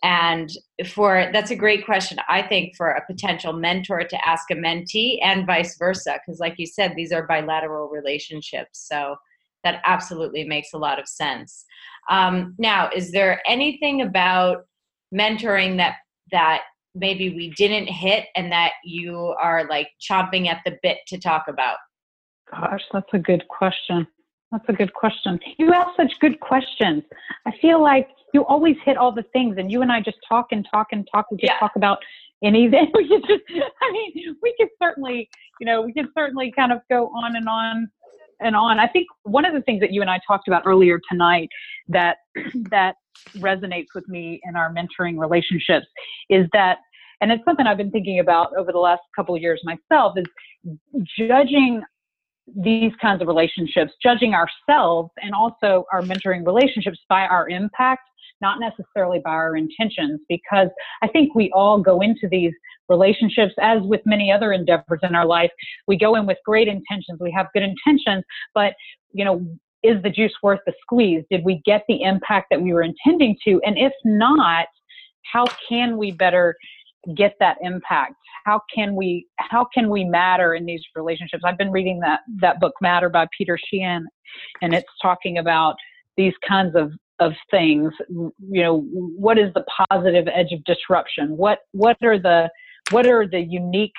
And 0.06 0.52
for 0.86 1.32
that's 1.34 1.50
a 1.50 1.56
great 1.56 1.84
question, 1.84 2.20
I 2.30 2.44
think, 2.44 2.76
for 2.76 2.92
a 2.92 3.04
potential 3.08 3.54
mentor 3.54 4.04
to 4.04 4.28
ask 4.28 4.52
a 4.52 4.54
mentee 4.54 5.18
and 5.24 5.48
vice 5.48 5.80
versa. 5.80 6.20
Because, 6.24 6.40
like 6.40 6.54
you 6.58 6.68
said, 6.68 6.94
these 6.96 7.12
are 7.12 7.26
bilateral 7.26 7.90
relationships. 7.90 8.88
So 8.88 9.16
that 9.64 9.82
absolutely 9.84 10.44
makes 10.44 10.74
a 10.74 10.78
lot 10.78 11.00
of 11.00 11.08
sense. 11.08 11.66
Um, 12.08 12.54
now, 12.60 12.88
is 12.96 13.12
there 13.12 13.42
anything 13.48 14.04
about 14.04 14.66
mentoring 15.12 15.78
that 15.78 15.96
that 16.32 16.62
maybe 16.94 17.32
we 17.32 17.50
didn't 17.58 17.88
hit 17.88 18.28
and 18.36 18.52
that 18.52 18.74
you 18.84 19.36
are 19.42 19.68
like 19.68 19.90
chomping 20.00 20.48
at 20.48 20.62
the 20.66 20.78
bit 20.84 21.00
to 21.08 21.18
talk 21.18 21.46
about? 21.48 21.78
Gosh, 22.52 22.84
that's 22.94 23.10
a 23.14 23.20
good 23.20 23.48
question. 23.48 24.06
That's 24.52 24.66
a 24.70 24.74
good 24.74 24.94
question. 24.94 25.40
You 25.58 25.74
ask 25.74 25.90
such 25.98 26.20
good 26.20 26.40
questions. 26.40 27.04
I 27.46 27.52
feel 27.62 27.82
like 27.82 28.10
you 28.34 28.46
always 28.46 28.78
hit 28.86 28.98
all 28.98 29.12
the 29.12 29.24
things, 29.34 29.58
and 29.58 29.72
you 29.72 29.82
and 29.82 29.92
I 29.92 30.02
just 30.02 30.18
talk 30.28 30.48
and 30.52 30.68
talk 30.72 30.88
and 30.92 31.08
talk. 31.12 31.26
We 31.32 31.38
just 31.38 31.52
yeah. 31.54 31.60
talk 31.60 31.76
about 31.76 32.00
anything. 32.44 32.92
We 32.96 33.08
could 33.08 33.24
just, 33.28 33.44
I 33.82 33.92
mean, 33.92 34.36
we 34.42 34.56
could 34.60 34.70
certainly, 34.82 35.30
you 35.60 35.66
know, 35.66 35.82
we 35.82 35.94
could 35.94 36.08
certainly 36.18 36.52
kind 36.56 36.72
of 36.72 36.80
go 36.90 37.08
on 37.08 37.36
and 37.36 37.48
on 37.48 37.90
and 38.40 38.56
on. 38.56 38.80
I 38.80 38.88
think 38.88 39.08
one 39.24 39.46
of 39.46 39.54
the 39.54 39.62
things 39.62 39.80
that 39.82 39.92
you 39.92 40.02
and 40.02 40.10
I 40.10 40.20
talked 40.28 40.48
about 40.48 40.64
earlier 40.66 41.00
tonight 41.10 41.50
that 41.88 42.18
that 42.70 42.96
resonates 43.38 43.88
with 43.96 44.08
me 44.08 44.42
in 44.44 44.56
our 44.56 44.74
mentoring 44.74 45.18
relationships 45.20 45.88
is 46.30 46.48
that 46.54 46.80
and 47.22 47.32
it's 47.32 47.44
something 47.46 47.66
I've 47.66 47.78
been 47.78 47.92
thinking 47.92 48.20
about 48.20 48.56
over 48.58 48.74
the 48.74 48.78
last 48.78 49.02
couple 49.16 49.36
of 49.36 49.42
years 49.42 49.62
myself 49.64 50.18
is 50.18 50.26
judging 51.18 51.82
these 52.48 52.92
kinds 53.02 53.22
of 53.22 53.28
relationships, 53.28 53.94
judging 54.02 54.34
ourselves 54.34 55.10
and 55.22 55.34
also 55.34 55.86
our 55.92 56.02
mentoring 56.02 56.46
relationships 56.46 57.00
by 57.10 57.26
our 57.26 57.50
impact, 57.50 58.04
not 58.42 58.60
necessarily 58.60 59.20
by 59.24 59.32
our 59.32 59.56
intentions, 59.56 60.20
because 60.30 60.68
I 61.02 61.08
think 61.08 61.34
we 61.34 61.52
all 61.54 61.80
go 61.80 62.02
into 62.02 62.28
these 62.30 62.54
relationships, 62.88 63.54
as 63.60 63.82
with 63.82 64.02
many 64.06 64.32
other 64.32 64.52
endeavors 64.52 65.00
in 65.02 65.16
our 65.16 65.26
life, 65.26 65.50
we 65.88 65.98
go 65.98 66.16
in 66.16 66.26
with 66.26 66.38
great 66.46 66.68
intentions, 66.68 67.20
we 67.20 67.32
have 67.32 67.48
good 67.54 67.64
intentions, 67.64 68.24
but 68.54 68.74
you 69.14 69.26
know, 69.26 69.46
is 69.82 70.02
the 70.04 70.10
juice 70.10 70.34
worth 70.44 70.60
the 70.66 70.74
squeeze? 70.82 71.24
Did 71.30 71.44
we 71.44 71.62
get 71.66 71.84
the 71.88 72.02
impact 72.02 72.48
that 72.52 72.62
we 72.62 72.74
were 72.74 72.84
intending 72.84 73.38
to? 73.46 73.62
And 73.66 73.78
if 73.78 73.94
not, 74.04 74.68
how 75.32 75.46
can 75.68 75.98
we 75.98 76.12
better 76.12 76.56
get 77.16 77.36
that 77.40 77.58
impact? 77.62 78.16
How 78.46 78.62
can 78.74 78.96
we 78.96 79.28
how 79.38 79.68
can 79.74 79.90
we 79.90 80.04
matter 80.04 80.56
in 80.56 80.66
these 80.66 80.82
relationships? 80.96 81.44
I've 81.46 81.58
been 81.58 81.72
reading 81.72 82.00
that 82.02 82.22
that 82.42 82.60
book 82.60 82.74
Matter 82.82 83.10
by 83.10 83.28
Peter 83.38 83.58
Sheahan, 83.58 84.04
and 84.62 84.74
it's 84.74 84.90
talking 85.02 85.38
about 85.38 85.76
these 86.18 86.34
kinds 86.48 86.76
of 86.76 86.92
of 87.20 87.34
things. 87.52 87.94
You 88.10 88.64
know, 88.64 88.82
what 88.82 89.38
is 89.38 89.54
the 89.54 89.64
positive 89.90 90.28
edge 90.34 90.52
of 90.52 90.64
disruption? 90.64 91.38
What 91.38 91.60
what 91.72 91.98
are 92.04 92.20
the 92.20 92.50
what 92.92 93.08
are 93.08 93.28
the 93.28 93.42
unique 93.42 93.94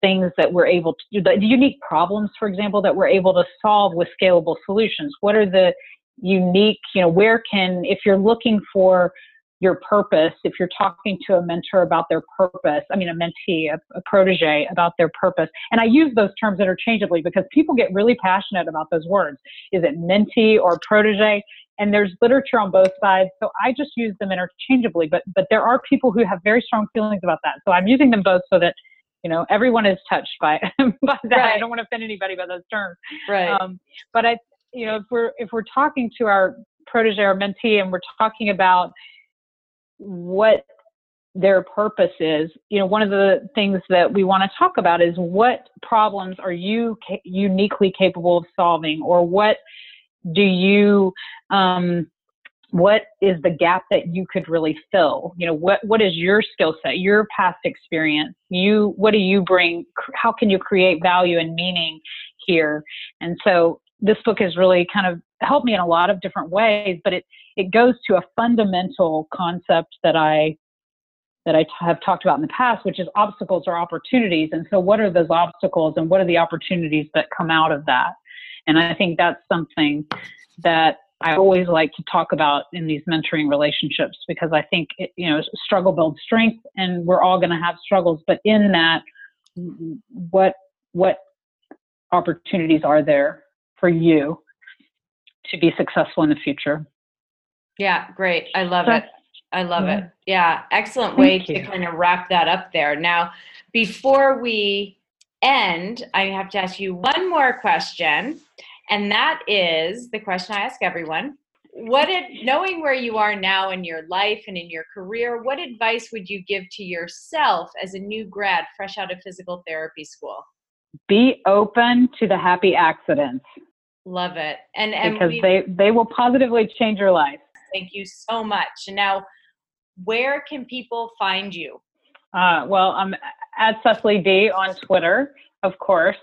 things 0.00 0.30
that 0.36 0.52
we're 0.52 0.66
able 0.66 0.92
to 0.94 1.04
do, 1.12 1.22
the 1.22 1.44
unique 1.44 1.80
problems, 1.80 2.30
for 2.38 2.48
example, 2.48 2.82
that 2.82 2.94
we're 2.94 3.08
able 3.08 3.32
to 3.34 3.44
solve 3.62 3.94
with 3.94 4.08
scalable 4.20 4.56
solutions? 4.66 5.14
What 5.20 5.34
are 5.34 5.46
the 5.46 5.72
unique, 6.20 6.80
you 6.94 7.02
know, 7.02 7.08
where 7.08 7.42
can, 7.50 7.84
if 7.84 8.00
you're 8.04 8.18
looking 8.18 8.60
for 8.72 9.12
your 9.60 9.80
purpose, 9.88 10.32
if 10.44 10.54
you're 10.58 10.68
talking 10.76 11.18
to 11.26 11.36
a 11.36 11.42
mentor 11.42 11.82
about 11.82 12.06
their 12.10 12.22
purpose, 12.36 12.84
I 12.92 12.96
mean, 12.96 13.08
a 13.08 13.14
mentee, 13.14 13.72
a, 13.72 13.78
a, 13.96 14.02
protege 14.04 14.68
about 14.70 14.92
their 14.98 15.10
purpose, 15.18 15.48
and 15.70 15.80
I 15.80 15.84
use 15.84 16.12
those 16.14 16.30
terms 16.38 16.60
interchangeably 16.60 17.22
because 17.22 17.44
people 17.50 17.74
get 17.74 17.92
really 17.92 18.16
passionate 18.16 18.68
about 18.68 18.88
those 18.90 19.06
words. 19.06 19.38
Is 19.72 19.82
it 19.82 19.98
mentee 19.98 20.60
or 20.60 20.78
protege? 20.86 21.42
And 21.78 21.92
there's 21.92 22.12
literature 22.22 22.58
on 22.58 22.70
both 22.70 22.90
sides, 23.02 23.30
so 23.42 23.50
I 23.62 23.72
just 23.76 23.90
use 23.96 24.14
them 24.20 24.30
interchangeably. 24.30 25.08
But 25.08 25.22
but 25.34 25.46
there 25.50 25.62
are 25.62 25.80
people 25.88 26.10
who 26.10 26.24
have 26.24 26.40
very 26.42 26.62
strong 26.62 26.86
feelings 26.92 27.20
about 27.22 27.38
that, 27.44 27.56
so 27.66 27.72
I'm 27.72 27.86
using 27.86 28.10
them 28.10 28.22
both 28.22 28.42
so 28.50 28.58
that 28.58 28.74
you 29.22 29.30
know 29.30 29.44
everyone 29.50 29.84
is 29.84 29.98
touched 30.08 30.36
by 30.40 30.58
by 30.78 31.18
that. 31.24 31.36
Right. 31.36 31.54
I 31.54 31.58
don't 31.58 31.68
want 31.68 31.80
to 31.80 31.84
offend 31.84 32.02
anybody 32.02 32.34
by 32.34 32.46
those 32.46 32.62
terms. 32.72 32.96
Right. 33.28 33.48
Um, 33.48 33.78
but 34.14 34.24
I, 34.24 34.38
you 34.72 34.86
know, 34.86 34.96
if 34.96 35.02
we're 35.10 35.32
if 35.36 35.50
we're 35.52 35.64
talking 35.74 36.10
to 36.18 36.26
our 36.26 36.56
protege 36.86 37.22
or 37.22 37.34
mentee 37.34 37.82
and 37.82 37.92
we're 37.92 38.00
talking 38.18 38.48
about 38.48 38.92
what 39.98 40.64
their 41.34 41.62
purpose 41.62 42.12
is 42.18 42.50
you 42.70 42.78
know 42.78 42.86
one 42.86 43.02
of 43.02 43.10
the 43.10 43.46
things 43.54 43.80
that 43.90 44.10
we 44.10 44.24
want 44.24 44.42
to 44.42 44.58
talk 44.58 44.78
about 44.78 45.02
is 45.02 45.14
what 45.16 45.68
problems 45.82 46.36
are 46.38 46.52
you 46.52 46.98
ca- 47.06 47.20
uniquely 47.24 47.92
capable 47.96 48.38
of 48.38 48.44
solving? 48.56 49.02
Or 49.02 49.26
what 49.26 49.58
do 50.32 50.42
you 50.42 51.12
um, 51.50 52.10
what 52.70 53.02
is 53.22 53.40
the 53.42 53.50
gap 53.50 53.84
that 53.90 54.08
you 54.08 54.26
could 54.30 54.48
really 54.48 54.76
fill? 54.90 55.34
You 55.36 55.46
know 55.46 55.54
what 55.54 55.80
what 55.84 56.02
is 56.02 56.14
your 56.14 56.42
skill 56.42 56.76
set 56.82 56.98
your 56.98 57.26
past 57.36 57.58
experience? 57.64 58.34
You 58.48 58.94
what 58.96 59.12
do 59.12 59.18
you 59.18 59.42
bring 59.42 59.84
how 60.14 60.32
can 60.32 60.50
you 60.50 60.58
create 60.58 61.02
value 61.02 61.38
and 61.38 61.54
meaning 61.54 62.00
here? 62.46 62.82
And 63.20 63.36
so 63.44 63.80
this 64.00 64.16
book 64.24 64.38
has 64.40 64.56
really 64.56 64.86
kind 64.92 65.06
of 65.06 65.20
helped 65.40 65.64
me 65.64 65.74
in 65.74 65.80
a 65.80 65.86
lot 65.86 66.10
of 66.10 66.20
different 66.20 66.50
ways 66.50 67.00
but 67.04 67.12
it 67.12 67.24
it 67.56 67.70
goes 67.70 67.94
to 68.06 68.16
a 68.16 68.22
fundamental 68.36 69.28
concept 69.32 69.96
that 70.02 70.16
i 70.16 70.56
that 71.46 71.54
I 71.54 71.64
have 71.78 71.98
talked 72.04 72.24
about 72.24 72.34
in 72.34 72.42
the 72.42 72.48
past, 72.48 72.84
which 72.84 72.98
is 72.98 73.06
obstacles 73.14 73.62
or 73.68 73.78
opportunities. 73.78 74.50
And 74.52 74.66
so, 74.68 74.80
what 74.80 75.00
are 75.00 75.10
those 75.10 75.30
obstacles 75.30 75.94
and 75.96 76.10
what 76.10 76.20
are 76.20 76.26
the 76.26 76.36
opportunities 76.36 77.06
that 77.14 77.28
come 77.34 77.50
out 77.50 77.70
of 77.72 77.86
that? 77.86 78.14
And 78.66 78.78
I 78.78 78.92
think 78.94 79.16
that's 79.16 79.40
something 79.50 80.04
that 80.64 80.96
I 81.20 81.36
always 81.36 81.68
like 81.68 81.92
to 81.92 82.02
talk 82.10 82.32
about 82.32 82.64
in 82.72 82.86
these 82.86 83.00
mentoring 83.08 83.48
relationships 83.48 84.18
because 84.28 84.50
I 84.52 84.62
think 84.62 84.88
it, 84.98 85.12
you 85.16 85.30
know 85.30 85.40
struggle 85.64 85.92
builds 85.92 86.20
strength, 86.22 86.62
and 86.76 87.06
we're 87.06 87.22
all 87.22 87.38
going 87.38 87.50
to 87.50 87.64
have 87.64 87.76
struggles. 87.82 88.20
But 88.26 88.40
in 88.44 88.72
that, 88.72 89.02
what 90.30 90.54
what 90.92 91.18
opportunities 92.10 92.82
are 92.82 93.02
there 93.02 93.44
for 93.78 93.88
you 93.88 94.42
to 95.50 95.58
be 95.58 95.72
successful 95.76 96.22
in 96.22 96.30
the 96.30 96.36
future? 96.36 96.86
Yeah, 97.78 98.10
great. 98.12 98.48
I 98.54 98.64
love 98.64 98.88
it. 98.88 99.04
I 99.52 99.62
love 99.62 99.84
yeah. 99.84 99.98
it. 99.98 100.10
Yeah, 100.26 100.62
excellent 100.70 101.16
way 101.16 101.38
to 101.38 101.62
kind 101.62 101.84
of 101.84 101.94
wrap 101.94 102.28
that 102.30 102.48
up 102.48 102.72
there. 102.72 102.96
Now, 102.96 103.30
before 103.72 104.40
we 104.40 104.98
end, 105.42 106.04
I 106.14 106.24
have 106.26 106.50
to 106.50 106.58
ask 106.58 106.80
you 106.80 106.94
one 106.94 107.30
more 107.30 107.58
question. 107.60 108.40
And 108.90 109.10
that 109.10 109.40
is 109.46 110.10
the 110.10 110.20
question 110.20 110.56
I 110.56 110.60
ask 110.60 110.82
everyone. 110.82 111.36
What 111.72 112.06
did, 112.06 112.44
knowing 112.44 112.80
where 112.80 112.94
you 112.94 113.18
are 113.18 113.36
now 113.36 113.70
in 113.70 113.84
your 113.84 114.06
life 114.08 114.44
and 114.48 114.56
in 114.56 114.70
your 114.70 114.84
career, 114.94 115.42
what 115.42 115.58
advice 115.58 116.08
would 116.10 116.28
you 116.28 116.42
give 116.42 116.64
to 116.72 116.82
yourself 116.82 117.70
as 117.82 117.94
a 117.94 117.98
new 117.98 118.24
grad 118.24 118.64
fresh 118.76 118.96
out 118.96 119.12
of 119.12 119.18
physical 119.22 119.62
therapy 119.66 120.04
school? 120.04 120.38
Be 121.08 121.42
open 121.46 122.08
to 122.18 122.26
the 122.26 122.38
happy 122.38 122.74
accidents. 122.74 123.44
Love 124.06 124.36
it. 124.36 124.58
And, 124.76 124.94
and 124.94 125.14
because 125.14 125.30
we, 125.30 125.40
they, 125.40 125.64
they 125.66 125.90
will 125.90 126.06
positively 126.06 126.70
change 126.78 126.98
your 126.98 127.10
life. 127.10 127.40
Thank 127.74 127.90
you 127.92 128.06
so 128.06 128.44
much. 128.44 128.68
Now, 128.88 129.26
where 130.04 130.44
can 130.48 130.64
people 130.64 131.10
find 131.18 131.52
you? 131.52 131.80
Uh, 132.32 132.66
well, 132.68 132.92
I'm 132.92 133.14
at 133.58 133.82
Secili 133.82 134.22
D 134.22 134.48
on 134.50 134.76
Twitter, 134.76 135.34
of 135.64 135.76
course. 135.80 136.16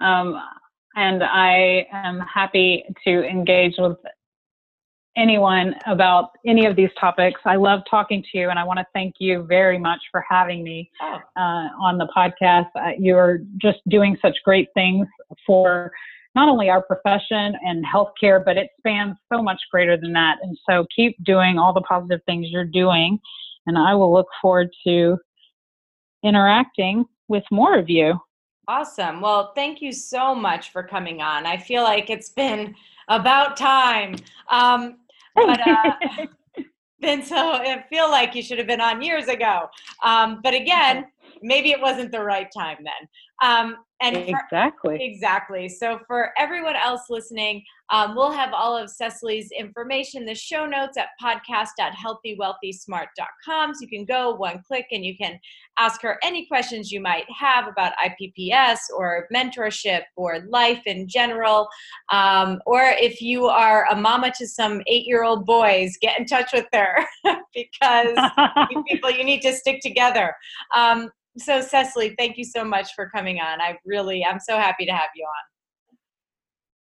Um, 0.00 0.40
and 0.94 1.22
I 1.22 1.86
am 1.92 2.20
happy 2.20 2.84
to 3.04 3.22
engage 3.28 3.74
with 3.76 3.98
anyone 5.16 5.74
about 5.86 6.30
any 6.46 6.64
of 6.64 6.74
these 6.74 6.90
topics. 6.98 7.40
I 7.44 7.56
love 7.56 7.80
talking 7.90 8.22
to 8.32 8.38
you, 8.38 8.48
and 8.48 8.58
I 8.58 8.64
want 8.64 8.78
to 8.78 8.86
thank 8.94 9.16
you 9.18 9.42
very 9.42 9.78
much 9.78 10.00
for 10.10 10.24
having 10.26 10.64
me 10.64 10.90
oh. 11.02 11.18
uh, 11.36 11.68
on 11.80 11.98
the 11.98 12.08
podcast. 12.16 12.68
Uh, 12.74 12.92
you're 12.98 13.40
just 13.60 13.78
doing 13.88 14.16
such 14.22 14.36
great 14.44 14.68
things 14.74 15.06
for 15.46 15.92
not 16.36 16.48
only 16.48 16.68
our 16.68 16.82
profession 16.82 17.54
and 17.64 17.84
healthcare, 17.84 18.44
but 18.44 18.56
it 18.56 18.68
spans 18.78 19.16
so 19.32 19.42
much 19.42 19.60
greater 19.70 19.96
than 19.96 20.12
that. 20.12 20.36
And 20.42 20.56
so 20.68 20.86
keep 20.94 21.16
doing 21.24 21.58
all 21.58 21.72
the 21.72 21.80
positive 21.80 22.20
things 22.26 22.46
you're 22.50 22.64
doing, 22.64 23.18
and 23.66 23.76
I 23.76 23.94
will 23.94 24.12
look 24.12 24.28
forward 24.40 24.68
to 24.86 25.16
interacting 26.22 27.06
with 27.28 27.42
more 27.50 27.76
of 27.76 27.88
you. 27.88 28.20
Awesome. 28.68 29.20
Well, 29.20 29.52
thank 29.54 29.80
you 29.80 29.92
so 29.92 30.34
much 30.34 30.72
for 30.72 30.82
coming 30.82 31.22
on. 31.22 31.46
I 31.46 31.56
feel 31.56 31.82
like 31.82 32.10
it's 32.10 32.30
been 32.30 32.74
about 33.08 33.56
time. 33.56 34.16
Um, 34.50 34.98
but 35.34 35.60
uh, 35.66 35.92
been 37.00 37.22
so 37.22 37.36
I 37.36 37.84
feel 37.88 38.10
like 38.10 38.34
you 38.34 38.42
should 38.42 38.58
have 38.58 38.66
been 38.66 38.80
on 38.80 39.02
years 39.02 39.28
ago. 39.28 39.68
Um, 40.02 40.40
but 40.42 40.54
again, 40.54 41.06
maybe 41.42 41.70
it 41.70 41.80
wasn't 41.80 42.12
the 42.12 42.22
right 42.22 42.48
time 42.56 42.78
then. 42.78 43.08
Um, 43.42 43.76
and 44.00 44.16
exactly, 44.16 44.96
for, 44.96 45.02
exactly. 45.02 45.68
So 45.68 46.00
for 46.06 46.32
everyone 46.38 46.76
else 46.76 47.02
listening, 47.08 47.62
um, 47.90 48.14
we'll 48.16 48.32
have 48.32 48.52
all 48.52 48.76
of 48.76 48.90
Secili's 48.90 49.50
information, 49.56 50.24
the 50.24 50.34
show 50.34 50.66
notes 50.66 50.96
at 50.96 51.10
podcast.healthywealthysmart.com. 51.22 53.74
So 53.74 53.80
you 53.80 53.88
can 53.88 54.04
go 54.04 54.34
one 54.34 54.60
click 54.66 54.86
and 54.90 55.04
you 55.04 55.16
can 55.16 55.38
ask 55.78 56.02
her 56.02 56.18
any 56.22 56.46
questions 56.46 56.90
you 56.90 57.00
might 57.00 57.26
have 57.30 57.68
about 57.68 57.92
IPPS 58.04 58.78
or 58.96 59.28
mentorship 59.34 60.02
or 60.16 60.40
life 60.48 60.82
in 60.86 61.06
general. 61.08 61.68
Um, 62.10 62.60
or 62.66 62.82
if 62.82 63.20
you 63.20 63.46
are 63.46 63.86
a 63.90 63.96
mama 63.96 64.32
to 64.38 64.46
some 64.46 64.80
eight-year-old 64.86 65.44
boys, 65.46 65.96
get 66.00 66.18
in 66.18 66.26
touch 66.26 66.52
with 66.52 66.66
her 66.72 67.04
because 67.54 68.16
you 68.70 68.84
people 68.88 69.10
you 69.10 69.24
need 69.24 69.42
to 69.42 69.52
stick 69.52 69.80
together. 69.80 70.34
Um, 70.74 71.10
so 71.38 71.60
Cecily, 71.60 72.14
thank 72.18 72.38
you 72.38 72.44
so 72.44 72.64
much 72.64 72.94
for 72.94 73.10
coming 73.10 73.40
on. 73.40 73.60
I 73.60 73.76
really, 73.84 74.24
I'm 74.24 74.40
so 74.40 74.56
happy 74.56 74.86
to 74.86 74.92
have 74.92 75.10
you 75.14 75.24
on. 75.24 75.55